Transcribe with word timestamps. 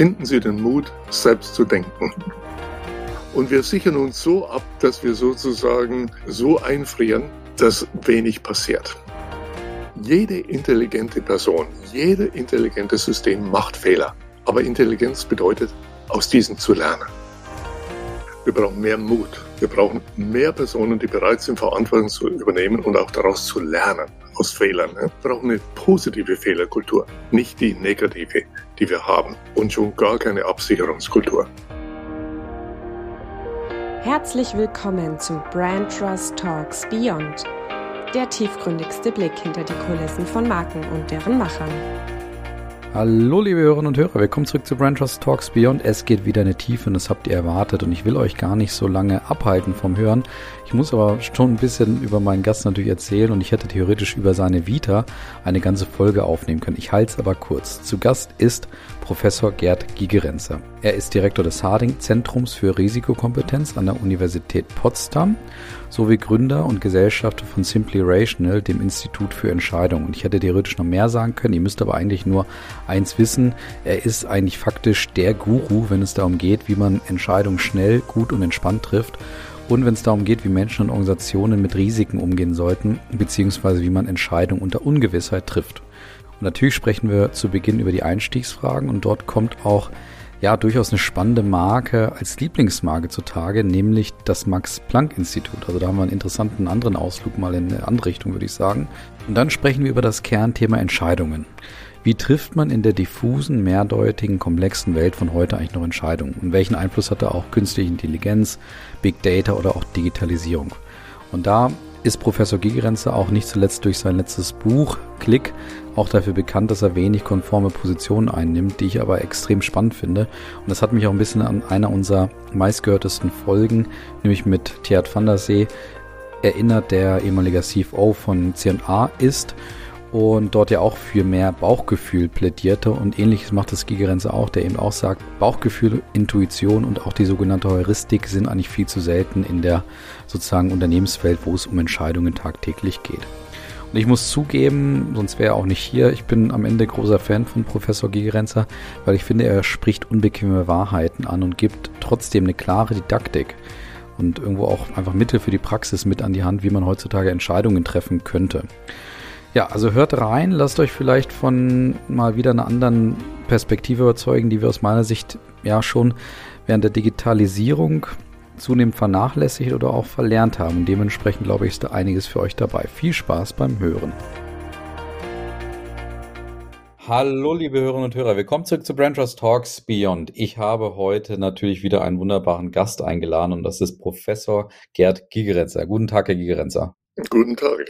finden 0.00 0.24
Sie 0.24 0.40
den 0.40 0.62
Mut, 0.62 0.90
selbst 1.10 1.54
zu 1.54 1.62
denken. 1.62 2.10
Und 3.34 3.50
wir 3.50 3.62
sichern 3.62 3.96
uns 3.96 4.22
so 4.22 4.48
ab, 4.48 4.62
dass 4.78 5.04
wir 5.04 5.12
sozusagen 5.12 6.10
so 6.26 6.58
einfrieren, 6.58 7.24
dass 7.58 7.86
wenig 8.06 8.42
passiert. 8.42 8.96
Jede 10.00 10.38
intelligente 10.40 11.20
Person, 11.20 11.66
jede 11.92 12.24
intelligente 12.28 12.96
System 12.96 13.50
macht 13.50 13.76
Fehler. 13.76 14.14
Aber 14.46 14.62
Intelligenz 14.62 15.22
bedeutet, 15.26 15.68
aus 16.08 16.30
diesen 16.30 16.56
zu 16.56 16.72
lernen. 16.72 17.04
Wir 18.46 18.54
brauchen 18.54 18.80
mehr 18.80 18.96
Mut. 18.96 19.38
Wir 19.58 19.68
brauchen 19.68 20.00
mehr 20.16 20.52
Personen, 20.52 20.98
die 20.98 21.08
bereit 21.08 21.42
sind, 21.42 21.58
Verantwortung 21.58 22.08
zu 22.08 22.26
übernehmen 22.26 22.82
und 22.86 22.96
auch 22.96 23.10
daraus 23.10 23.44
zu 23.44 23.60
lernen, 23.60 24.10
aus 24.40 24.50
Fehlern. 24.52 24.90
Wir 24.96 25.10
brauchen 25.22 25.50
eine 25.50 25.60
positive 25.74 26.34
Fehlerkultur, 26.34 27.06
nicht 27.30 27.60
die 27.60 27.74
negative, 27.74 28.42
die 28.78 28.88
wir 28.88 29.06
haben. 29.06 29.36
Und 29.54 29.72
schon 29.72 29.94
gar 29.96 30.18
keine 30.18 30.44
Absicherungskultur. 30.46 31.46
Herzlich 34.02 34.56
willkommen 34.56 35.20
zu 35.20 35.42
Brand 35.52 35.96
Trust 35.96 36.36
Talks 36.36 36.88
Beyond, 36.88 37.44
der 38.14 38.30
tiefgründigste 38.30 39.12
Blick 39.12 39.38
hinter 39.38 39.62
die 39.62 39.74
Kulissen 39.86 40.26
von 40.26 40.48
Marken 40.48 40.82
und 40.94 41.10
deren 41.10 41.36
Machern. 41.36 41.70
Hallo 42.92 43.40
liebe 43.40 43.60
Hörerinnen 43.60 43.86
und 43.86 43.96
Hörer, 43.96 44.14
willkommen 44.18 44.46
zurück 44.46 44.66
zu 44.66 44.74
Brand 44.74 44.98
Trust 44.98 45.22
Talks 45.22 45.50
Beyond. 45.50 45.84
Es 45.84 46.04
geht 46.04 46.24
wieder 46.24 46.40
eine 46.40 46.56
Tiefe 46.56 46.90
und 46.90 46.94
das 46.94 47.08
habt 47.08 47.28
ihr 47.28 47.34
erwartet 47.34 47.84
und 47.84 47.92
ich 47.92 48.04
will 48.04 48.16
euch 48.16 48.36
gar 48.36 48.56
nicht 48.56 48.72
so 48.72 48.88
lange 48.88 49.24
abhalten 49.30 49.74
vom 49.74 49.96
Hören. 49.96 50.24
Ich 50.66 50.74
muss 50.74 50.92
aber 50.92 51.20
schon 51.20 51.54
ein 51.54 51.56
bisschen 51.56 52.02
über 52.02 52.18
meinen 52.18 52.42
Gast 52.42 52.64
natürlich 52.64 52.90
erzählen 52.90 53.30
und 53.30 53.42
ich 53.42 53.52
hätte 53.52 53.68
theoretisch 53.68 54.16
über 54.16 54.34
seine 54.34 54.66
Vita 54.66 55.04
eine 55.44 55.60
ganze 55.60 55.86
Folge 55.86 56.24
aufnehmen 56.24 56.58
können. 56.58 56.78
Ich 56.78 56.90
halte 56.90 57.12
es 57.12 57.18
aber 57.20 57.36
kurz. 57.36 57.80
Zu 57.80 57.98
Gast 57.98 58.34
ist 58.38 58.66
Professor 59.02 59.52
Gerd 59.52 59.94
Gigerenzer. 59.94 60.60
Er 60.82 60.94
ist 60.94 61.14
Direktor 61.14 61.44
des 61.44 61.62
Harding 61.62 62.00
Zentrums 62.00 62.54
für 62.54 62.76
Risikokompetenz 62.76 63.78
an 63.78 63.86
der 63.86 64.02
Universität 64.02 64.66
Potsdam 64.66 65.36
sowie 65.90 66.16
Gründer 66.16 66.64
und 66.64 66.80
Gesellschafter 66.80 67.44
von 67.44 67.64
Simply 67.64 68.00
Rational, 68.02 68.62
dem 68.62 68.80
Institut 68.80 69.34
für 69.34 69.50
Entscheidungen. 69.50 70.06
Und 70.06 70.16
ich 70.16 70.24
hätte 70.24 70.40
theoretisch 70.40 70.78
noch 70.78 70.84
mehr 70.84 71.08
sagen 71.08 71.34
können, 71.34 71.54
ihr 71.54 71.60
müsst 71.60 71.82
aber 71.82 71.94
eigentlich 71.94 72.24
nur 72.24 72.46
eins 72.86 73.18
wissen, 73.18 73.54
er 73.84 74.06
ist 74.06 74.24
eigentlich 74.24 74.58
faktisch 74.58 75.08
der 75.10 75.34
Guru, 75.34 75.90
wenn 75.90 76.00
es 76.00 76.14
darum 76.14 76.38
geht, 76.38 76.68
wie 76.68 76.76
man 76.76 77.00
Entscheidungen 77.08 77.58
schnell, 77.58 78.00
gut 78.00 78.32
und 78.32 78.42
entspannt 78.42 78.84
trifft 78.84 79.18
und 79.68 79.84
wenn 79.84 79.94
es 79.94 80.02
darum 80.02 80.24
geht, 80.24 80.44
wie 80.44 80.48
Menschen 80.48 80.82
und 80.82 80.90
Organisationen 80.90 81.62
mit 81.62 81.76
Risiken 81.76 82.18
umgehen 82.18 82.54
sollten, 82.54 82.98
beziehungsweise 83.12 83.82
wie 83.82 83.90
man 83.90 84.08
Entscheidungen 84.08 84.62
unter 84.62 84.84
Ungewissheit 84.84 85.46
trifft. 85.46 85.82
Und 86.32 86.42
natürlich 86.42 86.74
sprechen 86.74 87.10
wir 87.10 87.32
zu 87.32 87.48
Beginn 87.48 87.78
über 87.78 87.92
die 87.92 88.02
Einstiegsfragen 88.02 88.88
und 88.88 89.04
dort 89.04 89.26
kommt 89.26 89.64
auch 89.64 89.90
ja 90.40 90.56
durchaus 90.56 90.90
eine 90.90 90.98
spannende 90.98 91.42
Marke 91.42 92.12
als 92.12 92.40
Lieblingsmarke 92.40 93.08
zutage, 93.08 93.64
nämlich 93.64 94.12
das 94.24 94.46
Max-Planck-Institut. 94.46 95.66
Also 95.66 95.78
da 95.78 95.88
haben 95.88 95.96
wir 95.96 96.02
einen 96.02 96.12
interessanten 96.12 96.68
anderen 96.68 96.96
Ausflug 96.96 97.38
mal 97.38 97.54
in 97.54 97.72
eine 97.72 97.86
andere 97.86 98.06
Richtung, 98.06 98.32
würde 98.32 98.46
ich 98.46 98.52
sagen. 98.52 98.88
Und 99.28 99.34
dann 99.34 99.50
sprechen 99.50 99.84
wir 99.84 99.90
über 99.90 100.02
das 100.02 100.22
Kernthema 100.22 100.78
Entscheidungen. 100.78 101.46
Wie 102.02 102.14
trifft 102.14 102.56
man 102.56 102.70
in 102.70 102.80
der 102.80 102.94
diffusen, 102.94 103.62
mehrdeutigen, 103.62 104.38
komplexen 104.38 104.94
Welt 104.94 105.14
von 105.14 105.34
heute 105.34 105.58
eigentlich 105.58 105.74
noch 105.74 105.84
Entscheidungen? 105.84 106.34
Und 106.40 106.52
welchen 106.52 106.74
Einfluss 106.74 107.10
hat 107.10 107.20
da 107.20 107.28
auch 107.28 107.50
künstliche 107.50 107.90
Intelligenz, 107.90 108.58
Big 109.02 109.20
Data 109.22 109.52
oder 109.52 109.76
auch 109.76 109.84
Digitalisierung? 109.84 110.74
Und 111.30 111.46
da 111.46 111.70
ist 112.02 112.18
Professor 112.18 112.58
Gigerenzer 112.58 113.14
auch 113.14 113.30
nicht 113.30 113.46
zuletzt 113.46 113.84
durch 113.84 113.98
sein 113.98 114.16
letztes 114.16 114.52
Buch 114.52 114.98
Klick 115.18 115.52
auch 115.96 116.08
dafür 116.08 116.32
bekannt, 116.32 116.70
dass 116.70 116.82
er 116.82 116.94
wenig 116.94 117.24
konforme 117.24 117.68
Positionen 117.68 118.28
einnimmt, 118.28 118.80
die 118.80 118.86
ich 118.86 119.00
aber 119.00 119.22
extrem 119.22 119.60
spannend 119.60 119.94
finde. 119.94 120.28
Und 120.60 120.68
das 120.68 120.82
hat 120.82 120.92
mich 120.92 121.06
auch 121.06 121.12
ein 121.12 121.18
bisschen 121.18 121.42
an 121.42 121.62
einer 121.68 121.90
unserer 121.90 122.30
meistgehörtesten 122.52 123.30
Folgen, 123.30 123.86
nämlich 124.22 124.46
mit 124.46 124.82
Theat 124.84 125.14
van 125.14 125.26
der 125.26 125.38
See, 125.38 125.68
erinnert, 126.42 126.90
der 126.90 127.22
ehemaliger 127.22 127.60
CFO 127.60 128.14
von 128.14 128.54
C&A 128.54 129.10
ist 129.18 129.54
und 130.12 130.54
dort 130.54 130.70
ja 130.70 130.80
auch 130.80 130.96
für 130.96 131.22
mehr 131.22 131.52
Bauchgefühl 131.52 132.28
plädierte 132.28 132.90
und 132.90 133.18
ähnliches 133.18 133.52
macht 133.52 133.70
das 133.70 133.86
Gigerenze 133.86 134.32
auch, 134.32 134.48
der 134.48 134.64
eben 134.64 134.76
auch 134.76 134.92
sagt, 134.92 135.22
Bauchgefühl, 135.38 136.02
Intuition 136.12 136.84
und 136.84 137.06
auch 137.06 137.12
die 137.12 137.24
sogenannte 137.24 137.68
Heuristik 137.68 138.26
sind 138.26 138.48
eigentlich 138.48 138.68
viel 138.68 138.86
zu 138.86 139.00
selten 139.00 139.44
in 139.44 139.62
der 139.62 139.84
sozusagen 140.26 140.72
Unternehmenswelt, 140.72 141.40
wo 141.44 141.54
es 141.54 141.66
um 141.66 141.78
Entscheidungen 141.78 142.34
tagtäglich 142.34 143.02
geht. 143.02 143.20
Und 143.92 143.98
ich 143.98 144.06
muss 144.06 144.30
zugeben, 144.30 145.12
sonst 145.16 145.38
wäre 145.38 145.50
er 145.50 145.54
auch 145.56 145.66
nicht 145.66 145.80
hier, 145.80 146.12
ich 146.12 146.24
bin 146.24 146.52
am 146.52 146.64
Ende 146.64 146.86
großer 146.86 147.18
Fan 147.18 147.44
von 147.44 147.64
Professor 147.64 148.08
Gigerenzer, 148.08 148.66
weil 149.04 149.16
ich 149.16 149.24
finde, 149.24 149.44
er 149.44 149.64
spricht 149.64 150.10
unbequeme 150.10 150.68
Wahrheiten 150.68 151.26
an 151.26 151.42
und 151.42 151.58
gibt 151.58 151.90
trotzdem 152.00 152.44
eine 152.44 152.54
klare 152.54 152.94
Didaktik 152.94 153.56
und 154.18 154.38
irgendwo 154.38 154.66
auch 154.66 154.96
einfach 154.96 155.12
Mittel 155.12 155.40
für 155.40 155.50
die 155.50 155.58
Praxis 155.58 156.04
mit 156.04 156.22
an 156.22 156.32
die 156.32 156.44
Hand, 156.44 156.62
wie 156.62 156.70
man 156.70 156.86
heutzutage 156.86 157.30
Entscheidungen 157.30 157.84
treffen 157.84 158.22
könnte. 158.22 158.64
Ja, 159.52 159.66
also 159.66 159.90
hört 159.90 160.16
rein, 160.16 160.52
lasst 160.52 160.78
euch 160.78 160.92
vielleicht 160.92 161.32
von 161.32 161.96
mal 162.06 162.36
wieder 162.36 162.52
einer 162.52 162.68
anderen 162.68 163.16
Perspektive 163.48 164.04
überzeugen, 164.04 164.48
die 164.48 164.60
wir 164.60 164.68
aus 164.68 164.80
meiner 164.80 165.02
Sicht 165.02 165.40
ja 165.64 165.82
schon 165.82 166.14
während 166.66 166.84
der 166.84 166.92
Digitalisierung 166.92 168.06
zunehmend 168.56 168.94
vernachlässigt 168.94 169.72
oder 169.72 169.90
auch 169.90 170.06
verlernt 170.06 170.60
haben. 170.60 170.78
Und 170.78 170.84
dementsprechend 170.84 171.44
glaube 171.46 171.66
ich, 171.66 171.72
ist 171.72 171.82
da 171.82 171.88
einiges 171.88 172.28
für 172.28 172.38
euch 172.38 172.54
dabei. 172.54 172.86
Viel 172.94 173.12
Spaß 173.12 173.54
beim 173.54 173.80
Hören. 173.80 174.12
Hallo, 177.08 177.52
liebe 177.52 177.80
Hörerinnen 177.80 178.04
und 178.04 178.14
Hörer, 178.14 178.36
willkommen 178.36 178.64
zurück 178.64 178.86
zu 178.86 178.94
Brand 178.94 179.16
Trust 179.16 179.40
Talks 179.40 179.80
Beyond. 179.80 180.30
Ich 180.34 180.58
habe 180.58 180.94
heute 180.94 181.38
natürlich 181.38 181.82
wieder 181.82 182.02
einen 182.02 182.20
wunderbaren 182.20 182.70
Gast 182.70 183.02
eingeladen 183.02 183.52
und 183.52 183.64
das 183.64 183.80
ist 183.80 183.98
Professor 183.98 184.70
Gerd 184.92 185.28
Gigerenzer. 185.30 185.86
Guten 185.86 186.06
Tag, 186.06 186.28
Herr 186.28 186.36
Gigerenzer. 186.36 186.94
Guten 187.30 187.56
Tag. 187.56 187.80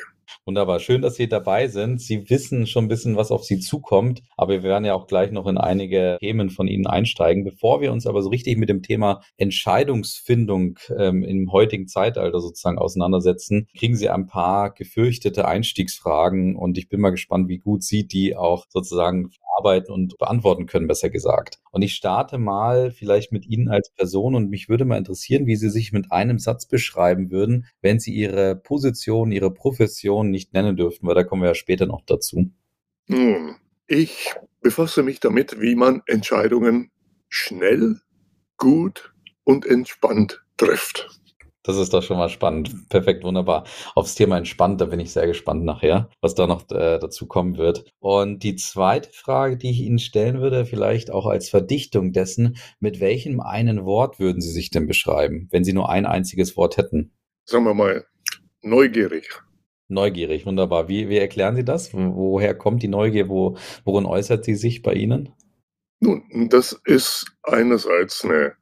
Wunderbar. 0.44 0.80
Schön, 0.80 1.02
dass 1.02 1.16
Sie 1.16 1.28
dabei 1.28 1.68
sind. 1.68 2.00
Sie 2.00 2.28
wissen 2.30 2.66
schon 2.66 2.86
ein 2.86 2.88
bisschen, 2.88 3.16
was 3.16 3.30
auf 3.30 3.44
Sie 3.44 3.58
zukommt, 3.60 4.22
aber 4.36 4.52
wir 4.52 4.62
werden 4.62 4.84
ja 4.84 4.94
auch 4.94 5.06
gleich 5.06 5.30
noch 5.30 5.46
in 5.46 5.58
einige 5.58 6.16
Themen 6.20 6.50
von 6.50 6.68
Ihnen 6.68 6.86
einsteigen. 6.86 7.44
Bevor 7.44 7.80
wir 7.80 7.92
uns 7.92 8.06
aber 8.06 8.22
so 8.22 8.28
richtig 8.30 8.58
mit 8.58 8.68
dem 8.68 8.82
Thema 8.82 9.22
Entscheidungsfindung 9.36 10.78
ähm, 10.96 11.22
im 11.22 11.52
heutigen 11.52 11.88
Zeitalter 11.88 12.40
sozusagen 12.40 12.78
auseinandersetzen, 12.78 13.66
kriegen 13.76 13.96
Sie 13.96 14.08
ein 14.08 14.26
paar 14.26 14.72
gefürchtete 14.72 15.46
Einstiegsfragen 15.46 16.56
und 16.56 16.78
ich 16.78 16.88
bin 16.88 17.00
mal 17.00 17.10
gespannt, 17.10 17.48
wie 17.48 17.58
gut 17.58 17.82
Sie 17.82 18.06
die 18.06 18.36
auch 18.36 18.66
sozusagen 18.68 19.30
verarbeiten 19.60 19.92
und 19.92 20.16
beantworten 20.18 20.66
können, 20.66 20.86
besser 20.86 21.10
gesagt. 21.10 21.58
Und 21.72 21.82
ich 21.82 21.94
starte 21.94 22.38
mal 22.38 22.90
vielleicht 22.90 23.32
mit 23.32 23.46
Ihnen 23.46 23.68
als 23.68 23.90
Person 23.90 24.34
und 24.34 24.50
mich 24.50 24.68
würde 24.68 24.84
mal 24.84 24.98
interessieren, 24.98 25.46
wie 25.46 25.56
Sie 25.56 25.70
sich 25.70 25.92
mit 25.92 26.10
einem 26.10 26.38
Satz 26.38 26.66
beschreiben 26.66 27.30
würden, 27.30 27.66
wenn 27.80 28.00
Sie 28.00 28.12
Ihre 28.12 28.56
Position, 28.56 29.32
Ihre 29.32 29.52
Profession 29.52 30.19
nicht 30.28 30.52
nennen 30.52 30.76
dürften, 30.76 31.06
weil 31.06 31.14
da 31.14 31.24
kommen 31.24 31.42
wir 31.42 31.48
ja 31.48 31.54
später 31.54 31.86
noch 31.86 32.02
dazu. 32.04 32.50
Nun, 33.06 33.56
ich 33.86 34.34
befasse 34.60 35.02
mich 35.02 35.20
damit, 35.20 35.60
wie 35.60 35.74
man 35.74 36.02
Entscheidungen 36.06 36.90
schnell, 37.28 38.00
gut 38.56 39.14
und 39.44 39.64
entspannt 39.64 40.44
trifft. 40.56 41.08
Das 41.62 41.76
ist 41.76 41.92
doch 41.92 42.02
schon 42.02 42.16
mal 42.16 42.30
spannend. 42.30 42.88
Perfekt, 42.88 43.22
wunderbar. 43.22 43.64
Aufs 43.94 44.14
Thema 44.14 44.38
entspannt, 44.38 44.80
da 44.80 44.86
bin 44.86 44.98
ich 44.98 45.12
sehr 45.12 45.26
gespannt 45.26 45.64
nachher, 45.64 46.08
was 46.20 46.34
da 46.34 46.46
noch 46.46 46.70
äh, 46.70 46.98
dazu 46.98 47.26
kommen 47.26 47.58
wird. 47.58 47.84
Und 47.98 48.42
die 48.42 48.56
zweite 48.56 49.10
Frage, 49.12 49.58
die 49.58 49.70
ich 49.70 49.80
Ihnen 49.80 49.98
stellen 49.98 50.40
würde, 50.40 50.64
vielleicht 50.64 51.10
auch 51.10 51.26
als 51.26 51.50
Verdichtung 51.50 52.12
dessen, 52.12 52.56
mit 52.80 53.00
welchem 53.00 53.40
einen 53.40 53.84
Wort 53.84 54.18
würden 54.18 54.40
Sie 54.40 54.50
sich 54.50 54.70
denn 54.70 54.86
beschreiben, 54.86 55.48
wenn 55.50 55.64
Sie 55.64 55.74
nur 55.74 55.90
ein 55.90 56.06
einziges 56.06 56.56
Wort 56.56 56.78
hätten? 56.78 57.12
Sagen 57.44 57.64
wir 57.64 57.74
mal, 57.74 58.06
neugierig. 58.62 59.28
Neugierig, 59.90 60.46
wunderbar. 60.46 60.88
Wie, 60.88 61.08
wie 61.08 61.18
erklären 61.18 61.56
Sie 61.56 61.64
das? 61.64 61.92
Woher 61.92 62.54
kommt 62.54 62.82
die 62.82 62.88
Neugier? 62.88 63.28
Wo, 63.28 63.56
worin 63.84 64.06
äußert 64.06 64.44
sie 64.44 64.54
sich 64.54 64.82
bei 64.82 64.94
Ihnen? 64.94 65.30
Nun, 66.00 66.48
das 66.48 66.80
ist 66.84 67.26
einerseits 67.42 68.24
eine, 68.24 68.54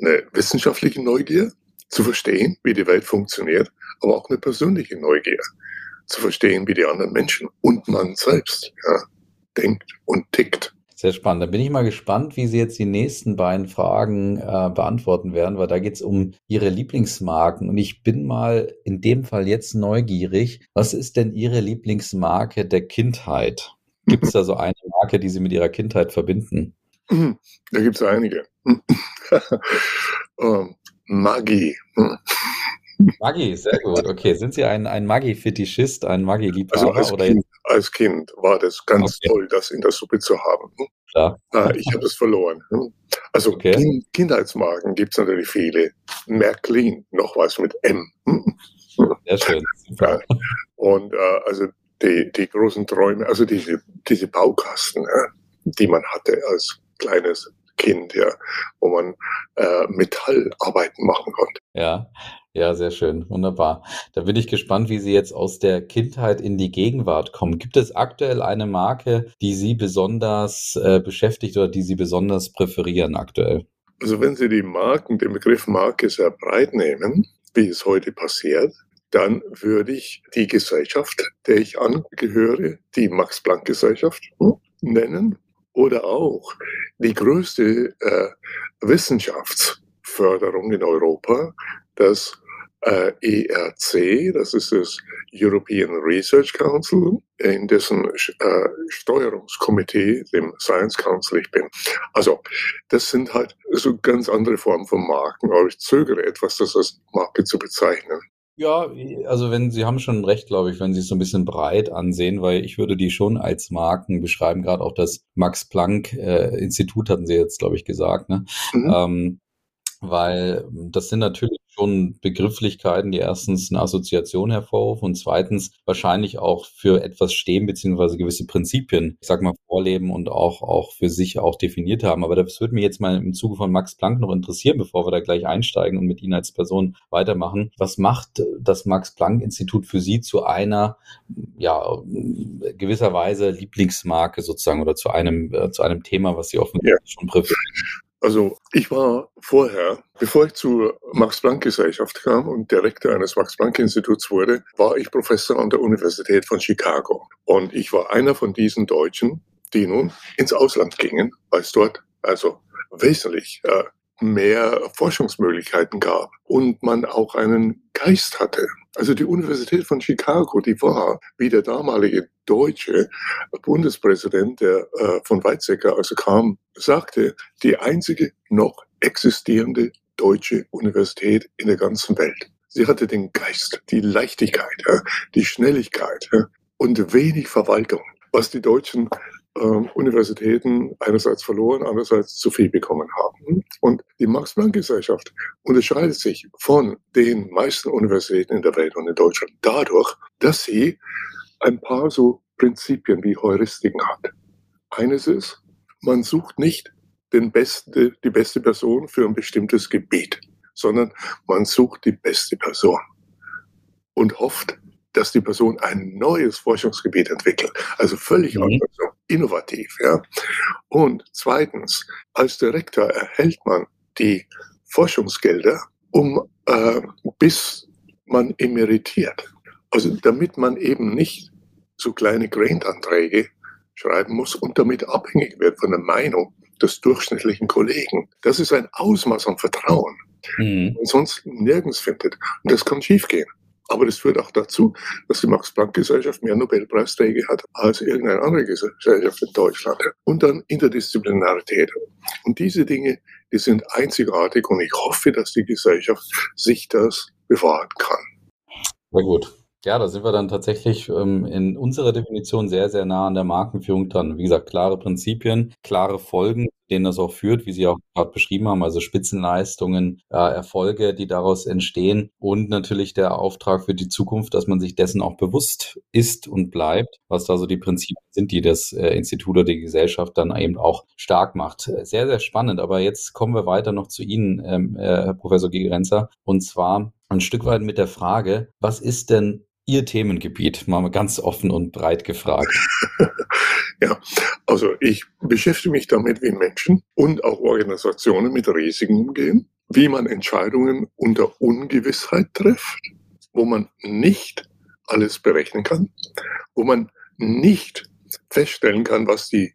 eine 0.00 0.22
wissenschaftliche 0.32 1.02
Neugier, 1.02 1.50
zu 1.88 2.04
verstehen, 2.04 2.56
wie 2.62 2.74
die 2.74 2.86
Welt 2.86 3.04
funktioniert, 3.04 3.70
aber 4.00 4.16
auch 4.16 4.28
eine 4.28 4.38
persönliche 4.38 4.98
Neugier 4.98 5.38
zu 6.06 6.20
verstehen, 6.20 6.66
wie 6.66 6.74
die 6.74 6.84
anderen 6.84 7.12
Menschen 7.12 7.48
und 7.60 7.86
man 7.88 8.14
selbst 8.16 8.72
ja, 8.86 9.02
denkt 9.56 9.90
und 10.04 10.30
tickt. 10.32 10.75
Sehr 10.98 11.12
spannend. 11.12 11.42
Da 11.42 11.46
bin 11.46 11.60
ich 11.60 11.68
mal 11.68 11.84
gespannt, 11.84 12.38
wie 12.38 12.46
Sie 12.46 12.56
jetzt 12.56 12.78
die 12.78 12.86
nächsten 12.86 13.36
beiden 13.36 13.66
Fragen 13.68 14.38
äh, 14.38 14.70
beantworten 14.74 15.34
werden, 15.34 15.58
weil 15.58 15.66
da 15.66 15.78
geht 15.78 15.92
es 15.92 16.00
um 16.00 16.32
Ihre 16.48 16.70
Lieblingsmarken. 16.70 17.68
Und 17.68 17.76
ich 17.76 18.02
bin 18.02 18.26
mal 18.26 18.74
in 18.82 19.02
dem 19.02 19.24
Fall 19.24 19.46
jetzt 19.46 19.74
neugierig. 19.74 20.66
Was 20.72 20.94
ist 20.94 21.18
denn 21.18 21.34
Ihre 21.34 21.60
Lieblingsmarke 21.60 22.64
der 22.64 22.86
Kindheit? 22.86 23.74
Gibt 24.06 24.24
es 24.24 24.32
da 24.32 24.42
so 24.42 24.54
eine 24.54 24.72
Marke, 25.02 25.20
die 25.20 25.28
Sie 25.28 25.40
mit 25.40 25.52
Ihrer 25.52 25.68
Kindheit 25.68 26.14
verbinden? 26.14 26.74
Da 27.08 27.80
gibt 27.80 27.96
es 27.96 28.02
einige. 28.02 28.44
ähm, 30.40 30.76
Magie. 31.04 31.76
Maggi, 33.20 33.56
sehr 33.56 33.78
gut. 33.80 34.06
Okay, 34.06 34.34
sind 34.34 34.54
Sie 34.54 34.64
ein, 34.64 34.86
ein 34.86 35.06
Maggi-Fetischist, 35.06 36.04
ein 36.04 36.22
Maggi-Liebhaber? 36.22 36.88
Also 36.88 36.92
als, 36.92 37.12
oder 37.12 37.26
kind, 37.26 37.46
als 37.64 37.92
Kind 37.92 38.32
war 38.36 38.58
das 38.58 38.84
ganz 38.86 39.18
okay. 39.18 39.28
toll, 39.28 39.48
das 39.50 39.70
in 39.70 39.80
der 39.80 39.90
Suppe 39.90 40.18
zu 40.18 40.38
haben. 40.38 40.72
Klar. 41.10 41.40
Ah, 41.52 41.72
ich 41.74 41.86
habe 41.94 42.04
es 42.04 42.14
verloren. 42.14 42.62
Also 43.32 43.52
okay. 43.52 43.72
kind, 43.72 44.04
Kindheitsmarken 44.12 44.94
gibt 44.94 45.12
es 45.14 45.18
natürlich 45.18 45.48
viele. 45.48 45.90
Märklin, 46.26 47.06
noch 47.10 47.36
was 47.36 47.58
mit 47.58 47.74
M. 47.82 48.10
Sehr 49.26 49.38
schön. 49.38 49.64
Ja. 50.00 50.18
Und 50.76 51.12
äh, 51.12 51.40
also 51.46 51.66
die, 52.02 52.30
die 52.34 52.48
großen 52.48 52.86
Träume, 52.86 53.26
also 53.26 53.44
diese, 53.44 53.80
diese 54.08 54.28
Baukasten, 54.28 55.06
die 55.64 55.86
man 55.86 56.02
hatte 56.04 56.40
als 56.50 56.80
kleines 56.98 57.52
Kind, 57.76 58.14
ja, 58.14 58.30
wo 58.80 58.88
man 58.88 59.14
äh, 59.56 59.86
Metallarbeiten 59.88 61.06
machen 61.06 61.32
konnte. 61.32 61.60
Ja, 61.74 62.10
ja, 62.56 62.74
sehr 62.74 62.90
schön, 62.90 63.28
wunderbar. 63.28 63.84
Da 64.14 64.22
bin 64.22 64.34
ich 64.34 64.46
gespannt, 64.46 64.88
wie 64.88 64.98
Sie 64.98 65.12
jetzt 65.12 65.32
aus 65.32 65.58
der 65.58 65.82
Kindheit 65.82 66.40
in 66.40 66.56
die 66.56 66.70
Gegenwart 66.70 67.32
kommen. 67.34 67.58
Gibt 67.58 67.76
es 67.76 67.94
aktuell 67.94 68.40
eine 68.40 68.66
Marke, 68.66 69.30
die 69.42 69.54
Sie 69.54 69.74
besonders 69.74 70.74
äh, 70.82 71.00
beschäftigt 71.00 71.58
oder 71.58 71.68
die 71.68 71.82
Sie 71.82 71.96
besonders 71.96 72.52
präferieren 72.52 73.14
aktuell? 73.14 73.66
Also 74.00 74.20
wenn 74.22 74.36
Sie 74.36 74.48
die 74.48 74.62
Marken, 74.62 75.18
den 75.18 75.34
Begriff 75.34 75.66
Marke 75.66 76.08
sehr 76.08 76.30
breit 76.30 76.72
nehmen, 76.72 77.26
wie 77.52 77.68
es 77.68 77.84
heute 77.84 78.12
passiert, 78.12 78.74
dann 79.10 79.42
würde 79.50 79.92
ich 79.92 80.22
die 80.34 80.46
Gesellschaft, 80.46 81.22
der 81.46 81.58
ich 81.58 81.78
angehöre, 81.78 82.78
die 82.96 83.10
Max-Planck-Gesellschaft, 83.10 84.22
hm, 84.40 84.54
nennen 84.80 85.38
oder 85.74 86.04
auch 86.04 86.54
die 86.98 87.12
größte 87.12 87.94
äh, 88.00 88.28
Wissenschaftsförderung 88.80 90.72
in 90.72 90.82
Europa, 90.82 91.54
das 91.96 92.38
äh, 92.82 93.12
ERC, 93.20 94.32
das 94.34 94.54
ist 94.54 94.72
das 94.72 94.98
European 95.34 95.90
Research 95.90 96.52
Council, 96.52 97.18
in 97.38 97.66
dessen 97.66 98.04
äh, 98.04 98.68
Steuerungskomitee, 98.88 100.24
dem 100.32 100.52
Science 100.58 100.96
Council 100.96 101.40
ich 101.40 101.50
bin. 101.50 101.68
Also 102.12 102.40
das 102.88 103.10
sind 103.10 103.34
halt 103.34 103.56
so 103.72 103.96
ganz 103.98 104.28
andere 104.28 104.56
Formen 104.56 104.86
von 104.86 105.06
Marken, 105.06 105.50
aber 105.50 105.66
ich 105.66 105.78
zögere 105.78 106.24
etwas, 106.24 106.56
das 106.58 106.76
als 106.76 107.00
Marke 107.12 107.44
zu 107.44 107.58
bezeichnen. 107.58 108.20
Ja, 108.58 108.90
also 109.26 109.50
wenn 109.50 109.70
Sie 109.70 109.84
haben 109.84 109.98
schon 109.98 110.24
recht, 110.24 110.46
glaube 110.46 110.70
ich, 110.70 110.80
wenn 110.80 110.94
Sie 110.94 111.00
es 111.00 111.08
so 111.08 111.14
ein 111.14 111.18
bisschen 111.18 111.44
breit 111.44 111.92
ansehen, 111.92 112.40
weil 112.40 112.64
ich 112.64 112.78
würde 112.78 112.96
die 112.96 113.10
schon 113.10 113.36
als 113.36 113.70
Marken 113.70 114.22
beschreiben, 114.22 114.62
gerade 114.62 114.82
auch 114.82 114.94
das 114.94 115.26
Max 115.34 115.68
Planck 115.68 116.14
äh, 116.14 116.56
Institut 116.56 117.10
hatten 117.10 117.26
Sie 117.26 117.34
jetzt, 117.34 117.58
glaube 117.58 117.76
ich, 117.76 117.84
gesagt, 117.84 118.30
ne? 118.30 118.46
Mhm. 118.72 118.92
Ähm, 118.94 119.40
weil 120.00 120.68
das 120.72 121.08
sind 121.08 121.20
natürlich 121.20 121.58
schon 121.78 122.18
Begrifflichkeiten, 122.20 123.12
die 123.12 123.18
erstens 123.18 123.70
eine 123.70 123.82
Assoziation 123.82 124.50
hervorrufen 124.50 125.06
und 125.06 125.14
zweitens 125.14 125.72
wahrscheinlich 125.84 126.38
auch 126.38 126.64
für 126.64 127.02
etwas 127.02 127.32
stehen, 127.34 127.66
beziehungsweise 127.66 128.16
gewisse 128.16 128.46
Prinzipien, 128.46 129.18
ich 129.20 129.28
sag 129.28 129.42
mal, 129.42 129.52
vorleben 129.66 130.10
und 130.10 130.28
auch, 130.28 130.62
auch 130.62 130.92
für 130.92 131.10
sich 131.10 131.38
auch 131.38 131.56
definiert 131.56 132.02
haben. 132.02 132.24
Aber 132.24 132.34
das 132.34 132.60
würde 132.60 132.74
mich 132.74 132.82
jetzt 132.82 133.00
mal 133.00 133.16
im 133.16 133.34
Zuge 133.34 133.56
von 133.56 133.70
Max 133.70 133.94
Planck 133.94 134.20
noch 134.20 134.32
interessieren, 134.32 134.78
bevor 134.78 135.06
wir 135.06 135.10
da 135.10 135.20
gleich 135.20 135.46
einsteigen 135.46 135.98
und 135.98 136.06
mit 136.06 136.22
Ihnen 136.22 136.34
als 136.34 136.52
Person 136.52 136.96
weitermachen. 137.10 137.70
Was 137.76 137.98
macht 137.98 138.42
das 138.58 138.86
Max 138.86 139.14
Planck 139.14 139.42
Institut 139.42 139.86
für 139.86 140.00
Sie 140.00 140.20
zu 140.20 140.44
einer, 140.44 140.96
ja, 141.58 142.02
gewisserweise 142.78 143.50
Lieblingsmarke 143.50 144.40
sozusagen 144.42 144.80
oder 144.80 144.94
zu 144.94 145.10
einem, 145.10 145.52
äh, 145.52 145.70
zu 145.70 145.82
einem 145.82 146.02
Thema, 146.02 146.36
was 146.36 146.48
Sie 146.48 146.58
offensichtlich 146.58 146.92
ja. 146.92 147.20
schon 147.20 147.28
präferieren? 147.28 148.02
Also 148.20 148.58
ich 148.72 148.90
war 148.90 149.30
vorher, 149.40 150.02
bevor 150.18 150.46
ich 150.46 150.54
zur 150.54 150.98
Max-Planck-Gesellschaft 151.12 152.22
kam 152.22 152.48
und 152.48 152.70
Direktor 152.70 153.14
eines 153.14 153.36
Max-Planck-Instituts 153.36 154.30
wurde, 154.30 154.64
war 154.76 154.96
ich 154.96 155.10
Professor 155.10 155.58
an 155.58 155.70
der 155.70 155.80
Universität 155.80 156.46
von 156.46 156.60
Chicago. 156.60 157.28
Und 157.44 157.74
ich 157.74 157.92
war 157.92 158.12
einer 158.12 158.34
von 158.34 158.52
diesen 158.52 158.86
Deutschen, 158.86 159.42
die 159.74 159.86
nun 159.86 160.12
ins 160.36 160.52
Ausland 160.52 160.96
gingen, 160.98 161.32
weil 161.50 161.60
es 161.60 161.72
dort 161.72 162.02
also 162.22 162.58
wesentlich 162.90 163.60
äh, 163.64 163.84
mehr 164.20 164.80
Forschungsmöglichkeiten 164.94 166.00
gab 166.00 166.30
und 166.44 166.82
man 166.82 167.04
auch 167.04 167.34
einen 167.34 167.88
Geist 167.92 168.40
hatte. 168.40 168.66
Also 168.96 169.12
die 169.12 169.24
Universität 169.24 169.84
von 169.84 170.00
Chicago, 170.00 170.60
die 170.60 170.80
war, 170.80 171.20
wie 171.36 171.50
der 171.50 171.62
damalige 171.62 172.28
deutsche 172.46 173.10
Bundespräsident, 173.62 174.60
der 174.60 174.88
äh, 174.94 175.20
von 175.24 175.44
Weizsäcker 175.44 175.96
also 175.96 176.14
kam, 176.14 176.58
sagte, 176.74 177.36
die 177.62 177.76
einzige 177.76 178.32
noch 178.48 178.84
existierende 179.00 179.92
deutsche 180.16 180.66
Universität 180.70 181.50
in 181.58 181.66
der 181.66 181.76
ganzen 181.76 182.16
Welt. 182.16 182.50
Sie 182.68 182.86
hatte 182.86 183.06
den 183.06 183.32
Geist, 183.32 183.82
die 183.90 184.00
Leichtigkeit, 184.00 184.82
die 185.34 185.44
Schnelligkeit 185.44 186.30
und 186.78 187.12
wenig 187.12 187.48
Verwaltung, 187.48 188.02
was 188.32 188.50
die 188.50 188.62
Deutschen 188.62 189.10
Universitäten 189.56 190.94
einerseits 191.00 191.42
verloren, 191.42 191.82
andererseits 191.82 192.36
zu 192.36 192.50
viel 192.50 192.68
bekommen 192.68 193.08
haben. 193.16 193.64
Und 193.80 194.02
die 194.18 194.26
Max-Planck-Gesellschaft 194.26 195.32
unterscheidet 195.62 196.14
sich 196.14 196.46
von 196.58 196.96
den 197.14 197.50
meisten 197.50 197.90
Universitäten 197.90 198.56
in 198.56 198.62
der 198.62 198.76
Welt 198.76 198.96
und 198.96 199.08
in 199.08 199.14
Deutschland 199.14 199.52
dadurch, 199.62 200.14
dass 200.38 200.64
sie 200.64 200.98
ein 201.60 201.80
paar 201.80 202.10
so 202.10 202.42
Prinzipien 202.58 203.22
wie 203.22 203.36
Heuristiken 203.36 204.00
hat. 204.06 204.32
Eines 204.90 205.26
ist, 205.26 205.62
man 206.00 206.22
sucht 206.22 206.58
nicht 206.58 206.92
den 207.32 207.50
beste, 207.50 208.12
die 208.24 208.30
beste 208.30 208.60
Person 208.60 209.08
für 209.08 209.26
ein 209.26 209.34
bestimmtes 209.34 209.88
Gebiet, 209.90 210.40
sondern 210.74 211.12
man 211.46 211.64
sucht 211.64 212.04
die 212.04 212.12
beste 212.12 212.56
Person 212.56 213.00
und 214.14 214.38
hofft, 214.38 214.78
dass 215.12 215.32
die 215.32 215.40
Person 215.40 215.78
ein 215.80 216.16
neues 216.16 216.58
Forschungsgebiet 216.58 217.30
entwickelt. 217.30 217.72
Also 217.98 218.16
völlig 218.16 218.54
mhm. 218.54 218.64
anders, 218.64 218.90
innovativ. 219.28 219.96
Ja. 220.00 220.22
Und 220.88 221.24
zweitens, 221.32 222.06
als 222.34 222.58
Direktor 222.58 223.10
erhält 223.10 223.58
man 223.64 223.86
die 224.18 224.46
Forschungsgelder, 224.84 225.80
um 226.10 226.48
äh, 226.66 227.00
bis 227.38 227.86
man 228.26 228.54
emeritiert. 228.58 229.52
Also 229.90 230.16
damit 230.16 230.56
man 230.56 230.76
eben 230.76 231.14
nicht 231.14 231.50
so 231.96 232.12
kleine 232.12 232.48
Grant-Anträge 232.48 233.48
schreiben 233.94 234.34
muss 234.34 234.54
und 234.54 234.78
damit 234.78 235.08
abhängig 235.08 235.58
wird 235.58 235.78
von 235.80 235.90
der 235.90 236.00
Meinung 236.00 236.54
des 236.82 237.00
durchschnittlichen 237.00 237.68
Kollegen. 237.68 238.28
Das 238.42 238.60
ist 238.60 238.72
ein 238.72 238.88
Ausmaß 238.92 239.46
an 239.46 239.58
Vertrauen, 239.58 240.16
mhm. 240.58 240.94
man 240.94 241.04
sonst 241.04 241.42
nirgends 241.46 241.98
findet. 241.98 242.36
Und 242.62 242.72
das 242.72 242.84
kann 242.84 243.00
schiefgehen. 243.00 243.48
Aber 243.88 244.06
das 244.06 244.18
führt 244.18 244.38
auch 244.38 244.50
dazu, 244.50 244.92
dass 245.28 245.40
die 245.40 245.46
Max-Planck-Gesellschaft 245.46 246.42
mehr 246.42 246.56
Nobelpreisträger 246.56 247.46
hat 247.48 247.64
als 247.74 248.00
irgendeine 248.00 248.42
andere 248.42 248.64
Gesellschaft 248.64 249.42
in 249.42 249.52
Deutschland. 249.52 250.00
Und 250.24 250.42
dann 250.42 250.64
Interdisziplinarität. 250.68 251.90
Und 252.44 252.58
diese 252.58 252.84
Dinge, 252.84 253.18
die 253.52 253.58
sind 253.58 253.82
einzigartig 253.94 254.68
und 254.68 254.80
ich 254.80 254.92
hoffe, 254.92 255.32
dass 255.32 255.52
die 255.52 255.64
Gesellschaft 255.64 256.24
sich 256.56 256.88
das 256.88 257.28
bewahren 257.48 257.88
kann. 257.98 258.18
Sehr 259.12 259.22
gut. 259.22 259.65
Ja, 259.86 260.00
da 260.00 260.08
sind 260.08 260.24
wir 260.24 260.32
dann 260.32 260.48
tatsächlich 260.48 261.08
ähm, 261.08 261.44
in 261.46 261.76
unserer 261.76 262.12
Definition 262.12 262.68
sehr, 262.68 262.88
sehr 262.90 263.04
nah 263.04 263.28
an 263.28 263.34
der 263.34 263.44
Markenführung 263.44 264.08
dran. 264.08 264.36
Wie 264.36 264.42
gesagt, 264.42 264.68
klare 264.68 264.98
Prinzipien, 264.98 265.74
klare 265.84 266.18
Folgen, 266.18 266.66
denen 266.90 267.04
das 267.04 267.20
auch 267.20 267.30
führt, 267.32 267.66
wie 267.66 267.72
Sie 267.72 267.86
auch 267.86 267.98
gerade 268.16 268.32
beschrieben 268.32 268.66
haben, 268.66 268.82
also 268.82 268.98
Spitzenleistungen, 268.98 270.20
äh, 270.28 270.38
Erfolge, 270.38 271.14
die 271.14 271.28
daraus 271.28 271.66
entstehen 271.66 272.30
und 272.40 272.68
natürlich 272.68 273.14
der 273.14 273.38
Auftrag 273.38 273.84
für 273.84 273.94
die 273.94 274.08
Zukunft, 274.08 274.54
dass 274.54 274.66
man 274.66 274.80
sich 274.80 274.96
dessen 274.96 275.22
auch 275.22 275.36
bewusst 275.36 276.00
ist 276.10 276.48
und 276.48 276.72
bleibt, 276.72 277.18
was 277.28 277.44
da 277.44 277.56
so 277.56 277.66
die 277.66 277.76
Prinzipien 277.76 278.16
sind, 278.32 278.50
die 278.50 278.62
das 278.62 278.92
äh, 278.92 279.10
Institut 279.10 279.50
oder 279.50 279.64
die 279.64 279.78
Gesellschaft 279.78 280.36
dann 280.36 280.56
eben 280.56 280.78
auch 280.78 281.04
stark 281.14 281.54
macht. 281.54 281.82
Sehr, 281.82 282.26
sehr 282.26 282.40
spannend, 282.40 282.80
aber 282.80 282.98
jetzt 282.98 283.34
kommen 283.34 283.54
wir 283.54 283.66
weiter 283.66 283.92
noch 283.92 284.08
zu 284.08 284.24
Ihnen, 284.24 284.60
ähm, 284.66 284.96
äh, 284.96 285.02
Herr 285.04 285.34
Professor 285.34 285.70
Gegerenzer, 285.70 286.28
und 286.42 286.62
zwar 286.62 287.12
ein 287.28 287.40
Stück 287.40 287.64
weit 287.64 287.82
mit 287.82 287.98
der 287.98 288.06
Frage, 288.06 288.68
was 288.80 289.00
ist 289.00 289.30
denn 289.30 289.65
Ihr 289.88 290.04
Themengebiet? 290.04 290.88
Mal 290.88 291.08
ganz 291.12 291.38
offen 291.38 291.70
und 291.70 291.92
breit 291.92 292.24
gefragt. 292.24 292.76
ja, 294.02 294.20
also 294.66 294.94
ich 295.00 295.24
beschäftige 295.40 295.92
mich 295.92 296.08
damit, 296.08 296.42
wie 296.42 296.50
Menschen 296.50 297.04
und 297.14 297.44
auch 297.44 297.60
Organisationen 297.60 298.52
mit 298.52 298.66
Risiken 298.66 299.14
umgehen, 299.14 299.70
wie 299.88 300.08
man 300.08 300.26
Entscheidungen 300.26 301.06
unter 301.14 301.60
Ungewissheit 301.60 302.52
trifft, 302.52 302.98
wo 303.52 303.64
man 303.64 303.88
nicht 304.02 304.68
alles 305.06 305.38
berechnen 305.38 305.84
kann, 305.84 306.10
wo 306.74 306.82
man 306.82 307.12
nicht 307.36 308.10
feststellen 308.50 309.04
kann, 309.04 309.28
was 309.28 309.50
die 309.50 309.72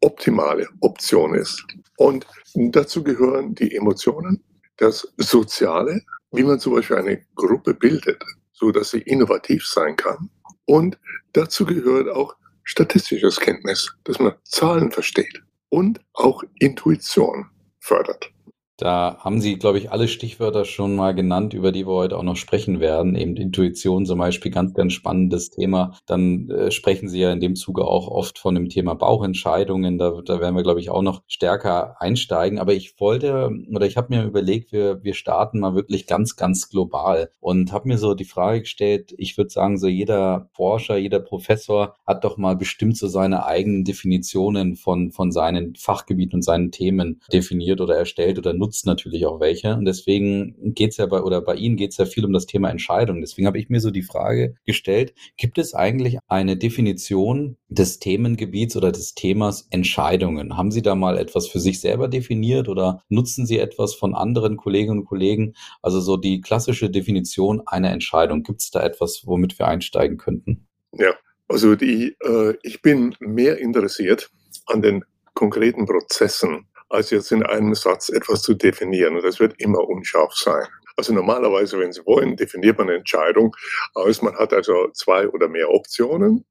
optimale 0.00 0.68
Option 0.80 1.34
ist. 1.34 1.62
Und 1.98 2.26
dazu 2.54 3.04
gehören 3.04 3.54
die 3.54 3.74
Emotionen, 3.74 4.42
das 4.78 5.06
Soziale, 5.18 6.00
wie 6.32 6.44
man 6.44 6.58
zum 6.58 6.74
Beispiel 6.74 6.96
eine 6.96 7.22
Gruppe 7.34 7.74
bildet, 7.74 8.24
so 8.64 8.72
dass 8.72 8.92
sie 8.92 9.02
innovativ 9.02 9.66
sein 9.66 9.94
kann. 9.94 10.30
Und 10.64 10.98
dazu 11.34 11.66
gehört 11.66 12.08
auch 12.08 12.34
statistisches 12.62 13.38
Kenntnis, 13.38 13.94
dass 14.04 14.18
man 14.18 14.32
Zahlen 14.44 14.90
versteht 14.90 15.42
und 15.68 16.00
auch 16.14 16.42
Intuition 16.60 17.50
fördert. 17.78 18.33
Da 18.76 19.18
haben 19.20 19.40
Sie, 19.40 19.56
glaube 19.56 19.78
ich, 19.78 19.92
alle 19.92 20.08
Stichwörter 20.08 20.64
schon 20.64 20.96
mal 20.96 21.14
genannt, 21.14 21.54
über 21.54 21.70
die 21.70 21.86
wir 21.86 21.92
heute 21.92 22.18
auch 22.18 22.24
noch 22.24 22.36
sprechen 22.36 22.80
werden. 22.80 23.14
Eben 23.14 23.36
Intuition 23.36 24.04
zum 24.04 24.18
Beispiel, 24.18 24.50
ganz, 24.50 24.74
ganz 24.74 24.92
spannendes 24.92 25.50
Thema. 25.50 25.96
Dann 26.06 26.50
äh, 26.50 26.72
sprechen 26.72 27.08
Sie 27.08 27.20
ja 27.20 27.32
in 27.32 27.38
dem 27.38 27.54
Zuge 27.54 27.84
auch 27.84 28.08
oft 28.08 28.40
von 28.40 28.56
dem 28.56 28.68
Thema 28.68 28.94
Bauchentscheidungen. 28.94 29.96
Da, 29.98 30.20
da 30.24 30.40
werden 30.40 30.56
wir, 30.56 30.64
glaube 30.64 30.80
ich, 30.80 30.90
auch 30.90 31.02
noch 31.02 31.22
stärker 31.28 32.00
einsteigen. 32.00 32.58
Aber 32.58 32.74
ich 32.74 32.98
wollte, 32.98 33.50
oder 33.72 33.86
ich 33.86 33.96
habe 33.96 34.12
mir 34.12 34.24
überlegt, 34.24 34.72
wir, 34.72 35.04
wir 35.04 35.14
starten 35.14 35.60
mal 35.60 35.76
wirklich 35.76 36.08
ganz, 36.08 36.34
ganz 36.34 36.68
global 36.68 37.30
und 37.38 37.70
habe 37.70 37.86
mir 37.86 37.98
so 37.98 38.14
die 38.14 38.24
Frage 38.24 38.62
gestellt, 38.62 39.14
ich 39.18 39.38
würde 39.38 39.50
sagen, 39.50 39.78
so 39.78 39.86
jeder 39.86 40.48
Forscher, 40.52 40.96
jeder 40.96 41.20
Professor 41.20 41.94
hat 42.04 42.24
doch 42.24 42.38
mal 42.38 42.56
bestimmt 42.56 42.96
so 42.96 43.06
seine 43.06 43.46
eigenen 43.46 43.84
Definitionen 43.84 44.74
von, 44.74 45.12
von 45.12 45.30
seinen 45.30 45.76
Fachgebieten 45.76 46.38
und 46.38 46.42
seinen 46.42 46.72
Themen 46.72 47.20
definiert 47.32 47.80
oder 47.80 47.96
erstellt 47.96 48.36
oder 48.38 48.52
nutzt 48.52 48.63
natürlich 48.84 49.26
auch 49.26 49.40
welche. 49.40 49.74
Und 49.74 49.84
deswegen 49.84 50.74
geht's 50.74 50.96
ja 50.96 51.06
bei, 51.06 51.22
oder 51.22 51.40
bei 51.40 51.54
Ihnen 51.54 51.76
geht's 51.76 51.96
ja 51.96 52.06
viel 52.06 52.24
um 52.24 52.32
das 52.32 52.46
Thema 52.46 52.70
Entscheidung. 52.70 53.20
Deswegen 53.20 53.46
habe 53.46 53.58
ich 53.58 53.68
mir 53.68 53.80
so 53.80 53.90
die 53.90 54.02
Frage 54.02 54.54
gestellt, 54.64 55.14
gibt 55.36 55.58
es 55.58 55.74
eigentlich 55.74 56.18
eine 56.28 56.56
Definition 56.56 57.56
des 57.68 57.98
Themengebiets 57.98 58.76
oder 58.76 58.92
des 58.92 59.14
Themas 59.14 59.66
Entscheidungen? 59.70 60.56
Haben 60.56 60.70
Sie 60.70 60.82
da 60.82 60.94
mal 60.94 61.18
etwas 61.18 61.46
für 61.46 61.60
sich 61.60 61.80
selber 61.80 62.08
definiert 62.08 62.68
oder 62.68 63.02
nutzen 63.08 63.46
Sie 63.46 63.58
etwas 63.58 63.94
von 63.94 64.14
anderen 64.14 64.56
Kolleginnen 64.56 65.00
und 65.00 65.04
Kollegen? 65.04 65.54
Also 65.82 66.00
so 66.00 66.16
die 66.16 66.40
klassische 66.40 66.90
Definition 66.90 67.62
einer 67.66 67.90
Entscheidung. 67.90 68.42
Gibt 68.42 68.60
es 68.62 68.70
da 68.70 68.82
etwas, 68.82 69.22
womit 69.26 69.58
wir 69.58 69.68
einsteigen 69.68 70.16
könnten? 70.16 70.66
Ja, 70.92 71.14
also 71.48 71.74
die, 71.74 72.16
äh, 72.24 72.54
ich 72.62 72.82
bin 72.82 73.14
mehr 73.20 73.58
interessiert 73.58 74.30
an 74.66 74.82
den 74.82 75.04
konkreten 75.34 75.86
Prozessen 75.86 76.66
als 76.88 77.10
jetzt 77.10 77.32
in 77.32 77.44
einem 77.44 77.74
Satz 77.74 78.08
etwas 78.08 78.42
zu 78.42 78.54
definieren. 78.54 79.16
Und 79.16 79.24
das 79.24 79.40
wird 79.40 79.54
immer 79.58 79.86
unscharf 79.88 80.34
sein. 80.34 80.66
Also 80.96 81.12
normalerweise, 81.12 81.78
wenn 81.78 81.92
Sie 81.92 82.04
wollen, 82.06 82.36
definiert 82.36 82.78
man 82.78 82.88
eine 82.88 82.98
Entscheidung 82.98 83.54
aus. 83.94 84.22
Man 84.22 84.36
hat 84.36 84.52
also 84.52 84.88
zwei 84.92 85.28
oder 85.28 85.48
mehr 85.48 85.70
Optionen 85.70 86.44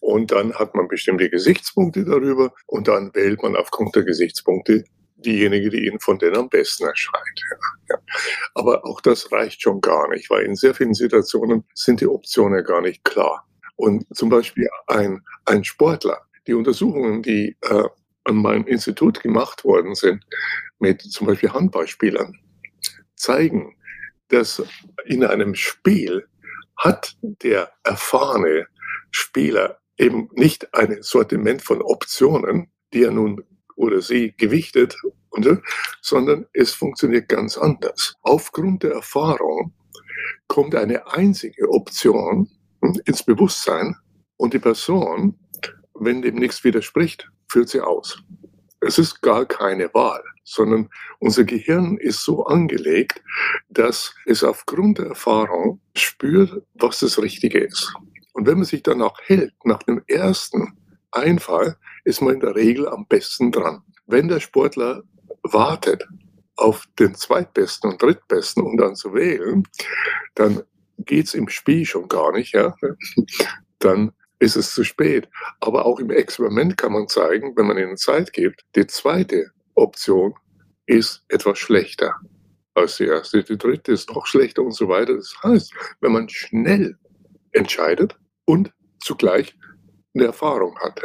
und 0.00 0.30
dann 0.32 0.54
hat 0.54 0.74
man 0.74 0.88
bestimmte 0.88 1.28
Gesichtspunkte 1.28 2.04
darüber 2.04 2.52
und 2.66 2.88
dann 2.88 3.14
wählt 3.14 3.42
man 3.42 3.56
aufgrund 3.56 3.94
der 3.96 4.04
Gesichtspunkte 4.04 4.84
diejenige, 5.16 5.70
die 5.70 5.86
Ihnen 5.86 6.00
von 6.00 6.18
denen 6.18 6.36
am 6.36 6.48
besten 6.48 6.86
erscheint. 6.86 7.40
Ja, 7.50 7.56
ja. 7.90 8.02
Aber 8.54 8.84
auch 8.84 9.00
das 9.00 9.30
reicht 9.32 9.62
schon 9.62 9.80
gar 9.80 10.08
nicht, 10.08 10.30
weil 10.30 10.44
in 10.44 10.54
sehr 10.54 10.74
vielen 10.74 10.94
Situationen 10.94 11.64
sind 11.74 12.00
die 12.00 12.06
Optionen 12.06 12.64
gar 12.64 12.80
nicht 12.80 13.04
klar. 13.04 13.46
Und 13.76 14.04
zum 14.14 14.28
Beispiel 14.28 14.68
ein, 14.86 15.22
ein 15.46 15.64
Sportler, 15.64 16.22
die 16.46 16.54
Untersuchungen, 16.54 17.22
die 17.22 17.56
äh, 17.62 17.84
an 18.30 18.36
meinem 18.36 18.66
Institut 18.66 19.20
gemacht 19.20 19.64
worden 19.64 19.94
sind, 19.94 20.24
mit 20.78 21.02
zum 21.02 21.26
Beispiel 21.26 21.52
Handballspielern, 21.52 22.38
zeigen, 23.16 23.76
dass 24.28 24.62
in 25.04 25.24
einem 25.24 25.54
Spiel 25.54 26.26
hat 26.76 27.16
der 27.20 27.72
erfahrene 27.84 28.66
Spieler 29.10 29.80
eben 29.98 30.30
nicht 30.32 30.72
ein 30.72 31.02
Sortiment 31.02 31.62
von 31.62 31.82
Optionen, 31.82 32.70
die 32.94 33.02
er 33.02 33.10
nun 33.10 33.44
oder 33.76 34.00
sie 34.00 34.34
gewichtet, 34.36 34.96
sondern 36.00 36.46
es 36.52 36.72
funktioniert 36.72 37.28
ganz 37.28 37.58
anders. 37.58 38.14
Aufgrund 38.22 38.82
der 38.82 38.92
Erfahrung 38.92 39.74
kommt 40.48 40.74
eine 40.74 41.06
einzige 41.12 41.68
Option 41.68 42.48
ins 43.04 43.22
Bewusstsein 43.22 43.96
und 44.36 44.54
die 44.54 44.58
Person, 44.58 45.38
wenn 45.94 46.22
dem 46.22 46.36
nichts 46.36 46.64
widerspricht, 46.64 47.30
führt 47.50 47.68
sie 47.68 47.80
aus. 47.80 48.22
Es 48.80 48.98
ist 48.98 49.20
gar 49.20 49.44
keine 49.44 49.92
Wahl, 49.92 50.22
sondern 50.44 50.88
unser 51.18 51.44
Gehirn 51.44 51.98
ist 51.98 52.24
so 52.24 52.46
angelegt, 52.46 53.22
dass 53.68 54.14
es 54.24 54.42
aufgrund 54.42 54.98
der 54.98 55.06
Erfahrung 55.06 55.80
spürt, 55.94 56.62
was 56.74 57.00
das 57.00 57.20
Richtige 57.20 57.58
ist. 57.58 57.92
Und 58.32 58.46
wenn 58.46 58.56
man 58.56 58.64
sich 58.64 58.82
danach 58.82 59.14
hält, 59.24 59.52
nach 59.64 59.82
dem 59.82 60.02
ersten 60.06 60.78
Einfall, 61.10 61.76
ist 62.04 62.22
man 62.22 62.34
in 62.34 62.40
der 62.40 62.54
Regel 62.54 62.88
am 62.88 63.06
besten 63.06 63.52
dran. 63.52 63.82
Wenn 64.06 64.28
der 64.28 64.40
Sportler 64.40 65.02
wartet 65.42 66.06
auf 66.56 66.86
den 66.98 67.14
zweitbesten 67.14 67.90
und 67.90 68.02
drittbesten, 68.02 68.62
um 68.62 68.76
dann 68.76 68.94
zu 68.94 69.12
wählen, 69.12 69.64
dann 70.34 70.62
geht 70.98 71.26
es 71.26 71.34
im 71.34 71.48
Spiel 71.48 71.84
schon 71.84 72.08
gar 72.08 72.32
nicht. 72.32 72.52
Ja? 72.52 72.74
Dann 73.78 74.12
ist 74.40 74.56
es 74.56 74.74
zu 74.74 74.82
spät. 74.82 75.28
Aber 75.60 75.86
auch 75.86 76.00
im 76.00 76.10
Experiment 76.10 76.76
kann 76.76 76.92
man 76.92 77.06
zeigen, 77.06 77.56
wenn 77.56 77.66
man 77.66 77.78
ihnen 77.78 77.96
Zeit 77.96 78.32
gibt, 78.32 78.64
die 78.74 78.86
zweite 78.86 79.52
Option 79.74 80.34
ist 80.86 81.22
etwas 81.28 81.58
schlechter 81.58 82.16
als 82.74 82.96
die 82.96 83.04
erste. 83.04 83.44
Die 83.44 83.56
dritte 83.58 83.92
ist 83.92 84.10
noch 84.10 84.26
schlechter 84.26 84.62
und 84.62 84.72
so 84.72 84.88
weiter. 84.88 85.14
Das 85.14 85.34
heißt, 85.42 85.72
wenn 86.00 86.12
man 86.12 86.28
schnell 86.28 86.98
entscheidet 87.52 88.18
und 88.46 88.72
zugleich 89.00 89.56
eine 90.14 90.24
Erfahrung 90.24 90.76
hat, 90.80 91.00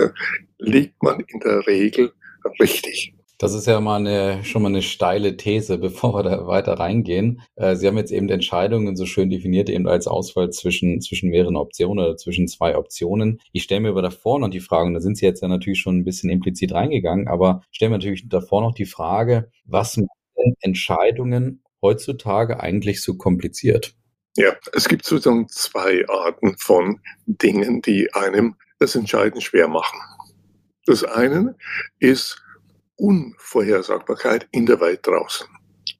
liegt 0.58 1.01
man 1.04 1.20
in 1.27 1.39
der 1.42 1.65
Regel 1.68 2.12
richtig. 2.60 3.13
Das 3.38 3.54
ist 3.54 3.68
ja 3.68 3.82
mal 3.82 3.98
eine, 3.98 4.44
schon 4.46 4.62
mal 4.62 4.70
eine 4.70 4.82
steile 4.82 5.36
These, 5.36 5.77
bevor 5.80 6.13
wir 6.13 6.24
da 6.24 6.48
weiter 6.48 6.74
reingehen. 6.74 7.42
Äh, 7.56 7.75
Sie 7.75 7.88
haben 7.88 7.98
jetzt 7.98 8.12
eben 8.12 8.30
Entscheidungen 8.30 8.96
so 8.96 9.06
schön 9.06 9.30
definiert, 9.30 9.70
eben 9.70 9.88
als 9.88 10.08
Auswahl 10.08 10.50
zwischen, 10.51 11.01
zwischen 11.01 11.30
mehreren 11.30 11.56
Optionen 11.56 12.04
oder 12.04 12.18
zwischen 12.18 12.48
zwei 12.48 12.77
Optionen. 12.77 13.42
Ich 13.51 13.63
stelle 13.63 13.82
mir 13.82 13.89
aber 13.89 14.01
davor 14.01 14.39
noch 14.39 14.50
die 14.50 14.60
Frage, 14.62 14.88
und 14.88 14.94
da 14.94 15.01
sind 15.01 15.18
Sie 15.18 15.25
jetzt 15.25 15.42
ja 15.42 15.48
natürlich 15.48 15.80
schon 15.80 15.98
ein 15.98 16.06
bisschen 16.06 16.30
implizit 16.30 16.74
reingegangen, 16.74 17.27
aber 17.27 17.62
stelle 17.72 17.89
mir 17.89 17.98
natürlich 17.98 18.27
davor 18.30 18.62
noch 18.62 18.74
die 18.74 18.86
Frage, 18.86 19.50
was 19.65 19.98
machen 19.98 20.56
Entscheidungen 20.62 21.63
heutzutage 21.82 22.60
eigentlich 22.60 23.01
so 23.01 23.15
kompliziert? 23.15 23.96
Ja, 24.38 24.54
es 24.74 24.89
gibt 24.89 25.06
sozusagen 25.06 25.48
zwei 25.48 26.06
Arten 26.10 26.58
von 26.58 27.00
Dingen, 27.25 27.82
die 27.82 28.13
einem 28.13 28.56
das 28.80 28.96
Entscheiden 28.96 29.39
schwer 29.39 29.68
machen. 29.68 29.98
Das 30.86 31.04
eine 31.04 31.56
ist 32.00 32.44
Unvorhersagbarkeit 32.97 34.47
in 34.51 34.65
der 34.65 34.79
Welt 34.79 35.05
draußen. 35.05 35.47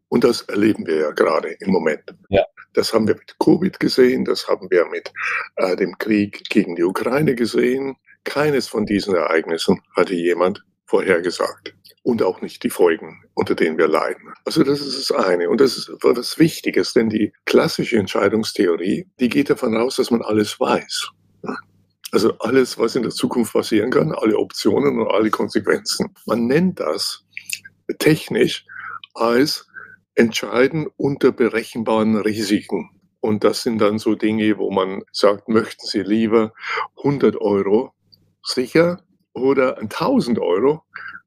Und 0.08 0.24
das 0.24 0.42
erleben 0.44 0.86
wir 0.88 0.98
ja 0.98 1.12
gerade 1.12 1.56
im 1.60 1.72
Moment. 1.72 2.04
Ja. 2.30 2.44
Das 2.74 2.94
haben 2.94 3.08
wir 3.08 3.16
mit 3.16 3.38
Covid 3.40 3.80
gesehen, 3.80 4.26
das 4.26 4.48
haben 4.48 4.70
wir 4.70 4.86
mit 4.86 5.12
äh, 5.56 5.76
dem 5.76 5.98
Krieg 5.98 6.44
gegen 6.50 6.76
die 6.76 6.84
Ukraine 6.84 7.36
gesehen. 7.36 7.96
Keines 8.24 8.68
von 8.68 8.86
diesen 8.86 9.16
Ereignissen 9.16 9.82
hatte 9.96 10.14
jemand 10.14 10.64
vorhergesagt. 10.86 11.74
Und 12.04 12.22
auch 12.22 12.42
nicht 12.42 12.64
die 12.64 12.70
Folgen, 12.70 13.24
unter 13.34 13.56
denen 13.56 13.80
wir 13.80 13.88
leiden. 13.88 14.32
Also 14.46 14.64
das 14.64 14.80
ist 14.80 15.10
das 15.10 15.26
eine. 15.26 15.50
Und 15.50 15.60
das 15.60 15.76
ist 15.76 15.92
was 16.02 16.38
Wichtiges, 16.38 16.94
denn 16.94 17.10
die 17.10 17.34
klassische 17.46 17.98
Entscheidungstheorie, 17.98 19.08
die 19.20 19.30
geht 19.30 19.50
davon 19.50 19.76
aus, 19.76 19.96
dass 19.96 20.12
man 20.12 20.22
alles 20.22 20.60
weiß. 20.60 21.10
Also 22.16 22.32
alles, 22.40 22.78
was 22.78 22.96
in 22.96 23.02
der 23.02 23.12
Zukunft 23.12 23.52
passieren 23.52 23.92
kann, 23.92 24.14
alle 24.14 24.38
Optionen 24.38 25.02
und 25.02 25.12
alle 25.12 25.30
Konsequenzen. 25.30 26.16
Man 26.26 26.48
nennt 26.48 26.80
das 26.80 27.26
technisch 28.00 28.66
als 29.16 29.68
Entscheiden 30.14 30.88
unter 30.96 31.34
berechenbaren 31.34 32.16
Risiken. 32.16 32.90
Und 33.20 33.44
das 33.44 33.64
sind 33.64 33.80
dann 33.80 34.00
so 34.00 34.16
Dinge, 34.16 34.58
wo 34.58 34.72
man 34.72 35.02
sagt, 35.12 35.50
möchten 35.50 35.86
Sie 35.86 36.04
lieber 36.04 36.54
100 37.00 37.36
Euro 37.36 37.94
sicher 38.44 39.04
oder 39.34 39.78
1000 39.80 40.40
Euro 40.40 40.84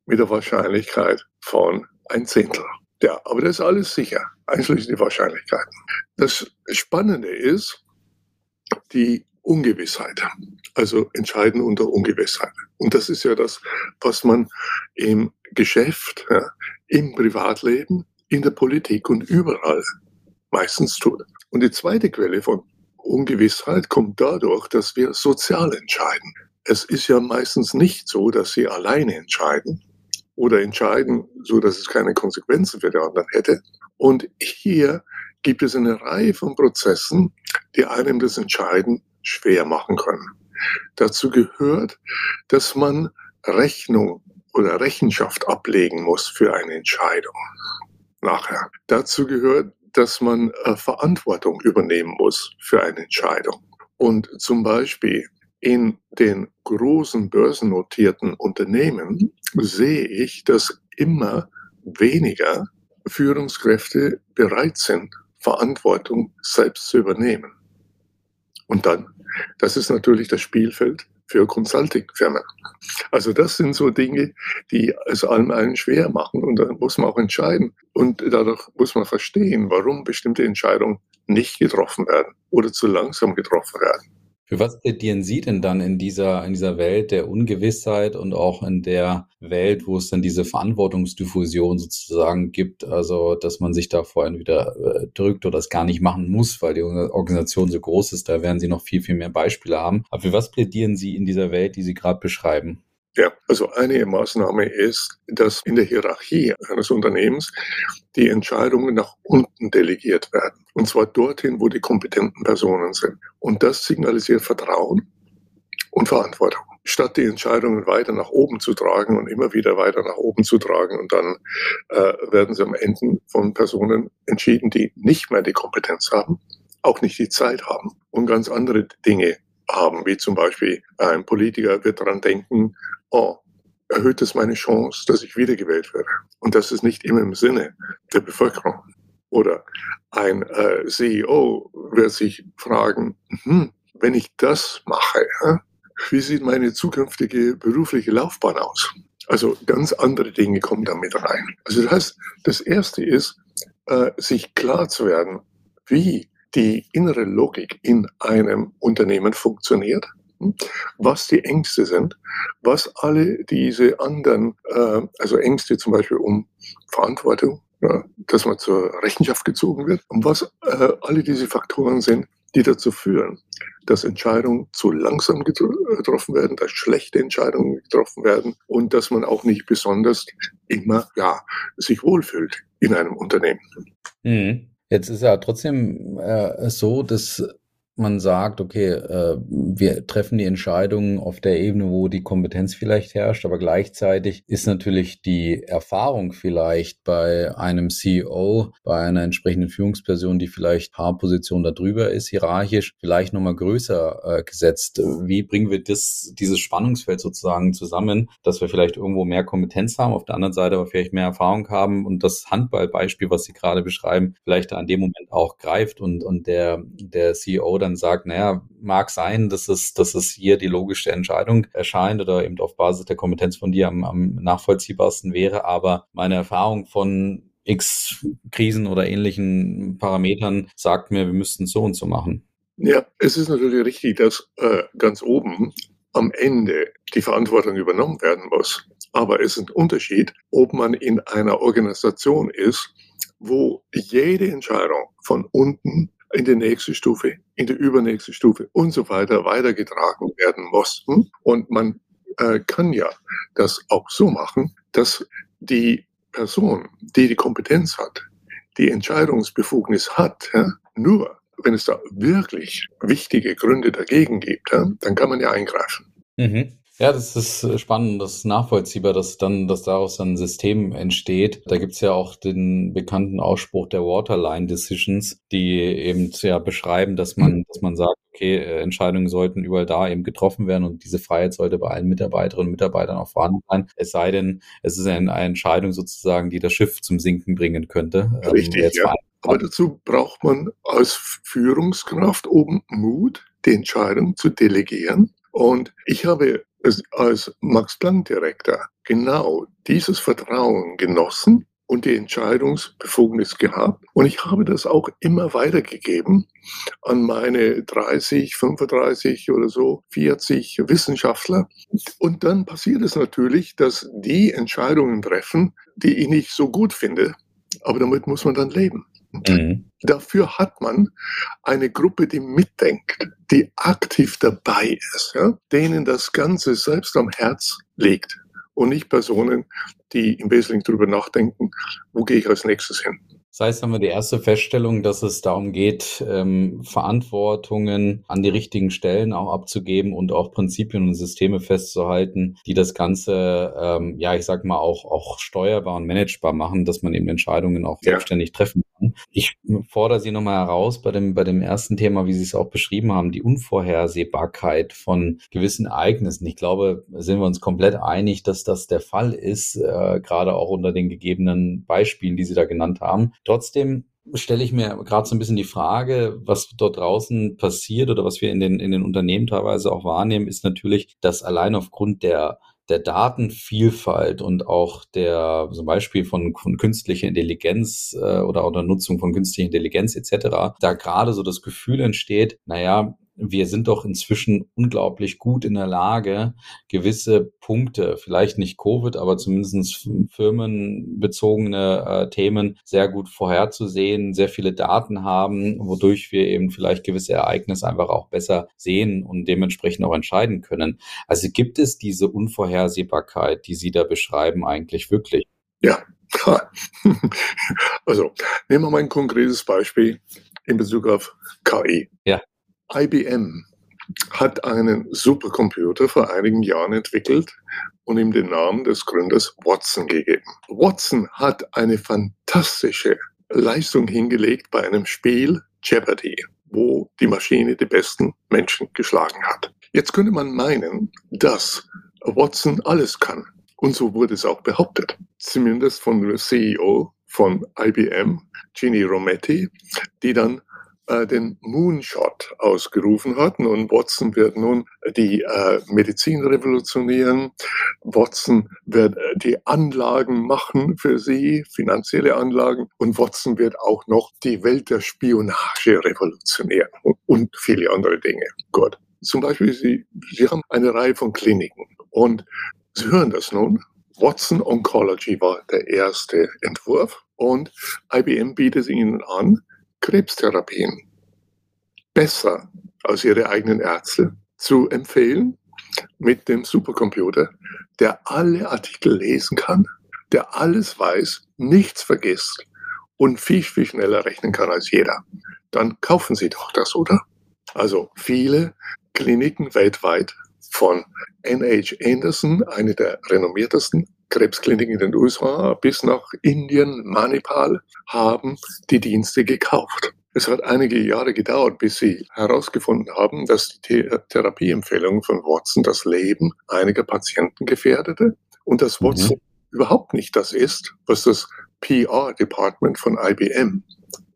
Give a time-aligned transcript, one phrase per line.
[0.07, 2.64] mit der Wahrscheinlichkeit von ein Zehntel.
[3.02, 5.71] Ja, aber das ist alles sicher, einschließlich die Wahrscheinlichkeiten.
[6.16, 7.85] Das Spannende ist,
[8.95, 10.23] die Ungewissheit.
[10.75, 12.52] Also entscheiden unter Ungewissheit.
[12.76, 13.61] Und das ist ja das,
[14.00, 14.49] was man
[14.95, 16.50] im Geschäft, ja,
[16.88, 19.83] im Privatleben, in der Politik und überall
[20.50, 21.23] meistens tut.
[21.50, 22.62] Und die zweite Quelle von
[22.99, 26.35] Ungewissheit kommt dadurch, dass wir sozial entscheiden.
[26.64, 29.83] Es ist ja meistens nicht so, dass sie alleine entscheiden
[30.37, 33.62] oder entscheiden, so dass es keine Konsequenzen für die anderen hätte.
[33.97, 35.02] Und hier
[35.43, 37.33] gibt es eine Reihe von Prozessen,
[37.76, 40.26] die einem das Entscheiden schwer machen können.
[40.96, 41.98] Dazu gehört,
[42.48, 43.10] dass man
[43.46, 44.22] Rechnung
[44.54, 47.34] oder Rechenschaft ablegen muss für eine Entscheidung
[48.20, 48.70] nachher.
[48.87, 53.62] Dazu gehört, dass man äh, Verantwortung übernehmen muss für eine Entscheidung.
[53.96, 55.26] Und zum Beispiel
[55.60, 61.48] in den großen börsennotierten Unternehmen sehe ich, dass immer
[61.82, 62.66] weniger
[63.06, 67.52] Führungskräfte bereit sind, Verantwortung selbst zu übernehmen.
[68.68, 69.08] Und dann,
[69.58, 72.42] das ist natürlich das Spielfeld für Consulting-Firmen.
[73.10, 74.32] Also das sind so Dinge,
[74.70, 77.75] die es allem einen schwer machen und da muss man auch entscheiden.
[77.92, 83.80] Und dadurch muss man verstehen, warum bestimmte Entscheidungen nicht getroffen werden oder zu langsam getroffen
[83.80, 84.17] werden.
[84.49, 88.62] Für was plädieren Sie denn dann in dieser, in dieser Welt der Ungewissheit und auch
[88.62, 94.05] in der Welt, wo es dann diese Verantwortungsdiffusion sozusagen gibt, also dass man sich da
[94.05, 98.14] vorhin wieder äh, drückt oder es gar nicht machen muss, weil die Organisation so groß
[98.14, 100.05] ist, da werden Sie noch viel, viel mehr Beispiele haben.
[100.09, 102.83] Aber für was plädieren Sie in dieser Welt, die Sie gerade beschreiben?
[103.18, 107.50] Ja, also eine Maßnahme ist, dass in der Hierarchie eines Unternehmens
[108.14, 110.64] die Entscheidungen nach unten delegiert werden.
[110.75, 113.18] Und zwar dorthin, wo die kompetenten Personen sind.
[113.40, 115.10] Und das signalisiert Vertrauen
[115.90, 116.62] und Verantwortung.
[116.84, 120.58] Statt die Entscheidungen weiter nach oben zu tragen und immer wieder weiter nach oben zu
[120.58, 121.38] tragen und dann
[121.88, 126.38] äh, werden sie am Ende von Personen entschieden, die nicht mehr die Kompetenz haben,
[126.82, 129.38] auch nicht die Zeit haben und ganz andere Dinge
[129.70, 132.75] haben, wie zum Beispiel ein Politiker wird daran denken,
[133.11, 133.37] oh,
[133.88, 136.09] erhöht es meine Chance, dass ich wiedergewählt werde.
[136.41, 137.75] Und das ist nicht immer im Sinne
[138.12, 138.83] der Bevölkerung.
[139.31, 139.65] Oder
[140.11, 145.27] ein äh, CEO wird sich fragen, hm, wenn ich das mache,
[146.11, 148.95] wie sieht meine zukünftige berufliche Laufbahn aus?
[149.27, 151.45] Also ganz andere Dinge kommen damit rein.
[151.65, 153.37] Also das heißt, das Erste ist,
[153.87, 155.41] äh, sich klar zu werden,
[155.87, 160.07] wie die innere Logik in einem Unternehmen funktioniert,
[160.99, 162.18] was die Ängste sind,
[162.62, 166.47] was alle diese anderen, äh, also Ängste zum Beispiel um
[166.92, 172.26] Verantwortung, ja, dass man zur Rechenschaft gezogen wird, und was äh, alle diese Faktoren sind,
[172.54, 173.38] die dazu führen,
[173.87, 179.45] dass Entscheidungen zu langsam getroffen werden, dass schlechte Entscheidungen getroffen werden und dass man auch
[179.45, 180.26] nicht besonders
[180.66, 181.40] immer ja,
[181.76, 183.61] sich wohlfühlt in einem Unternehmen.
[184.23, 184.71] Mhm.
[184.90, 187.42] Jetzt ist ja trotzdem äh, so, dass
[187.99, 193.14] man sagt, okay, äh, wir treffen die Entscheidungen auf der Ebene, wo die Kompetenz vielleicht
[193.14, 200.38] herrscht, aber gleichzeitig ist natürlich die Erfahrung vielleicht bei einem CEO, bei einer entsprechenden Führungsperson,
[200.38, 204.99] die vielleicht paar Positionen darüber ist, hierarchisch, vielleicht nochmal größer äh, gesetzt.
[204.99, 210.12] Wie bringen wir das, dieses Spannungsfeld sozusagen zusammen, dass wir vielleicht irgendwo mehr Kompetenz haben,
[210.12, 213.83] auf der anderen Seite aber vielleicht mehr Erfahrung haben und das Handballbeispiel, was Sie gerade
[213.83, 218.27] beschreiben, vielleicht an dem Moment auch greift und, und der, der CEO dann dann sagt,
[218.27, 222.77] naja, mag sein, dass es, dass es hier die logische Entscheidung erscheint oder eben auf
[222.77, 228.87] Basis der Kompetenz von dir am, am nachvollziehbarsten wäre, aber meine Erfahrung von X Krisen
[228.87, 232.46] oder ähnlichen Parametern sagt mir, wir müssten so und so machen.
[232.77, 235.72] Ja, es ist natürlich richtig, dass äh, ganz oben
[236.12, 238.87] am Ende die Verantwortung übernommen werden muss.
[239.12, 242.94] Aber es ist ein Unterschied, ob man in einer Organisation ist,
[243.38, 249.09] wo jede Entscheidung von unten in die nächste Stufe, in die übernächste Stufe und so
[249.09, 251.05] weiter weitergetragen werden muss.
[251.42, 252.01] Und man
[252.38, 253.11] äh, kann ja
[253.55, 255.27] das auch so machen, dass
[255.59, 258.23] die Person, die die Kompetenz hat,
[258.79, 265.16] die Entscheidungsbefugnis hat, ja, nur wenn es da wirklich wichtige Gründe dagegen gibt, ja, dann
[265.16, 266.07] kann man ja eingreifen.
[266.37, 266.79] Mhm.
[266.98, 270.90] Ja, das ist äh, spannend, das ist nachvollziehbar, dass dann, dass daraus dann ein System
[270.90, 271.62] entsteht.
[271.66, 277.37] Da gibt's ja auch den bekannten Ausspruch der Waterline Decisions, die eben ja beschreiben, dass
[277.37, 277.64] man, mhm.
[277.68, 281.54] dass man sagt, okay, äh, Entscheidungen sollten überall da eben getroffen werden und diese Freiheit
[281.54, 283.87] sollte bei allen Mitarbeiterinnen und Mitarbeitern auch vorhanden sein.
[283.94, 287.87] Es sei denn, es ist eine, eine Entscheidung sozusagen, die das Schiff zum Sinken bringen
[287.87, 288.32] könnte.
[288.42, 289.14] Ähm, Richtig, ähm, ja.
[289.42, 291.12] Aber dazu braucht man als
[291.44, 295.32] Führungskraft oben Mut, die Entscheidung zu delegieren.
[295.52, 296.64] Und ich habe
[297.12, 304.05] als Max-Planck-Direktor genau dieses Vertrauen genossen und die Entscheidungsbefugnis gehabt.
[304.12, 306.47] Und ich habe das auch immer weitergegeben
[307.03, 311.69] an meine 30, 35 oder so, 40 Wissenschaftler.
[312.19, 317.35] Und dann passiert es natürlich, dass die Entscheidungen treffen, die ich nicht so gut finde.
[317.83, 319.07] Aber damit muss man dann leben.
[319.33, 319.91] Mhm.
[320.03, 321.09] Dafür hat man
[321.62, 323.19] eine Gruppe, die mitdenkt,
[323.51, 328.38] die aktiv dabei ist, ja, denen das Ganze selbst am Herz liegt
[328.75, 329.67] und nicht Personen,
[330.12, 331.71] die im Wesentlichen darüber nachdenken,
[332.12, 333.19] wo gehe ich als nächstes hin.
[333.51, 338.51] Das heißt, haben wir die erste Feststellung, dass es darum geht, ähm, Verantwortungen an die
[338.51, 344.37] richtigen Stellen auch abzugeben und auch Prinzipien und Systeme festzuhalten, die das Ganze, ähm, ja,
[344.37, 348.12] ich sag mal, auch, auch steuerbar und managebar machen, dass man eben Entscheidungen auch ja.
[348.12, 349.14] selbstständig treffen kann.
[349.30, 349.58] Ich
[349.88, 353.12] fordere Sie nochmal heraus bei dem, bei dem ersten Thema, wie Sie es auch beschrieben
[353.12, 356.46] haben, die Unvorhersehbarkeit von gewissen Ereignissen.
[356.46, 360.70] Ich glaube, sind wir uns komplett einig, dass das der Fall ist, äh, gerade auch
[360.70, 363.32] unter den gegebenen Beispielen, die Sie da genannt haben.
[363.44, 368.24] Trotzdem stelle ich mir gerade so ein bisschen die Frage, was dort draußen passiert oder
[368.24, 372.22] was wir in den, in den Unternehmen teilweise auch wahrnehmen, ist natürlich, dass allein aufgrund
[372.22, 372.58] der
[372.88, 379.18] der Datenvielfalt und auch der zum Beispiel von, von künstlicher Intelligenz äh, oder unter Nutzung
[379.18, 384.70] von künstlicher Intelligenz etc., da gerade so das Gefühl entsteht, naja, wir sind doch inzwischen
[384.74, 386.55] unglaublich gut in der Lage,
[386.88, 394.72] gewisse Punkte, vielleicht nicht Covid, aber zumindest firmenbezogene äh, Themen sehr gut vorherzusehen, sehr viele
[394.72, 400.14] Daten haben, wodurch wir eben vielleicht gewisse Ereignisse einfach auch besser sehen und dementsprechend auch
[400.14, 400.98] entscheiden können.
[401.27, 405.44] Also gibt es diese Unvorhersehbarkeit, die Sie da beschreiben, eigentlich wirklich?
[405.81, 406.03] Ja.
[408.05, 408.33] Also
[408.68, 410.20] nehmen wir mal ein konkretes Beispiel
[410.64, 412.09] in Bezug auf KI.
[412.24, 412.40] Ja.
[412.94, 413.64] IBM
[414.31, 417.55] hat einen Supercomputer vor einigen Jahren entwickelt
[418.05, 420.44] und ihm den Namen des Gründers Watson gegeben.
[420.68, 423.18] Watson hat eine fantastische
[423.51, 429.72] Leistung hingelegt bei einem Spiel Jeopardy, wo die Maschine die besten Menschen geschlagen hat.
[429.92, 431.87] Jetzt könnte man meinen, dass
[432.22, 433.44] Watson alles kann.
[433.77, 435.16] Und so wurde es auch behauptet.
[435.38, 438.40] Zumindest von der CEO von IBM,
[438.74, 439.68] Ginny Rometty,
[440.22, 440.61] die dann
[441.27, 443.66] den Moonshot ausgerufen hatten.
[443.66, 444.85] Und Watson wird nun
[445.16, 447.53] die äh, Medizin revolutionieren.
[448.03, 452.88] Watson wird äh, die Anlagen machen für sie, finanzielle Anlagen.
[452.99, 458.47] Und Watson wird auch noch die Welt der Spionage revolutionieren und, und viele andere Dinge.
[458.73, 458.99] Gut.
[459.21, 461.87] Zum Beispiel, sie, sie haben eine Reihe von Kliniken.
[462.11, 462.44] Und
[462.99, 463.85] Sie hören das nun.
[464.18, 467.73] Watson Oncology war der erste Entwurf und
[468.12, 469.61] IBM bietet ihnen an,
[470.00, 471.08] Krebstherapien
[472.14, 472.70] besser
[473.04, 475.56] als ihre eigenen Ärzte zu empfehlen
[476.18, 477.50] mit dem Supercomputer,
[478.00, 479.87] der alle Artikel lesen kann,
[480.32, 482.64] der alles weiß, nichts vergisst
[483.16, 485.24] und viel, viel schneller rechnen kann als jeder.
[485.70, 487.22] Dann kaufen Sie doch das, oder?
[487.74, 488.74] Also viele
[489.14, 490.34] Kliniken weltweit
[490.70, 491.04] von
[491.42, 498.59] NH Anderson, eine der renommiertesten Krebskliniken in den USA, bis nach Indien, Manipal, haben
[498.91, 500.12] die Dienste gekauft.
[500.35, 506.05] Es hat einige Jahre gedauert, bis sie herausgefunden haben, dass die Therapieempfehlung von Watson das
[506.05, 509.01] Leben einiger Patienten gefährdete und dass.
[509.01, 509.77] Watson mhm.
[509.77, 511.49] überhaupt nicht das ist, was das
[511.81, 513.83] PR-Department von IBM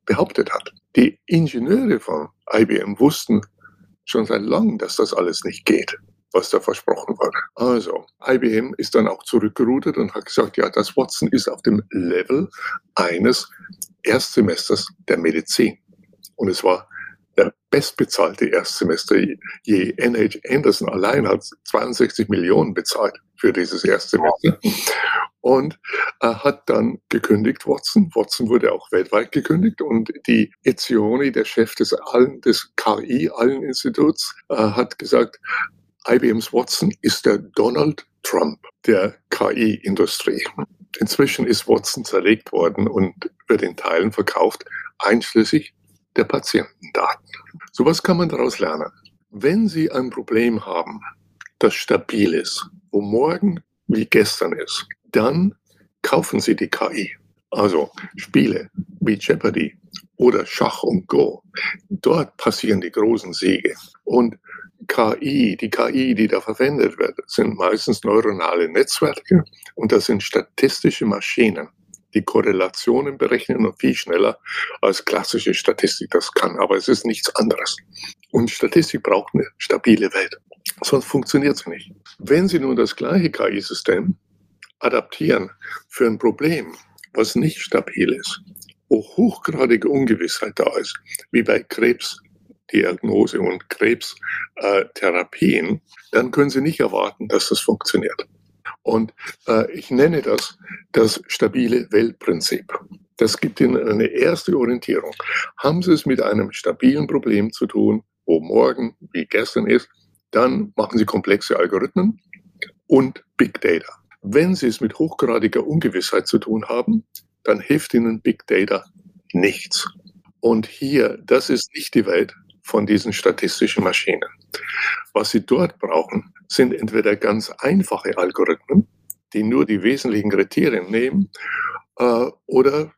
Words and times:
behauptet 0.07 0.53
hat. 0.53 0.73
Die 0.97 1.19
Ingenieure 1.27 2.01
von 2.01 2.29
IBM 2.53 2.99
wussten 2.99 3.43
schon 4.05 4.27
seit 4.27 4.43
langem, 4.43 4.79
dass 4.79 4.97
das 4.97 5.15
alles 5.15 5.45
nicht 5.45 5.65
geht 5.65 5.99
was 6.33 6.51
da 6.51 6.61
versprochen 6.61 7.17
wurde. 7.19 7.39
Also, 7.55 8.07
IBM 8.27 8.75
ist 8.79 8.95
dann 8.95 9.09
auch 9.09 9.23
zurückgerudert 9.25 9.97
und 9.97 10.15
hat 10.15 10.27
gesagt, 10.27 10.57
ja, 10.57 10.69
das 10.71 10.97
Watson 10.97 11.29
ist 11.29 11.49
auf 11.49 11.63
dem 11.63 11.83
Level 11.91 12.49
eines 12.95 13.51
Erstsemesters 14.03 14.89
der 15.09 15.19
Medizin. 15.19 15.79
Und 16.37 16.49
es 16.49 16.65
war 16.65 16.89
der 17.37 17.55
bestbezahlte 17.71 18.47
Erstsemester 18.47 19.17
je. 19.63 19.95
NH 19.97 20.41
Anderson 20.49 20.89
allein 20.89 21.27
hat 21.27 21.45
62 21.65 22.29
Millionen 22.29 22.75
bezahlt 22.75 23.19
für 23.37 23.53
dieses 23.53 23.85
Erstsemester 23.85 24.59
und 25.43 25.79
er 26.21 26.45
hat 26.45 26.69
dann 26.69 27.01
gekündigt, 27.09 27.67
Watson. 27.67 28.11
Watson 28.15 28.49
wurde 28.49 28.73
auch 28.73 28.91
weltweit 28.93 29.33
gekündigt 29.33 29.83
und 29.83 30.13
die 30.29 30.53
Ezioni, 30.63 31.33
der 31.33 31.45
Chef 31.45 31.75
des, 31.75 31.95
des 32.45 32.73
KI, 32.77 33.29
allen 33.35 33.63
Instituts, 33.65 34.35
äh, 34.49 34.55
hat 34.57 34.99
gesagt, 34.99 35.41
IBMs 36.09 36.53
Watson 36.53 36.93
ist 37.01 37.27
der 37.27 37.39
Donald 37.39 38.07
Trump 38.23 38.59
der 38.87 39.15
KI-Industrie. 39.31 40.45
Inzwischen 40.99 41.47
ist 41.47 41.69
Watson 41.69 42.05
zerlegt 42.05 42.53
worden 42.53 42.89
und 42.89 43.31
wird 43.49 43.63
in 43.63 43.77
Teilen 43.77 44.13
verkauft, 44.13 44.65
einschließlich 44.99 45.75
der 46.17 46.25
Patientendaten. 46.25 47.27
So 47.73 47.87
was 47.87 48.03
kann 48.03 48.17
man 48.17 48.29
daraus 48.29 48.59
lernen. 48.59 48.91
Wenn 49.31 49.69
Sie 49.69 49.91
ein 49.91 50.11
Problem 50.11 50.67
haben, 50.67 51.01
das 51.59 51.75
stabil 51.75 52.35
ist, 52.35 52.69
wo 52.91 53.01
morgen 53.01 53.63
wie 53.87 54.05
gestern 54.05 54.53
ist, 54.53 54.87
dann 55.11 55.55
kaufen 56.03 56.41
Sie 56.41 56.57
die 56.57 56.69
KI. 56.69 57.17
Also 57.51 57.91
Spiele 58.17 58.71
wie 59.01 59.15
Jeopardy 59.15 59.79
oder 60.17 60.45
Schach 60.47 60.83
und 60.83 61.07
Go. 61.07 61.43
Dort 61.89 62.37
passieren 62.37 62.81
die 62.81 62.91
großen 62.91 63.33
Siege. 63.33 63.75
Und 64.05 64.37
KI, 64.87 65.57
die 65.57 65.71
KI, 65.71 66.15
die 66.15 66.29
da 66.29 66.41
verwendet 66.41 66.99
wird, 66.99 67.19
sind 67.27 67.57
meistens 67.57 68.03
neuronale 68.05 68.69
Netzwerke 68.69 69.45
und 69.75 69.93
das 69.93 70.07
sind 70.07 70.23
statistische 70.23 71.07
Maschinen, 71.07 71.69
die 72.15 72.23
Korrelationen 72.23 73.19
berechnen 73.19 73.65
und 73.67 73.79
viel 73.79 73.95
schneller 73.95 74.39
als 74.81 75.05
klassische 75.05 75.55
Statistik 75.55 76.11
das 76.11 76.33
kann. 76.33 76.59
Aber 76.59 76.77
es 76.77 76.89
ist 76.89 77.07
nichts 77.07 77.35
anderes. 77.37 77.77
Und 78.31 78.51
Statistik 78.51 79.03
braucht 79.03 79.35
eine 79.35 79.47
stabile 79.59 80.13
Welt. 80.13 80.37
Sonst 80.83 81.07
funktioniert 81.07 81.57
sie 81.57 81.71
nicht. 81.71 81.93
Wenn 82.19 82.49
Sie 82.49 82.59
nun 82.59 82.77
das 82.77 82.97
gleiche 82.97 83.31
KI-System 83.31 84.17
adaptieren 84.81 85.51
für 85.89 86.07
ein 86.07 86.19
Problem, 86.19 86.75
was 87.15 87.35
nicht 87.35 87.61
stabil 87.61 88.13
ist, 88.13 88.41
wo 88.89 89.03
hochgradige 89.03 89.89
Ungewissheit 89.89 90.59
da 90.59 90.77
ist, 90.77 90.99
wie 91.31 91.43
bei 91.43 91.61
Krebs, 91.61 92.21
Diagnose 92.73 93.41
und 93.41 93.69
Krebstherapien, 93.69 95.81
dann 96.11 96.31
können 96.31 96.51
Sie 96.51 96.61
nicht 96.61 96.81
erwarten, 96.81 97.29
dass 97.29 97.49
das 97.49 97.61
funktioniert. 97.61 98.27
Und 98.83 99.15
äh, 99.47 99.71
ich 99.73 99.91
nenne 99.91 100.23
das 100.23 100.59
das 100.93 101.23
stabile 101.27 101.91
Weltprinzip. 101.91 102.73
Das 103.17 103.39
gibt 103.39 103.61
Ihnen 103.61 103.89
eine 103.89 104.07
erste 104.07 104.57
Orientierung. 104.57 105.13
Haben 105.59 105.83
Sie 105.83 105.93
es 105.93 106.07
mit 106.07 106.21
einem 106.21 106.53
stabilen 106.53 107.07
Problem 107.07 107.53
zu 107.53 107.67
tun, 107.67 108.03
wo 108.27 108.41
morgen 108.41 108.97
wie 109.13 109.27
gestern 109.27 109.67
ist, 109.67 109.89
dann 110.31 110.73
machen 110.77 110.99
Sie 110.99 111.05
komplexe 111.05 111.59
Algorithmen 111.59 112.21
und 112.87 113.25
Big 113.37 113.61
Data. 113.61 113.93
Wenn 114.23 114.55
Sie 114.55 114.69
es 114.69 114.81
mit 114.81 114.99
hochgradiger 114.99 115.67
Ungewissheit 115.67 116.27
zu 116.27 116.39
tun 116.39 116.67
haben, 116.69 117.05
dann 117.45 117.61
hilft 117.61 117.95
Ihnen 117.95 118.21
Big 118.21 118.47
Data 118.47 118.85
nichts. 119.33 119.89
Und 120.41 120.67
hier, 120.67 121.19
das 121.25 121.51
ist 121.51 121.71
nicht 121.75 121.95
die 121.95 122.07
Welt 122.07 122.35
von 122.63 122.87
diesen 122.87 123.13
statistischen 123.13 123.85
Maschinen. 123.85 124.29
Was 125.13 125.31
sie 125.31 125.45
dort 125.45 125.79
brauchen, 125.79 126.33
sind 126.49 126.73
entweder 126.73 127.17
ganz 127.17 127.51
einfache 127.59 128.17
Algorithmen, 128.17 128.87
die 129.33 129.43
nur 129.43 129.67
die 129.67 129.83
wesentlichen 129.83 130.31
Kriterien 130.31 130.91
nehmen, 130.91 131.31
äh, 131.99 132.27
oder 132.47 132.93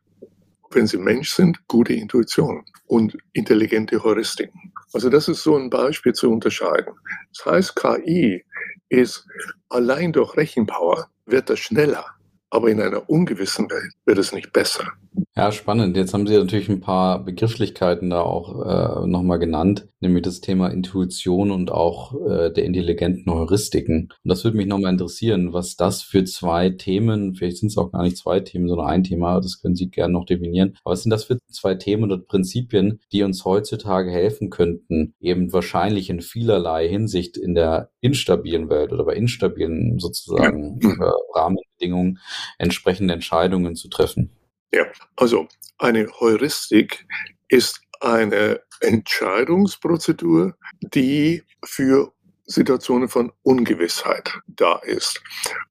wenn 0.71 0.87
sie 0.87 0.97
Mensch 0.97 1.31
sind, 1.31 1.67
gute 1.67 1.93
Intuition 1.93 2.65
und 2.85 3.17
intelligente 3.33 4.03
Heuristiken. 4.03 4.73
Also 4.93 5.09
das 5.09 5.27
ist 5.27 5.43
so 5.43 5.57
ein 5.57 5.69
Beispiel 5.69 6.13
zu 6.13 6.31
unterscheiden. 6.31 6.93
Das 7.33 7.45
heißt, 7.45 7.75
KI 7.75 8.43
ist 8.89 9.25
allein 9.69 10.11
durch 10.13 10.35
Rechenpower 10.37 11.09
wird 11.25 11.49
das 11.49 11.59
schneller, 11.59 12.05
aber 12.49 12.69
in 12.69 12.81
einer 12.81 13.09
ungewissen 13.09 13.69
Welt 13.69 13.93
wird 14.05 14.17
es 14.17 14.31
nicht 14.31 14.53
besser. 14.53 14.91
Ja, 15.37 15.51
spannend. 15.51 15.97
Jetzt 15.97 16.13
haben 16.13 16.25
Sie 16.27 16.33
natürlich 16.37 16.69
ein 16.69 16.79
paar 16.79 17.21
Begrifflichkeiten 17.21 18.09
da 18.09 18.21
auch 18.21 19.03
äh, 19.03 19.05
nochmal 19.05 19.37
genannt, 19.37 19.89
nämlich 19.99 20.23
das 20.23 20.39
Thema 20.39 20.69
Intuition 20.69 21.51
und 21.51 21.71
auch 21.71 22.13
äh, 22.25 22.53
der 22.53 22.63
intelligenten 22.63 23.29
Heuristiken. 23.29 24.13
Und 24.23 24.29
das 24.29 24.45
würde 24.45 24.55
mich 24.55 24.65
nochmal 24.65 24.93
interessieren, 24.93 25.51
was 25.51 25.75
das 25.75 26.03
für 26.03 26.23
zwei 26.23 26.69
Themen, 26.69 27.35
vielleicht 27.35 27.57
sind 27.57 27.67
es 27.67 27.77
auch 27.77 27.91
gar 27.91 28.03
nicht 28.03 28.15
zwei 28.15 28.39
Themen, 28.39 28.69
sondern 28.69 28.87
ein 28.87 29.03
Thema, 29.03 29.41
das 29.41 29.61
können 29.61 29.75
Sie 29.75 29.89
gerne 29.89 30.13
noch 30.13 30.25
definieren. 30.25 30.77
Aber 30.85 30.93
was 30.93 31.03
sind 31.03 31.09
das 31.09 31.25
für 31.25 31.37
zwei 31.51 31.75
Themen 31.75 32.05
oder 32.05 32.17
Prinzipien, 32.17 33.01
die 33.11 33.23
uns 33.23 33.43
heutzutage 33.43 34.11
helfen 34.11 34.49
könnten, 34.49 35.15
eben 35.19 35.51
wahrscheinlich 35.51 36.09
in 36.09 36.21
vielerlei 36.21 36.87
Hinsicht 36.87 37.35
in 37.35 37.55
der 37.55 37.89
instabilen 37.99 38.69
Welt 38.69 38.93
oder 38.93 39.03
bei 39.03 39.15
instabilen 39.15 39.99
sozusagen 39.99 40.79
äh, 40.81 41.37
Rahmenbedingungen 41.37 42.19
entsprechende 42.57 43.13
Entscheidungen 43.13 43.75
zu 43.75 43.89
treffen? 43.89 44.34
Ja, 44.73 44.85
also 45.15 45.47
eine 45.77 46.07
Heuristik 46.19 47.05
ist 47.47 47.81
eine 48.01 48.61
Entscheidungsprozedur, 48.81 50.55
die 50.81 51.43
für 51.63 52.13
Situationen 52.45 53.09
von 53.09 53.31
Ungewissheit 53.43 54.39
da 54.47 54.77
ist. 54.77 55.21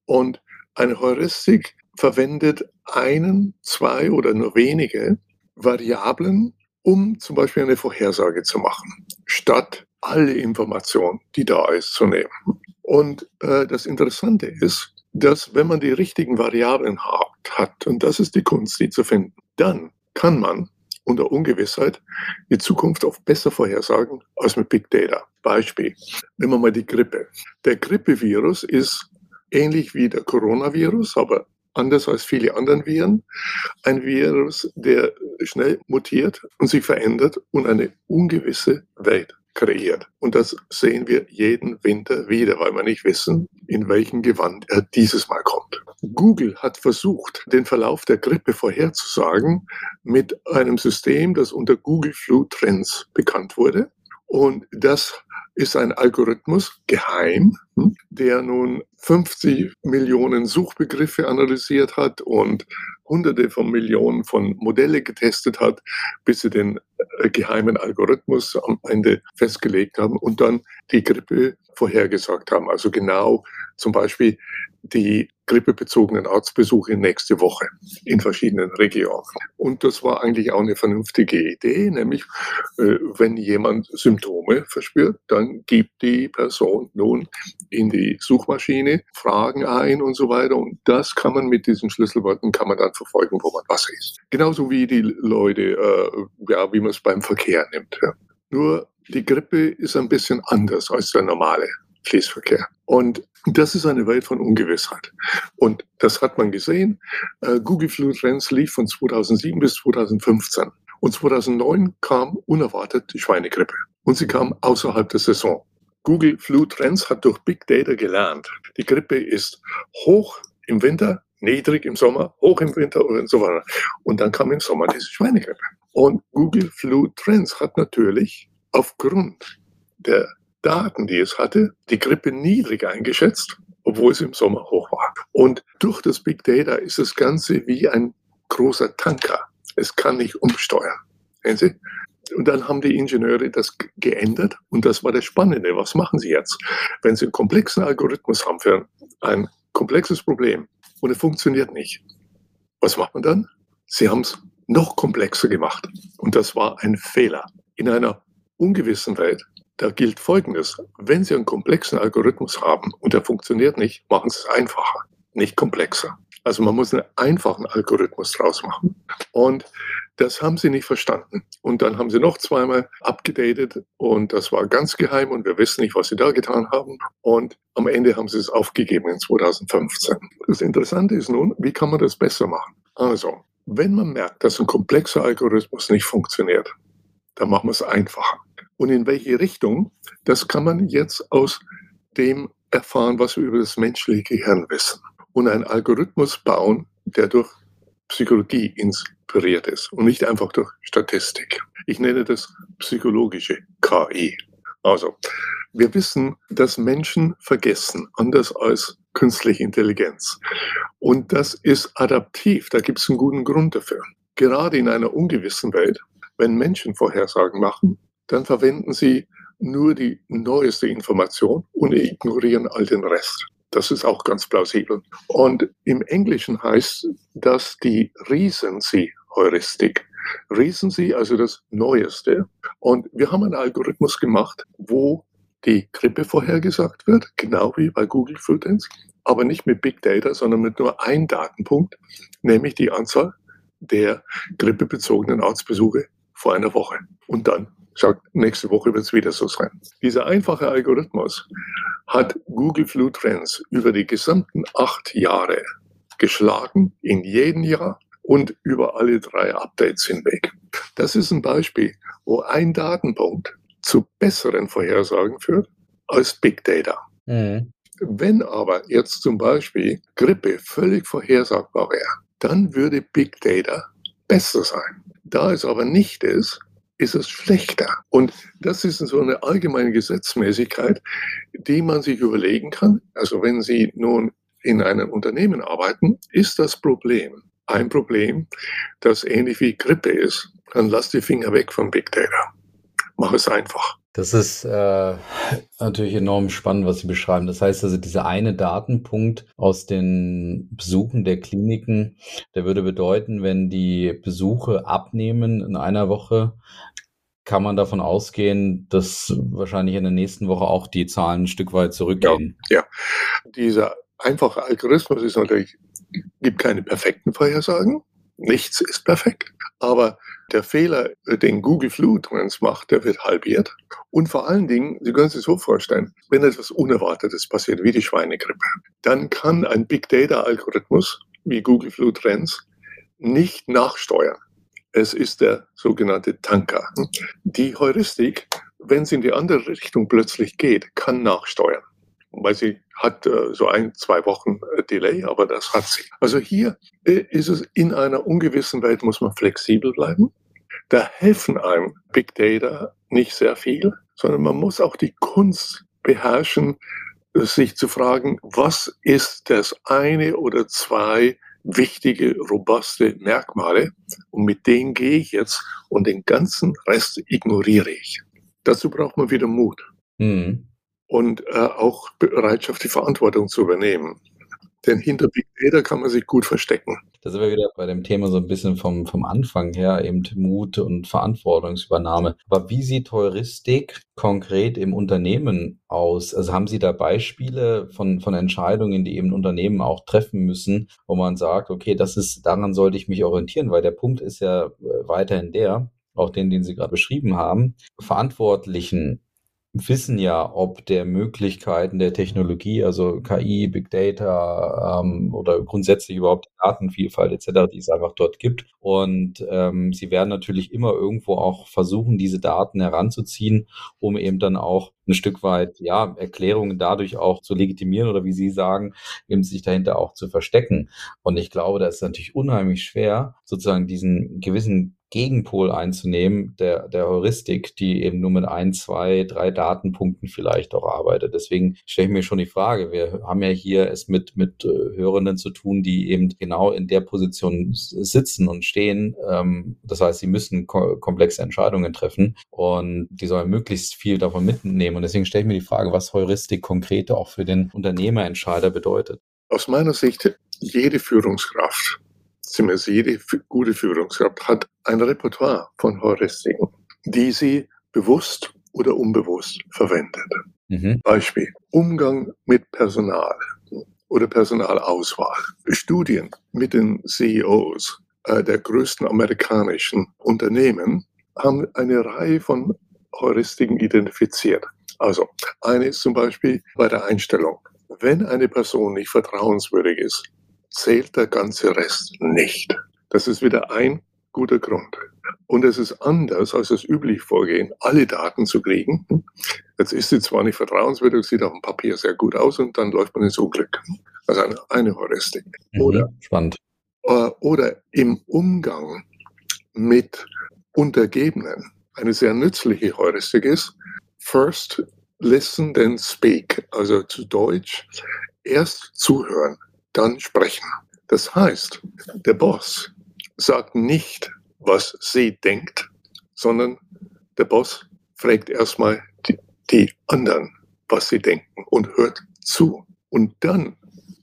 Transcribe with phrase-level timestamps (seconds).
[0.07, 0.43] Und
[0.75, 5.19] eine Heuristik verwendet einen, zwei oder nur wenige
[5.55, 12.07] Variablen, um zum Beispiel eine Vorhersage zu machen, statt alle Informationen, die da ist, zu
[12.07, 12.29] nehmen.
[12.83, 18.21] Und äh, das Interessante ist, dass wenn man die richtigen Variablen hat, hat, und das
[18.21, 20.69] ist die Kunst, die zu finden, dann kann man
[21.05, 22.03] unter Ungewissheit
[22.51, 25.25] die Zukunft oft besser vorhersagen als mit Big Data.
[25.43, 25.95] Beispiel,
[26.39, 27.29] nehmen wir mal die Grippe.
[27.65, 29.11] Der Grippevirus ist
[29.51, 33.25] ähnlich wie der Coronavirus, aber anders als viele anderen Viren,
[33.83, 40.09] ein Virus, der schnell mutiert und sich verändert und eine ungewisse Welt kreiert.
[40.19, 44.83] Und das sehen wir jeden Winter wieder, weil wir nicht wissen, in welchem Gewand er
[44.83, 45.83] dieses Mal kommt.
[46.15, 49.67] Google hat versucht, den Verlauf der Grippe vorherzusagen
[50.03, 53.91] mit einem System, das unter Google Flu Trends bekannt wurde.
[54.27, 55.15] Und das
[55.55, 62.67] ist ein Algorithmus, geheim, hm, der nun 50 Millionen Suchbegriffe analysiert hat und
[63.05, 65.83] hunderte von Millionen von Modelle getestet hat,
[66.25, 66.81] bis sie den
[67.19, 72.71] äh, geheimen Algorithmus am Ende festgelegt haben und dann die Grippe vorhergesagt haben.
[72.71, 73.45] Also genau
[73.77, 74.39] zum Beispiel
[74.83, 77.67] die grippebezogenen Arztbesuche nächste Woche
[78.05, 79.23] in verschiedenen Regionen.
[79.57, 82.25] Und das war eigentlich auch eine vernünftige Idee, nämlich
[82.79, 87.29] äh, wenn jemand Symptome verspürt, dann gibt die Person nun
[87.71, 90.57] in die Suchmaschine Fragen ein und so weiter.
[90.57, 94.19] Und das kann man mit diesen Schlüsselworten, kann man dann verfolgen, wo man was ist.
[94.31, 97.99] Genauso wie die Leute, äh, ja, wie man es beim Verkehr nimmt.
[98.51, 101.69] Nur die Grippe ist ein bisschen anders als der normale
[102.05, 102.69] Fließverkehr.
[102.87, 105.13] Und das ist eine Welt von Ungewissheit.
[105.57, 107.01] Und das hat man gesehen.
[107.41, 110.71] Äh, Google Flu Trends lief von 2007 bis 2015.
[111.01, 113.75] Und 2009 kam unerwartet die Schweinegrippe.
[114.05, 115.63] Und sie kam außerhalb der Saison.
[116.03, 118.49] Google Flu Trends hat durch Big Data gelernt.
[118.77, 119.61] Die Grippe ist
[120.05, 123.63] hoch im Winter, niedrig im Sommer, hoch im Winter und so weiter.
[124.03, 125.61] Und dann kam im Sommer diese Schweinegrippe.
[125.93, 129.59] Und Google Flu Trends hat natürlich aufgrund
[129.99, 130.29] der
[130.65, 135.13] Daten, die es hatte, die Grippe niedrig eingeschätzt, obwohl es im Sommer hoch war.
[135.33, 138.15] Und durch das Big Data ist das Ganze wie ein
[138.49, 139.41] großer Tanker.
[139.77, 140.99] Es kann nicht umsteuern.
[141.43, 141.75] Sehen Sie?
[142.35, 145.77] Und dann haben die Ingenieure das geändert und das war das Spannende.
[145.77, 146.57] Was machen sie jetzt?
[147.03, 148.89] Wenn sie einen komplexen Algorithmus haben für
[149.21, 150.67] ein komplexes Problem
[151.01, 152.03] und es funktioniert nicht,
[152.81, 153.47] was macht man dann?
[153.85, 157.45] Sie haben es noch komplexer gemacht und das war ein Fehler.
[157.77, 158.23] In einer
[158.57, 159.45] ungewissen Welt
[159.77, 160.77] da gilt Folgendes.
[160.99, 165.57] Wenn Sie einen komplexen Algorithmus haben und der funktioniert nicht, machen Sie es einfacher, nicht
[165.57, 166.19] komplexer.
[166.45, 169.03] Also man muss einen einfachen Algorithmus draus machen.
[169.33, 169.65] Und
[170.17, 171.43] das haben sie nicht verstanden.
[171.63, 175.81] Und dann haben sie noch zweimal abgedatet und das war ganz geheim und wir wissen
[175.81, 176.99] nicht, was sie da getan haben.
[177.23, 180.17] Und am Ende haben sie es aufgegeben in 2015.
[180.47, 182.75] Das Interessante ist nun, wie kann man das besser machen?
[182.95, 186.71] Also, wenn man merkt, dass ein komplexer Algorithmus nicht funktioniert,
[187.35, 188.39] dann machen wir es einfacher.
[188.77, 189.93] Und in welche Richtung,
[190.25, 191.61] das kann man jetzt aus
[192.17, 195.01] dem erfahren, was wir über das menschliche Gehirn wissen.
[195.33, 197.51] Und einen Algorithmus bauen, der durch
[198.09, 201.61] Psychologie inspiriert ist und nicht einfach durch Statistik.
[201.87, 204.37] Ich nenne das psychologische KI.
[204.83, 205.17] Also,
[205.73, 210.39] wir wissen, dass Menschen vergessen, anders als künstliche Intelligenz.
[210.99, 214.03] Und das ist adaptiv, da gibt es einen guten Grund dafür.
[214.37, 215.99] Gerade in einer ungewissen Welt,
[216.37, 219.27] wenn Menschen Vorhersagen machen, dann verwenden sie
[219.59, 223.47] nur die neueste Information und ignorieren all den Rest.
[223.71, 225.03] Das ist auch ganz plausibel.
[225.27, 230.07] Und im Englischen heißt das die Recency-Heuristik.
[230.51, 232.49] Recency, also das Neueste.
[232.79, 235.25] Und wir haben einen Algorithmus gemacht, wo
[235.65, 238.89] die Grippe vorhergesagt wird, genau wie bei Google Flutenz,
[239.25, 241.97] aber nicht mit Big Data, sondern mit nur einem Datenpunkt,
[242.43, 243.33] nämlich die Anzahl
[243.81, 244.23] der
[244.59, 246.99] grippebezogenen Arztbesuche vor einer Woche.
[247.27, 249.81] Und dann sagt, nächste Woche wird es wieder so sein.
[250.03, 251.49] Dieser einfache Algorithmus
[252.07, 255.63] hat Google Flu Trends über die gesamten acht Jahre
[256.19, 260.53] geschlagen, in jedem Jahr und über alle drei Updates hinweg.
[260.95, 265.69] Das ist ein Beispiel, wo ein Datenpunkt zu besseren Vorhersagen führt
[266.07, 266.99] als Big Data.
[267.27, 267.73] Mhm.
[268.01, 273.85] Wenn aber jetzt zum Beispiel Grippe völlig vorhersagbar wäre, dann würde Big Data
[274.27, 275.03] besser sein.
[275.23, 276.61] Da es aber nicht ist,
[276.99, 277.89] ist es schlechter.
[278.11, 281.03] Und das ist so eine allgemeine Gesetzmäßigkeit,
[281.53, 283.01] die man sich überlegen kann.
[283.15, 288.47] Also wenn Sie nun in einem Unternehmen arbeiten, ist das Problem ein Problem,
[289.01, 292.53] das ähnlich wie Grippe ist, dann lass die Finger weg vom Big Data.
[293.17, 293.99] Mach es einfach.
[294.15, 295.17] Das ist äh,
[295.81, 297.49] natürlich enorm spannend, was Sie beschreiben.
[297.49, 302.17] Das heißt also, dieser eine Datenpunkt aus den Besuchen der Kliniken,
[302.55, 306.55] der würde bedeuten, wenn die Besuche abnehmen in einer Woche,
[307.45, 311.73] kann man davon ausgehen, dass wahrscheinlich in der nächsten Woche auch die Zahlen ein Stück
[311.73, 312.57] weit zurückgehen.
[312.71, 312.87] Ja, ja.
[313.51, 315.77] dieser einfache Algorithmus ist natürlich,
[316.41, 318.03] gibt keine perfekten Vorhersagen.
[318.37, 319.53] Nichts ist perfekt.
[319.81, 320.19] Aber
[320.53, 323.75] der Fehler, den Google Flu Trends macht, der wird halbiert.
[324.11, 328.03] Und vor allen Dingen, Sie können sich so vorstellen, wenn etwas Unerwartetes passiert, wie die
[328.03, 328.65] Schweinegrippe,
[329.03, 332.67] dann kann ein Big Data Algorithmus wie Google Flu Trends
[333.19, 334.39] nicht nachsteuern.
[334.93, 336.89] Es ist der sogenannte Tanker.
[337.45, 341.83] Die Heuristik, wenn sie in die andere Richtung plötzlich geht, kann nachsteuern
[342.43, 346.03] weil sie hat äh, so ein, zwei Wochen äh, Delay, aber das hat sie.
[346.21, 350.33] Also hier äh, ist es in einer ungewissen Welt, muss man flexibel bleiben.
[350.89, 356.77] Da helfen einem Big Data nicht sehr viel, sondern man muss auch die Kunst beherrschen,
[357.35, 363.91] sich zu fragen, was ist das eine oder zwei wichtige, robuste Merkmale
[364.31, 368.21] und mit denen gehe ich jetzt und den ganzen Rest ignoriere ich.
[368.63, 369.83] Dazu braucht man wieder Mut.
[370.19, 370.69] Mhm
[371.07, 374.21] und äh, auch Bereitschaft, die Verantwortung zu übernehmen.
[374.87, 376.99] Denn hinter Big Data kann man sich gut verstecken.
[377.23, 380.23] Da sind wir wieder bei dem Thema so ein bisschen vom, vom Anfang her, eben
[380.35, 382.37] Mut und Verantwortungsübernahme.
[382.51, 386.35] Aber wie sieht Heuristik konkret im Unternehmen aus?
[386.35, 391.17] Also haben Sie da Beispiele von, von Entscheidungen, die eben Unternehmen auch treffen müssen, wo
[391.17, 394.67] man sagt, okay, das ist, daran sollte ich mich orientieren, weil der Punkt ist ja
[394.67, 394.71] äh,
[395.07, 399.24] weiterhin der, auch den, den Sie gerade beschrieben haben, Verantwortlichen
[399.75, 406.49] wissen ja, ob der Möglichkeiten der Technologie, also KI, Big Data ähm, oder grundsätzlich überhaupt
[406.63, 408.67] Datenvielfalt etc., die es einfach dort gibt.
[408.79, 413.67] Und ähm, sie werden natürlich immer irgendwo auch versuchen, diese Daten heranzuziehen,
[413.99, 418.33] um eben dann auch ein Stück weit, ja, Erklärungen dadurch auch zu legitimieren oder wie
[418.33, 418.95] Sie sagen,
[419.27, 420.89] eben sich dahinter auch zu verstecken.
[421.23, 427.07] Und ich glaube, da ist natürlich unheimlich schwer, sozusagen diesen gewissen Gegenpol einzunehmen, der, der
[427.07, 431.35] Heuristik, die eben nur mit ein, zwei, drei Datenpunkten vielleicht auch arbeitet.
[431.35, 434.97] Deswegen stelle ich mir schon die Frage, wir haben ja hier es mit, mit äh,
[434.97, 439.15] Hörenden zu tun, die eben genau in der Position sitzen und stehen.
[439.31, 444.45] Ähm, das heißt, sie müssen ko komplexe Entscheidungen treffen und die sollen möglichst viel davon
[444.45, 444.97] mitnehmen.
[444.97, 449.21] Und deswegen stelle ich mir die Frage, was Heuristik konkret auch für den Unternehmerentscheider bedeutet.
[449.49, 452.01] Aus meiner Sicht, jede Führungskraft
[452.55, 456.69] zumindest jede gute Führungskraft hat ein Repertoire von Heuristiken,
[457.05, 460.25] die sie bewusst oder unbewusst verwendet.
[460.69, 461.01] Mhm.
[461.03, 463.35] Beispiel Umgang mit Personal
[464.09, 465.37] oder Personalauswahl.
[465.69, 471.05] Studien mit den CEOs äh, der größten amerikanischen Unternehmen
[471.37, 472.75] haben eine Reihe von
[473.21, 474.65] Heuristiken identifiziert.
[474.99, 475.29] Also
[475.61, 477.59] eine ist zum Beispiel bei der Einstellung.
[478.01, 480.25] Wenn eine Person nicht vertrauenswürdig ist,
[480.75, 482.77] zählt der ganze Rest nicht.
[483.11, 484.97] Das ist wieder ein guter Grund.
[485.47, 489.07] Und es ist anders als das übliche Vorgehen, alle Daten zu kriegen.
[489.79, 492.91] Jetzt ist sie zwar nicht vertrauenswürdig, sieht auf dem Papier sehr gut aus und dann
[492.91, 493.81] läuft man ins Unglück.
[494.27, 495.45] Also eine, eine Heuristik.
[495.73, 496.57] Mhm, oder, spannend.
[497.05, 499.05] Äh, oder im Umgang
[499.75, 500.27] mit
[500.73, 501.73] Untergebenen.
[501.95, 503.77] Eine sehr nützliche Heuristik ist,
[504.19, 504.85] first
[505.21, 506.67] listen, then speak.
[506.73, 507.87] Also zu Deutsch,
[508.43, 509.57] erst zuhören,
[509.95, 510.67] dann sprechen.
[511.09, 511.81] Das heißt,
[512.27, 512.93] der Boss
[513.37, 515.89] sagt nicht, was sie denkt,
[516.35, 516.79] sondern
[517.39, 519.39] der Boss fragt erstmal die,
[519.71, 520.53] die anderen,
[520.89, 523.77] was sie denken und hört zu und dann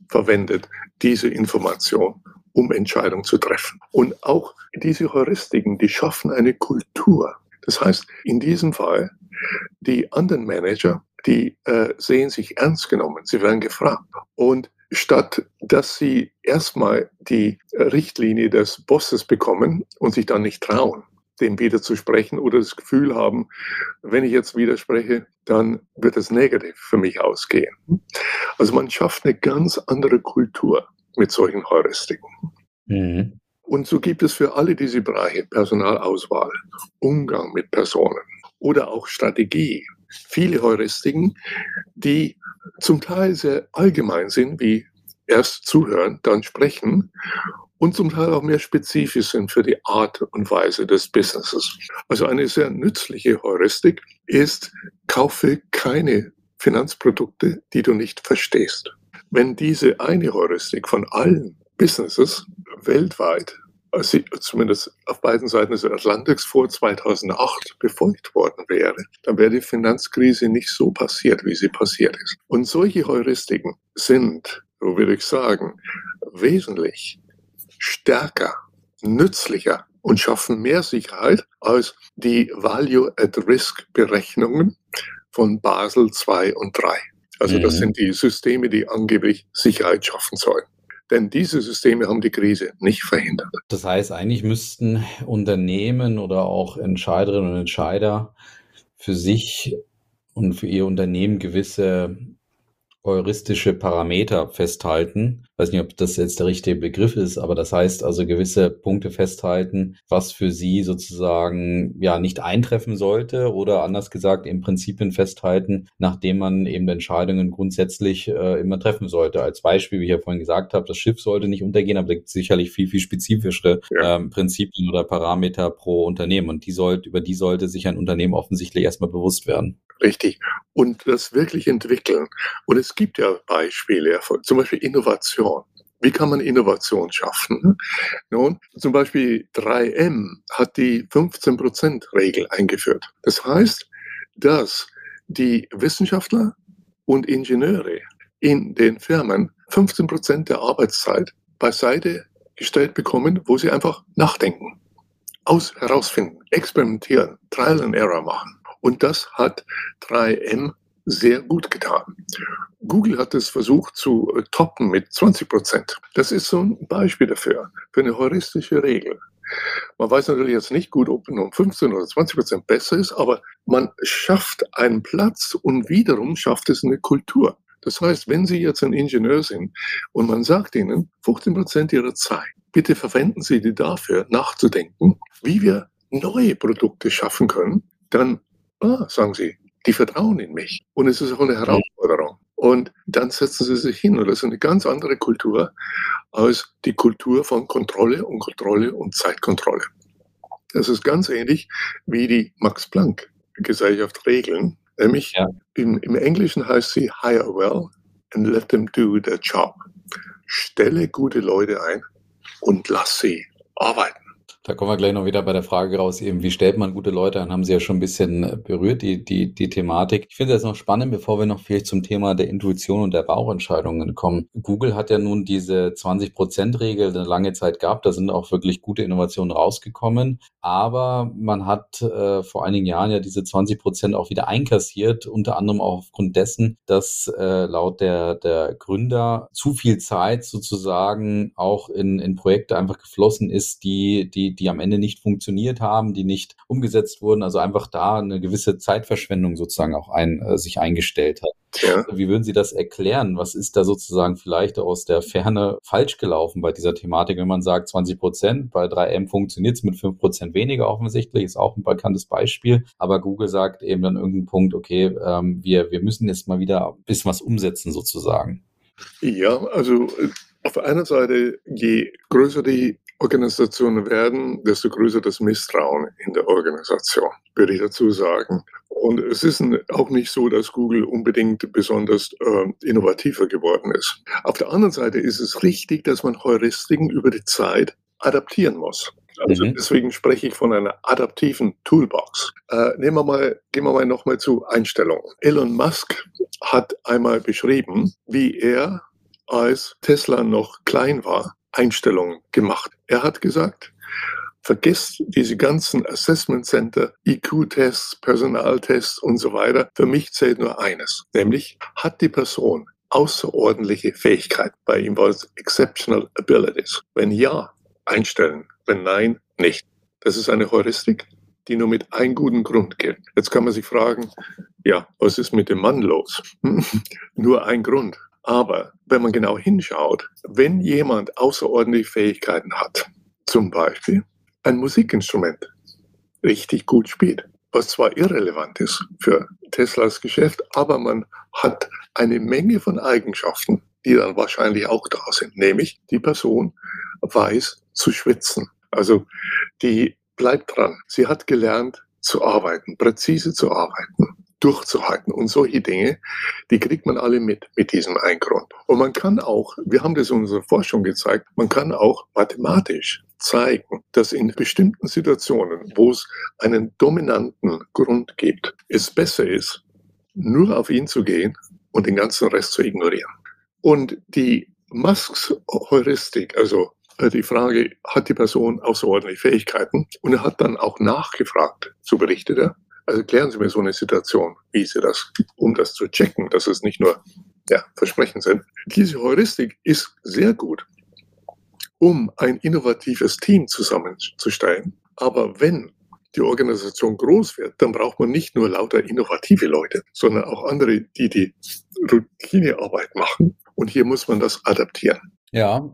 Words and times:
verwendet 0.10 0.68
diese 1.02 1.30
Information, 1.30 2.22
um 2.54 2.72
Entscheidungen 2.72 3.24
zu 3.24 3.38
treffen. 3.38 3.80
Und 3.92 4.22
auch 4.24 4.54
diese 4.76 5.12
Heuristiken, 5.14 5.78
die 5.78 5.90
schaffen 5.90 6.32
eine 6.32 6.54
Kultur. 6.54 7.36
Das 7.64 7.80
heißt, 7.82 8.06
in 8.26 8.40
diesem 8.40 8.74
Fall, 8.74 9.12
die 9.80 10.12
anderen 10.12 10.46
Manager, 10.46 11.04
die 11.26 11.58
äh, 11.66 11.94
sehen 11.98 12.30
sich 12.30 12.58
ernst 12.58 12.90
genommen, 12.90 13.24
sie 13.24 13.42
werden 13.42 13.62
gefragt. 13.62 14.04
Und 14.36 14.70
statt 14.92 15.46
dass 15.62 15.98
sie 15.98 16.34
erstmal 16.44 17.10
die 17.20 17.60
Richtlinie 17.74 18.50
des 18.50 18.84
Bosses 18.86 19.24
bekommen 19.24 19.86
und 20.00 20.14
sich 20.14 20.26
dann 20.26 20.42
nicht 20.42 20.62
trauen, 20.62 21.04
dem 21.40 21.58
widerzusprechen 21.60 22.40
oder 22.40 22.60
das 22.60 22.76
Gefühl 22.76 23.16
haben, 23.16 23.48
wenn 24.02 24.24
ich 24.24 24.32
jetzt 24.32 24.56
widerspreche, 24.56 25.28
dann 25.46 25.82
wird 25.96 26.18
es 26.18 26.30
negativ 26.30 26.76
für 26.76 26.98
mich 26.98 27.22
ausgehen. 27.22 27.74
Also 28.58 28.74
man 28.74 28.90
schafft 28.90 29.26
eine 29.26 29.34
ganz 29.34 29.78
andere 29.88 30.20
Kultur 30.20 30.88
mit 31.16 31.32
solchen 31.32 31.64
Heuristiken. 31.70 32.30
Mhm. 32.86 33.40
Und 33.62 33.88
so 33.88 34.00
gibt 34.02 34.22
es 34.24 34.34
für 34.34 34.56
alle 34.56 34.76
diese 34.76 35.02
Bereiche 35.02 35.46
Personalauswahl, 35.46 36.52
Umgang 37.00 37.54
mit 37.54 37.72
Personen 37.72 38.20
oder 38.60 38.90
auch 38.90 39.08
Strategie. 39.08 39.86
Viele 40.28 40.62
Heuristiken, 40.62 41.36
die 41.96 42.38
zum 42.80 43.02
Teil 43.02 43.36
sehr 43.36 43.68
allgemein 43.72 44.30
sind, 44.30 44.60
wie 44.60 44.86
erst 45.28 45.66
zuhören, 45.66 46.20
dann 46.24 46.44
sprechen 46.44 47.12
und 47.78 47.96
zum 47.96 48.12
Teil 48.12 48.34
auch 48.34 48.44
mehr 48.44 48.60
spezifisch 48.60 49.32
sind 49.32 49.52
für 49.52 49.64
die 49.64 49.78
Art 49.86 50.22
und 50.22 50.52
Weise 50.52 50.86
des 50.86 51.08
Businesses. 51.08 51.78
Also 52.08 52.28
eine 52.28 52.48
sehr 52.48 52.70
nützliche 52.70 53.42
Heuristik 53.42 54.02
ist, 54.28 54.72
kaufe 55.08 55.62
keine 55.72 56.32
Finanzprodukte, 56.58 57.64
die 57.74 57.82
du 57.82 57.94
nicht 57.94 58.20
verstehst. 58.26 58.94
Wenn 59.32 59.56
diese 59.56 60.00
eine 60.00 60.32
Heuristik 60.32 60.88
von 60.88 61.08
allen 61.10 61.58
Businesses 61.78 62.46
weltweit, 62.84 63.58
zumindest 64.40 64.92
auf 65.06 65.22
beiden 65.22 65.48
Seiten 65.48 65.72
des 65.72 65.86
Atlantiks 65.86 66.44
vor 66.46 66.70
2008 66.70 67.78
befolgt 67.80 68.36
worden 68.36 68.66
wäre, 68.68 69.04
dann 69.24 69.38
wäre 69.38 69.50
die 69.50 69.62
Finanzkrise 69.62 70.50
nicht 70.50 70.70
so 70.70 70.92
passiert, 70.92 71.44
wie 71.46 71.56
sie 71.56 71.70
passiert 71.70 72.16
ist. 72.16 72.38
Und 72.48 72.66
solche 72.66 73.06
Heuristiken 73.06 73.76
sind, 73.96 74.64
so 74.80 74.98
würde 74.98 75.16
ich 75.16 75.24
sagen, 75.24 75.82
wesentlich 76.34 77.20
stärker, 77.80 78.56
nützlicher 79.02 79.88
und 80.02 80.20
schaffen 80.20 80.62
mehr 80.62 80.84
Sicherheit 80.84 81.48
als 81.60 81.96
die 82.16 82.52
Value-at-Risk-Berechnungen 82.56 84.78
von 85.32 85.60
Basel 85.62 86.12
II 86.28 86.54
und 86.54 86.78
III. 86.78 87.00
Also 87.40 87.58
das 87.60 87.76
mhm. 87.76 87.80
sind 87.80 87.98
die 87.98 88.12
Systeme, 88.14 88.70
die 88.70 88.88
angeblich 88.88 89.48
Sicherheit 89.52 90.06
schaffen 90.06 90.38
sollen. 90.38 90.64
Denn 91.12 91.30
diese 91.30 91.62
Systeme 91.62 92.08
haben 92.08 92.22
die 92.22 92.30
Krise 92.30 92.72
nicht 92.80 93.04
verhindert. 93.04 93.50
Das 93.68 93.84
heißt, 93.84 94.14
eigentlich 94.14 94.44
müssten 94.44 95.04
Unternehmen 95.26 96.18
oder 96.18 96.46
auch 96.46 96.78
Entscheiderinnen 96.78 97.52
und 97.52 97.60
Entscheider 97.60 98.34
für 98.96 99.14
sich 99.14 99.76
und 100.34 100.54
für 100.54 100.68
ihr 100.68 100.86
Unternehmen 100.86 101.38
gewisse 101.38 102.16
heuristische 103.04 103.74
Parameter 103.74 104.48
festhalten. 104.50 105.44
Ich 105.62 105.68
weiß 105.68 105.74
nicht, 105.74 105.82
ob 105.82 105.96
das 105.96 106.16
jetzt 106.16 106.40
der 106.40 106.48
richtige 106.48 106.76
Begriff 106.76 107.16
ist, 107.16 107.38
aber 107.38 107.54
das 107.54 107.72
heißt 107.72 108.04
also 108.04 108.26
gewisse 108.26 108.72
Punkte 108.72 109.12
festhalten, 109.12 109.96
was 110.10 110.32
für 110.32 110.50
sie 110.50 110.82
sozusagen 110.82 111.94
ja 112.02 112.18
nicht 112.18 112.40
eintreffen 112.40 112.98
sollte 112.98 113.54
oder 113.54 113.84
anders 113.84 114.10
gesagt 114.10 114.48
im 114.48 114.62
Prinzipien 114.62 115.12
festhalten, 115.12 115.88
nachdem 116.00 116.40
man 116.40 116.66
eben 116.66 116.88
Entscheidungen 116.88 117.52
grundsätzlich 117.52 118.28
äh, 118.28 118.60
immer 118.60 118.80
treffen 118.80 119.08
sollte. 119.08 119.44
Als 119.44 119.62
Beispiel, 119.62 120.00
wie 120.00 120.06
ich 120.06 120.10
ja 120.10 120.18
vorhin 120.18 120.40
gesagt 120.40 120.74
habe, 120.74 120.88
das 120.88 120.98
Schiff 120.98 121.22
sollte 121.22 121.48
nicht 121.48 121.62
untergehen, 121.62 122.00
aber 122.00 122.08
da 122.08 122.16
gibt 122.16 122.30
es 122.30 122.34
sicherlich 122.34 122.72
viel, 122.72 122.88
viel 122.88 123.00
spezifischere 123.00 123.82
ja. 123.92 124.16
ähm, 124.16 124.32
Prinzipien 124.32 124.90
oder 124.90 125.04
Parameter 125.04 125.70
pro 125.70 126.06
Unternehmen 126.06 126.50
und 126.50 126.66
die 126.66 126.72
sollte, 126.72 127.08
über 127.08 127.22
die 127.22 127.36
sollte 127.36 127.68
sich 127.68 127.88
ein 127.88 128.00
Unternehmen 128.00 128.34
offensichtlich 128.34 128.84
erstmal 128.84 129.12
bewusst 129.12 129.46
werden. 129.46 129.80
Richtig. 130.02 130.40
Und 130.74 131.06
das 131.06 131.34
wirklich 131.34 131.68
entwickeln. 131.68 132.28
Und 132.66 132.78
es 132.78 132.96
gibt 132.96 133.20
ja 133.20 133.40
Beispiele, 133.46 134.20
zum 134.42 134.58
Beispiel 134.58 134.80
Innovation. 134.80 135.51
Wie 136.02 136.12
kann 136.12 136.30
man 136.30 136.40
Innovation 136.40 137.12
schaffen? 137.12 137.78
Nun, 138.30 138.60
zum 138.78 138.92
Beispiel 138.92 139.48
3M 139.56 140.42
hat 140.52 140.78
die 140.78 141.04
15%-Regel 141.08 142.48
eingeführt. 142.50 143.06
Das 143.22 143.46
heißt, 143.46 143.88
dass 144.36 144.88
die 145.28 145.68
Wissenschaftler 145.72 146.56
und 147.06 147.28
Ingenieure 147.28 148.00
in 148.40 148.74
den 148.74 149.00
Firmen 149.00 149.52
15% 149.70 150.46
der 150.46 150.60
Arbeitszeit 150.60 151.32
beiseite 151.60 152.26
gestellt 152.56 152.94
bekommen, 152.94 153.40
wo 153.46 153.58
sie 153.58 153.72
einfach 153.72 154.04
nachdenken, 154.16 154.80
aus 155.46 155.74
herausfinden, 155.76 156.40
experimentieren, 156.50 157.38
Trial 157.50 157.82
and 157.82 157.96
Error 157.96 158.24
machen. 158.24 158.60
Und 158.82 159.04
das 159.04 159.32
hat 159.34 159.64
3M 160.02 160.74
sehr 161.06 161.42
gut 161.42 161.72
getan. 161.72 162.04
Google 162.88 163.18
hat 163.18 163.34
es 163.34 163.50
versucht 163.50 163.96
zu 163.96 164.32
äh, 164.36 164.44
toppen 164.52 164.90
mit 164.90 165.12
20 165.12 165.48
Prozent. 165.48 165.98
Das 166.14 166.32
ist 166.32 166.48
so 166.48 166.62
ein 166.62 166.88
Beispiel 166.88 167.28
dafür, 167.28 167.72
für 167.94 168.02
eine 168.02 168.18
heuristische 168.18 168.82
Regel. 168.84 169.20
Man 169.98 170.10
weiß 170.10 170.30
natürlich 170.30 170.54
jetzt 170.54 170.72
nicht 170.72 170.92
gut, 170.92 171.10
ob 171.10 171.28
nun 171.28 171.52
15 171.52 171.94
oder 171.94 172.06
20 172.06 172.36
Prozent 172.36 172.68
besser 172.68 172.98
ist, 172.98 173.12
aber 173.12 173.42
man 173.66 173.90
schafft 174.02 174.64
einen 174.78 175.04
Platz 175.04 175.56
und 175.62 175.90
wiederum 175.90 176.36
schafft 176.36 176.70
es 176.70 176.84
eine 176.84 176.98
Kultur. 176.98 177.58
Das 177.82 178.00
heißt, 178.00 178.28
wenn 178.28 178.46
Sie 178.46 178.60
jetzt 178.60 178.84
ein 178.84 178.94
Ingenieur 178.94 179.44
sind 179.44 179.76
und 180.12 180.28
man 180.28 180.44
sagt 180.44 180.76
Ihnen, 180.76 181.10
15 181.24 181.54
Prozent 181.54 181.94
Ihrer 181.94 182.14
Zeit, 182.14 182.48
bitte 182.72 182.96
verwenden 182.96 183.42
Sie 183.42 183.60
die 183.60 183.74
dafür, 183.74 184.26
nachzudenken, 184.30 185.20
wie 185.42 185.62
wir 185.62 185.90
neue 186.12 186.56
Produkte 186.56 187.10
schaffen 187.10 187.48
können, 187.48 187.84
dann 188.10 188.40
ah, 188.82 189.08
sagen 189.10 189.34
sie, 189.34 189.58
die 189.86 189.94
vertrauen 189.94 190.40
in 190.40 190.54
mich. 190.54 190.86
Und 190.94 191.08
es 191.08 191.22
ist 191.22 191.32
auch 191.34 191.40
eine 191.40 191.58
Herausforderung. 191.58 192.38
Und 192.56 192.92
dann 193.08 193.32
setzen 193.32 193.66
sie 193.66 193.76
sich 193.76 194.00
hin. 194.00 194.20
Und 194.20 194.28
das 194.28 194.40
ist 194.40 194.44
eine 194.44 194.60
ganz 194.60 194.86
andere 194.86 195.18
Kultur 195.18 195.74
als 196.32 196.76
die 196.86 196.94
Kultur 196.94 197.44
von 197.44 197.68
Kontrolle 197.68 198.26
und 198.26 198.40
Kontrolle 198.40 198.94
und 198.94 199.16
Zeitkontrolle. 199.16 199.84
Das 200.74 200.88
ist 200.88 201.04
ganz 201.04 201.30
ähnlich 201.30 201.68
wie 202.06 202.28
die 202.28 202.54
Max-Planck-Gesellschaft 202.58 204.26
Regeln. 204.26 204.78
Nämlich 204.98 205.34
ja. 205.36 205.48
im, 205.74 205.98
im 206.00 206.16
Englischen 206.16 206.68
heißt 206.68 206.94
sie 206.94 207.12
hire 207.22 207.54
well 207.56 207.90
and 208.34 208.48
let 208.48 208.70
them 208.70 208.86
do 208.92 209.20
their 209.20 209.40
job. 209.42 209.74
Stelle 210.46 211.08
gute 211.08 211.40
Leute 211.40 211.82
ein 211.84 212.04
und 212.62 212.88
lass 212.90 213.20
sie 213.20 213.46
arbeiten. 213.76 214.21
Da 214.64 214.76
kommen 214.76 214.92
wir 214.92 214.98
gleich 214.98 215.14
noch 215.14 215.26
wieder 215.26 215.42
bei 215.42 215.54
der 215.54 215.64
Frage 215.64 215.98
raus, 215.98 216.22
eben, 216.22 216.44
wie 216.44 216.52
stellt 216.52 216.78
man 216.78 216.94
gute 216.94 217.10
Leute 217.10 217.42
an? 217.42 217.52
Haben 217.52 217.64
Sie 217.64 217.74
ja 217.74 217.80
schon 217.80 217.96
ein 217.96 218.00
bisschen 218.00 218.44
äh, 218.44 218.58
berührt, 218.58 219.02
die, 219.02 219.26
die, 219.26 219.56
die 219.56 219.70
Thematik. 219.70 220.28
Ich 220.30 220.36
finde 220.36 220.54
das 220.54 220.62
noch 220.62 220.76
spannend, 220.76 221.12
bevor 221.12 221.40
wir 221.40 221.48
noch 221.48 221.60
vielleicht 221.60 221.88
zum 221.88 222.04
Thema 222.04 222.36
der 222.36 222.48
Intuition 222.48 223.02
und 223.02 223.12
der 223.12 223.24
Bauchentscheidungen 223.24 224.14
kommen. 224.14 224.50
Google 224.62 224.94
hat 224.94 225.10
ja 225.10 225.18
nun 225.18 225.46
diese 225.46 225.88
20-Prozent-Regel 225.96 227.10
eine 227.10 227.24
lange 227.24 227.54
Zeit 227.54 227.80
gehabt. 227.80 228.06
Da 228.06 228.12
sind 228.12 228.30
auch 228.30 228.52
wirklich 228.52 228.82
gute 228.82 229.02
Innovationen 229.02 229.52
rausgekommen. 229.52 230.40
Aber 230.62 231.32
man 231.36 231.66
hat 231.66 232.00
äh, 232.04 232.44
vor 232.44 232.64
einigen 232.64 232.86
Jahren 232.86 233.10
ja 233.10 233.20
diese 233.20 233.44
20 233.44 233.80
Prozent 233.80 234.14
auch 234.14 234.30
wieder 234.30 234.48
einkassiert, 234.48 235.26
unter 235.26 235.58
anderem 235.58 235.82
auch 235.82 235.98
aufgrund 235.98 236.36
dessen, 236.36 236.78
dass 236.86 237.34
äh, 237.36 237.66
laut 237.66 238.00
der, 238.00 238.36
der 238.36 238.76
Gründer 238.76 239.50
zu 239.54 239.74
viel 239.74 239.98
Zeit 239.98 240.46
sozusagen 240.46 241.52
auch 241.56 241.90
in, 241.90 242.20
in 242.20 242.36
Projekte 242.36 242.78
einfach 242.78 243.00
geflossen 243.00 243.50
ist, 243.50 243.84
die, 243.84 244.30
die 244.30 244.51
die, 244.56 244.70
am 244.70 244.80
Ende 244.80 244.98
nicht 244.98 245.20
funktioniert 245.20 245.82
haben, 245.82 246.14
die 246.14 246.24
nicht 246.24 246.56
umgesetzt 246.68 247.22
wurden. 247.22 247.44
Also 247.44 247.60
einfach 247.60 247.88
da 247.88 248.20
eine 248.20 248.40
gewisse 248.40 248.78
Zeitverschwendung 248.78 249.56
sozusagen 249.56 249.96
auch 249.96 250.10
ein, 250.10 250.42
äh, 250.42 250.58
sich 250.58 250.80
eingestellt 250.80 251.42
hat. 251.42 251.52
Ja. 251.82 252.06
Wie 252.12 252.28
würden 252.28 252.44
Sie 252.44 252.54
das 252.54 252.74
erklären? 252.74 253.38
Was 253.38 253.56
ist 253.56 253.78
da 253.78 253.84
sozusagen 253.84 254.36
vielleicht 254.36 254.78
aus 254.78 255.06
der 255.06 255.22
Ferne 255.22 255.78
falsch 255.84 256.18
gelaufen 256.18 256.62
bei 256.62 256.72
dieser 256.72 256.94
Thematik, 256.94 257.38
wenn 257.38 257.48
man 257.48 257.62
sagt 257.62 257.88
20 257.88 258.20
Prozent, 258.20 258.72
bei 258.72 258.86
3M 258.86 259.30
funktioniert 259.30 259.78
es 259.78 259.84
mit 259.84 259.98
5 259.98 260.20
Prozent 260.20 260.54
weniger 260.54 260.90
offensichtlich, 260.90 261.46
ist 261.46 261.58
auch 261.58 261.78
ein 261.78 261.84
bekanntes 261.84 262.26
Beispiel. 262.26 262.84
Aber 262.98 263.22
Google 263.22 263.48
sagt 263.48 263.84
eben 263.84 264.02
dann 264.02 264.18
irgendeinen 264.18 264.46
Punkt, 264.48 264.74
okay, 264.74 265.16
ähm, 265.26 265.64
wir, 265.64 265.92
wir 265.92 266.02
müssen 266.02 266.28
jetzt 266.28 266.48
mal 266.48 266.60
wieder 266.60 266.90
ein 266.90 267.04
bisschen 267.06 267.30
was 267.30 267.42
umsetzen 267.42 267.92
sozusagen. 267.92 268.64
Ja, 269.22 269.58
also 269.68 270.06
äh, 270.06 270.30
auf 270.64 270.74
der 270.74 270.86
einen 270.86 271.06
Seite, 271.06 271.60
je 271.66 272.12
größer 272.30 272.64
die 272.64 273.00
Organisationen 273.22 274.10
werden, 274.10 274.64
desto 274.64 274.90
größer 274.90 275.22
das 275.22 275.40
Misstrauen 275.40 276.10
in 276.26 276.34
der 276.34 276.48
Organisation, 276.48 277.30
würde 277.56 277.74
ich 277.74 277.80
dazu 277.80 278.10
sagen. 278.10 278.64
Und 278.90 279.20
es 279.20 279.44
ist 279.44 279.64
auch 279.90 280.10
nicht 280.10 280.32
so, 280.32 280.50
dass 280.50 280.72
Google 280.72 281.04
unbedingt 281.04 281.72
besonders 281.72 282.32
äh, 282.40 282.88
innovativer 282.88 283.48
geworden 283.48 283.94
ist. 283.94 284.24
Auf 284.44 284.58
der 284.58 284.70
anderen 284.70 284.92
Seite 284.92 285.20
ist 285.20 285.40
es 285.40 285.64
richtig, 285.64 286.04
dass 286.04 286.24
man 286.24 286.44
Heuristiken 286.44 287.10
über 287.10 287.30
die 287.30 287.44
Zeit 287.46 287.96
adaptieren 288.20 288.78
muss. 288.78 289.12
Also 289.40 289.66
mhm. 289.66 289.76
deswegen 289.76 290.12
spreche 290.12 290.48
ich 290.48 290.54
von 290.54 290.74
einer 290.74 290.96
adaptiven 291.04 291.76
Toolbox. 291.84 292.54
Äh, 292.70 292.92
nehmen 292.98 293.18
wir 293.18 293.24
mal, 293.24 293.60
gehen 293.72 293.84
wir 293.84 293.94
mal 293.94 294.06
nochmal 294.06 294.40
zu 294.40 294.66
Einstellungen. 294.66 295.32
Elon 295.40 295.74
Musk 295.74 296.28
hat 296.62 296.96
einmal 297.04 297.40
beschrieben, 297.40 298.14
wie 298.28 298.58
er 298.60 299.02
als 299.48 299.96
Tesla 300.02 300.44
noch 300.44 300.86
klein 300.86 301.26
war, 301.26 301.56
Einstellungen 301.72 302.40
gemacht. 302.52 302.92
Er 303.08 303.24
hat 303.24 303.42
gesagt, 303.42 303.94
vergesst 304.62 305.24
diese 305.28 305.58
ganzen 305.58 306.06
Assessment 306.06 306.66
Center, 306.66 307.14
IQ-Tests, 307.26 308.18
Personaltests 308.22 309.20
und 309.20 309.38
so 309.38 309.54
weiter. 309.54 309.90
Für 309.96 310.06
mich 310.06 310.32
zählt 310.32 310.60
nur 310.60 310.80
eines, 310.80 311.26
nämlich 311.34 311.78
hat 311.96 312.22
die 312.22 312.30
Person 312.30 312.88
außerordentliche 313.10 314.14
Fähigkeit. 314.14 314.74
Bei 314.86 315.00
ihm 315.00 315.18
war 315.18 315.30
es 315.30 315.50
Exceptional 315.56 316.30
Abilities. 316.36 317.02
Wenn 317.14 317.32
ja, 317.32 317.74
einstellen. 318.06 318.68
Wenn 318.86 319.04
nein, 319.04 319.40
nicht. 319.58 319.86
Das 320.22 320.38
ist 320.38 320.50
eine 320.50 320.72
Heuristik, 320.72 321.28
die 321.68 321.76
nur 321.76 321.88
mit 321.88 322.12
einem 322.14 322.36
guten 322.36 322.64
Grund 322.64 323.00
gilt. 323.00 323.20
Jetzt 323.36 323.52
kann 323.52 323.64
man 323.64 323.74
sich 323.74 323.86
fragen, 323.86 324.32
ja, 324.84 325.08
was 325.20 325.38
ist 325.38 325.52
mit 325.54 325.70
dem 325.70 325.80
Mann 325.80 326.02
los? 326.02 326.42
nur 327.36 327.66
ein 327.66 327.84
Grund. 327.84 328.18
Aber 328.44 328.94
wenn 329.06 329.22
man 329.22 329.32
genau 329.32 329.58
hinschaut, 329.58 330.28
wenn 330.48 330.82
jemand 330.82 331.38
außerordentliche 331.38 332.10
Fähigkeiten 332.10 332.74
hat, 332.74 333.06
zum 333.46 333.70
Beispiel 333.70 334.24
ein 334.64 334.78
Musikinstrument 334.78 335.72
richtig 336.44 336.86
gut 336.86 337.10
spielt, 337.10 337.48
was 337.72 337.90
zwar 337.90 338.16
irrelevant 338.18 338.80
ist 338.80 339.04
für 339.20 339.48
Teslas 339.72 340.22
Geschäft, 340.22 340.62
aber 340.76 340.98
man 340.98 341.26
hat 341.54 341.90
eine 342.14 342.40
Menge 342.40 342.80
von 342.80 343.00
Eigenschaften, 343.00 343.82
die 344.06 344.16
dann 344.16 344.36
wahrscheinlich 344.36 344.88
auch 344.88 345.08
da 345.08 345.24
sind. 345.32 345.58
Nämlich 345.58 346.02
die 346.10 346.20
Person 346.20 346.74
weiß 347.22 347.84
zu 347.94 348.12
schwitzen. 348.12 348.70
Also 348.90 349.26
die 349.82 350.18
bleibt 350.36 350.76
dran. 350.76 351.00
Sie 351.08 351.28
hat 351.28 351.48
gelernt 351.48 352.04
zu 352.20 352.44
arbeiten, 352.44 352.98
präzise 352.98 353.54
zu 353.54 353.72
arbeiten, 353.72 354.41
durchzuhalten 354.62 355.34
und 355.34 355.48
solche 355.48 355.82
Dinge, 355.82 356.20
die 356.70 356.80
kriegt 356.80 357.06
man 357.06 357.18
alle 357.18 357.40
mit, 357.40 357.70
mit 357.76 357.92
diesem 357.92 358.18
Eingrund. 358.18 358.72
Und 358.88 359.00
man 359.00 359.12
kann 359.12 359.40
auch, 359.40 359.76
wir 359.86 360.02
haben 360.02 360.16
das 360.16 360.30
in 360.30 360.38
unserer 360.38 360.64
Forschung 360.64 361.04
gezeigt, 361.04 361.48
man 361.56 361.68
kann 361.68 361.92
auch 361.92 362.26
mathematisch 362.34 363.24
zeigen, 363.40 364.04
dass 364.14 364.32
in 364.32 364.54
bestimmten 364.56 365.08
Situationen, 365.08 365.92
wo 365.96 366.12
es 366.12 366.28
einen 366.60 366.94
dominanten 366.98 367.84
Grund 367.94 368.38
gibt, 368.38 368.74
es 368.88 369.12
besser 369.12 369.48
ist, 369.48 369.84
nur 370.34 370.78
auf 370.78 370.90
ihn 370.90 371.08
zu 371.08 371.24
gehen 371.24 371.58
und 371.92 372.06
den 372.06 372.16
ganzen 372.16 372.48
Rest 372.50 372.74
zu 372.74 372.84
ignorieren. 372.84 373.32
Und 373.82 374.18
die 374.28 374.72
Musks 374.90 375.54
Heuristik, 375.90 376.56
also 376.58 376.92
äh, 377.18 377.30
die 377.30 377.44
Frage, 377.44 377.92
hat 378.08 378.30
die 378.30 378.34
Person 378.34 378.80
außerordentliche 378.82 379.50
Fähigkeiten? 379.50 380.08
Und 380.22 380.34
er 380.34 380.44
hat 380.44 380.62
dann 380.62 380.78
auch 380.78 381.00
nachgefragt, 381.00 381.94
so 382.02 382.18
berichtet 382.18 382.60
er. 382.60 382.76
Also 383.06 383.24
klären 383.24 383.52
Sie 383.52 383.58
mir 383.58 383.70
so 383.70 383.80
eine 383.80 383.94
Situation, 383.94 384.56
wie 384.72 384.86
Sie 384.86 385.02
das, 385.02 385.32
um 385.56 385.74
das 385.74 385.94
zu 385.94 386.08
checken, 386.08 386.50
dass 386.50 386.68
es 386.68 386.82
nicht 386.84 387.00
nur 387.00 387.24
ja, 387.70 387.84
Versprechen 387.96 388.42
sind. 388.42 388.64
Diese 388.86 389.22
Heuristik 389.22 389.78
ist 389.84 390.16
sehr 390.24 390.54
gut, 390.54 390.86
um 392.00 392.32
ein 392.38 392.58
innovatives 392.58 393.38
Team 393.38 393.68
zusammenzustellen. 393.68 394.94
Aber 395.16 395.60
wenn 395.60 395.92
die 396.36 396.42
Organisation 396.42 397.18
groß 397.18 397.58
wird, 397.58 397.76
dann 397.78 397.92
braucht 397.92 398.20
man 398.20 398.30
nicht 398.30 398.56
nur 398.56 398.70
lauter 398.70 399.04
innovative 399.04 399.68
Leute, 399.68 400.04
sondern 400.14 400.46
auch 400.46 400.66
andere, 400.66 401.02
die 401.02 401.30
die 401.30 401.54
Routinearbeit 402.12 403.14
machen. 403.16 403.58
Und 403.76 403.90
hier 403.90 404.06
muss 404.06 404.28
man 404.28 404.40
das 404.40 404.64
adaptieren. 404.66 405.20
Ja, 405.52 405.94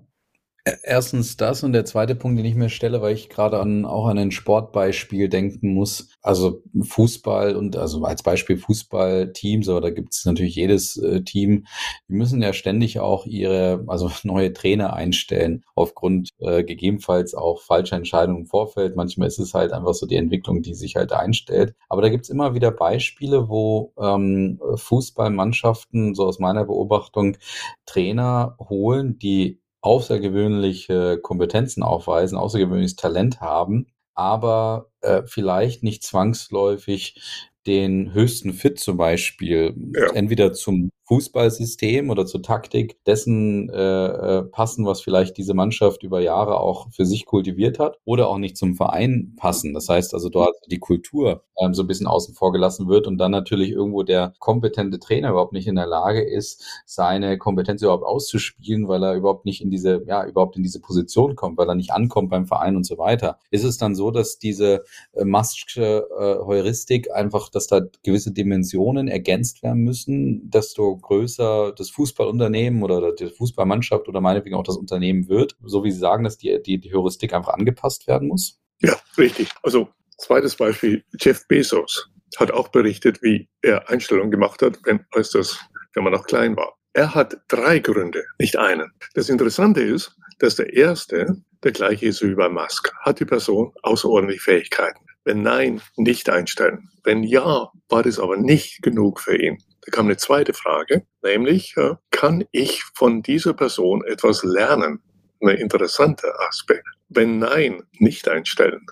Erstens 0.84 1.38
das 1.38 1.64
und 1.64 1.72
der 1.72 1.86
zweite 1.86 2.14
Punkt, 2.16 2.38
den 2.38 2.46
ich 2.46 2.56
mir 2.56 2.70
stelle, 2.70 3.02
weil 3.02 3.14
ich 3.14 3.30
gerade 3.30 3.60
an, 3.60 3.86
auch 3.86 4.08
an 4.08 4.18
ein 4.18 4.32
Sportbeispiel 4.32 5.30
denken 5.30 5.74
muss. 5.74 6.10
Also 6.22 6.62
Fußball 6.82 7.56
und 7.56 7.78
also 7.78 8.04
als 8.04 8.22
Beispiel 8.22 8.58
Fußballteams, 8.58 9.70
aber 9.70 9.80
da 9.80 9.92
gibt 9.92 10.14
es 10.14 10.26
natürlich 10.26 10.56
jedes 10.56 10.98
äh, 10.98 11.22
Team, 11.22 11.66
die 12.10 12.14
müssen 12.14 12.42
ja 12.42 12.52
ständig 12.52 13.00
auch 13.00 13.26
ihre, 13.26 13.86
also 13.88 14.12
neue 14.24 14.52
Trainer 14.52 14.94
einstellen, 14.94 15.64
aufgrund 15.76 16.32
äh, 16.40 16.64
gegebenenfalls 16.64 17.34
auch 17.34 17.62
falscher 17.62 17.96
Entscheidungen 17.96 18.42
im 18.42 18.46
Vorfeld. 18.48 18.96
Manchmal 18.98 19.30
ist 19.30 19.40
es 19.40 19.54
halt 19.54 19.72
einfach 19.72 19.94
so 19.94 20.06
die 20.06 20.16
Entwicklung, 20.16 20.64
die 20.64 20.74
sich 20.74 20.98
halt 20.98 21.14
einstellt. 21.14 21.76
Aber 21.88 22.02
da 22.02 22.10
gibt 22.10 22.26
es 22.26 22.30
immer 22.30 22.54
wieder 22.56 22.72
Beispiele, 22.72 23.48
wo 23.48 23.94
ähm, 24.00 24.60
Fußballmannschaften, 24.76 26.14
so 26.14 26.26
aus 26.26 26.40
meiner 26.40 26.66
Beobachtung, 26.66 27.38
Trainer 27.86 28.58
holen, 28.60 29.18
die 29.20 29.62
außergewöhnliche 29.82 31.20
Kompetenzen 31.22 31.84
aufweisen, 31.84 32.38
außergewöhnliches 32.38 32.96
Talent 32.96 33.42
haben, 33.42 33.88
aber 34.16 34.90
äh, 35.02 35.24
vielleicht 35.26 35.84
nicht 35.84 36.04
zwangsläufig 36.04 37.22
den 37.68 38.14
höchsten 38.14 38.54
Fit 38.54 38.80
zum 38.80 38.98
Beispiel 38.98 39.76
ja. 39.94 40.14
entweder 40.14 40.54
zum 40.54 40.90
Fußballsystem 41.08 42.10
oder 42.10 42.26
zur 42.26 42.44
Taktik 42.44 43.04
dessen 43.06 43.70
äh, 43.70 43.78
äh, 44.08 44.44
passen, 44.44 44.86
was 44.86 45.02
vielleicht 45.02 45.38
diese 45.38 45.54
Mannschaft 45.54 46.04
über 46.04 46.20
Jahre 46.20 46.60
auch 46.60 46.88
für 46.92 47.06
sich 47.06 47.26
kultiviert 47.26 47.80
hat 47.80 47.98
oder 48.04 48.28
auch 48.28 48.38
nicht 48.38 48.58
zum 48.58 48.76
Verein 48.76 49.34
passen. 49.38 49.74
Das 49.74 49.88
heißt 49.88 50.14
also 50.14 50.30
dort 50.30 50.56
die 50.70 50.80
Kultur 50.80 51.44
ähm, 51.60 51.74
so 51.74 51.84
ein 51.84 51.88
bisschen 51.88 52.08
außen 52.08 52.36
vor 52.36 52.52
gelassen 52.52 52.90
wird 52.90 53.08
und 53.08 53.18
dann 53.18 53.32
natürlich 53.32 53.72
irgendwo 53.72 54.04
der 54.04 54.34
kompetente 54.40 55.00
Trainer 55.00 55.30
überhaupt 55.30 55.54
nicht 55.54 55.68
in 55.68 55.76
der 55.76 55.88
Lage 55.88 56.22
ist, 56.22 56.64
seine 56.86 57.38
Kompetenz 57.38 57.82
überhaupt 57.82 58.04
auszuspielen, 58.04 58.90
weil 58.90 59.04
er 59.04 59.16
überhaupt 59.16 59.46
nicht 59.46 59.62
in 59.62 59.70
diese, 59.70 60.04
ja, 60.08 60.26
überhaupt 60.26 60.58
in 60.58 60.64
diese 60.64 60.82
Position 60.82 61.36
kommt, 61.36 61.58
weil 61.58 61.70
er 61.70 61.76
nicht 61.76 61.92
ankommt 61.92 62.30
beim 62.30 62.48
Verein 62.48 62.76
und 62.76 62.86
so 62.86 62.98
weiter. 62.98 63.40
Ist 63.50 63.64
es 63.64 63.78
dann 63.78 63.96
so, 63.96 64.12
dass 64.12 64.40
diese 64.40 64.84
äh, 65.14 65.24
Maske 65.24 66.06
äh, 66.20 66.46
Heuristik 66.46 67.14
einfach, 67.14 67.50
dass 67.50 67.68
da 67.68 67.82
gewisse 68.04 68.34
Dimensionen 68.34 69.08
ergänzt 69.08 69.64
werden 69.64 69.84
müssen, 69.84 70.50
desto 70.50 70.97
größer 71.02 71.74
das 71.74 71.90
Fußballunternehmen 71.90 72.84
oder 72.84 73.14
die 73.14 73.30
Fußballmannschaft 73.30 74.08
oder 74.08 74.22
meinetwegen 74.22 74.56
auch 74.56 74.64
das 74.64 74.78
Unternehmen 74.78 75.28
wird, 75.28 75.56
so 75.64 75.84
wie 75.84 75.92
Sie 75.92 76.00
sagen, 76.00 76.24
dass 76.24 76.38
die, 76.38 76.62
die, 76.62 76.80
die 76.80 76.94
Heuristik 76.94 77.34
einfach 77.34 77.54
angepasst 77.54 78.08
werden 78.08 78.28
muss? 78.28 78.60
Ja, 78.82 78.96
richtig. 79.18 79.50
Also 79.64 79.90
zweites 80.18 80.56
Beispiel, 80.56 81.04
Jeff 81.20 81.48
Bezos 81.48 82.10
hat 82.38 82.52
auch 82.52 82.68
berichtet, 82.68 83.22
wie 83.22 83.48
er 83.62 83.90
Einstellungen 83.90 84.32
gemacht 84.32 84.62
hat, 84.62 84.80
wenn, 84.84 85.06
als 85.12 85.32
das, 85.32 85.60
wenn 85.94 86.04
man 86.04 86.14
noch 86.14 86.26
klein 86.26 86.56
war. 86.56 86.74
Er 86.94 87.14
hat 87.16 87.38
drei 87.48 87.80
Gründe, 87.80 88.24
nicht 88.40 88.58
einen. 88.58 88.92
Das 89.14 89.30
Interessante 89.30 89.82
ist, 89.82 90.16
dass 90.40 90.56
der 90.56 90.74
erste 90.74 91.38
der 91.64 91.72
gleiche 91.72 92.06
ist 92.08 92.22
wie 92.22 92.36
bei 92.36 92.50
Musk. 92.50 92.92
Hat 93.02 93.20
die 93.20 93.26
Person 93.26 93.74
außerordentliche 93.84 94.42
Fähigkeiten? 94.42 95.00
Wenn 95.24 95.42
nein, 95.42 95.82
nicht 95.96 96.30
einstellen. 96.30 96.90
Wenn 97.04 97.24
ja, 97.24 97.72
war 97.90 98.04
das 98.04 98.20
aber 98.20 98.38
nicht 98.38 98.82
genug 98.82 99.20
für 99.20 99.36
ihn. 99.36 99.58
Da 99.88 99.92
kam 99.96 100.08
eine 100.08 100.18
zweite 100.18 100.54
Frage, 100.54 101.04
nämlich, 101.24 101.74
kann 102.12 102.44
ich 102.52 102.84
von 102.94 103.22
dieser 103.22 103.54
Person 103.54 104.04
etwas 104.04 104.44
lernen? 104.44 105.02
Ein 105.42 105.56
interessanter 105.56 106.34
Aspekt. 106.50 106.86
Wenn 107.08 107.40
nein, 107.40 107.84
nicht 107.94 108.28
einstellen. 108.28 108.86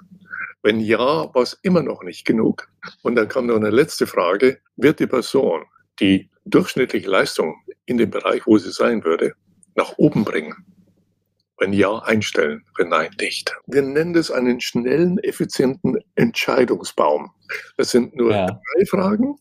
Wenn 0.63 0.79
ja, 0.79 0.97
war 1.35 1.41
es 1.41 1.59
immer 1.63 1.81
noch 1.81 2.01
nicht 2.01 2.23
genug. 2.25 2.69
Und 3.01 3.15
dann 3.15 3.27
kam 3.27 3.47
noch 3.47 3.57
eine 3.57 3.71
letzte 3.71 4.07
Frage, 4.07 4.61
wird 4.77 5.01
die 5.01 5.07
Person 5.07 5.65
die 5.99 6.29
durchschnittliche 6.45 7.09
Leistung 7.09 7.57
in 7.85 7.97
dem 7.97 8.09
Bereich, 8.11 8.47
wo 8.47 8.57
sie 8.57 8.71
sein 8.71 9.03
würde, 9.03 9.33
nach 9.75 9.97
oben 9.97 10.23
bringen? 10.23 10.55
Wenn 11.57 11.73
ja, 11.73 11.99
einstellen. 11.99 12.63
Wenn 12.77 12.87
nein, 12.87 13.11
nicht. 13.19 13.53
Wir 13.67 13.81
nennen 13.81 14.13
das 14.13 14.31
einen 14.31 14.61
schnellen, 14.61 15.17
effizienten 15.19 15.97
Entscheidungsbaum. 16.15 17.31
Das 17.75 17.91
sind 17.91 18.15
nur 18.15 18.31
ja. 18.31 18.45
drei 18.45 18.85
Fragen 18.85 19.35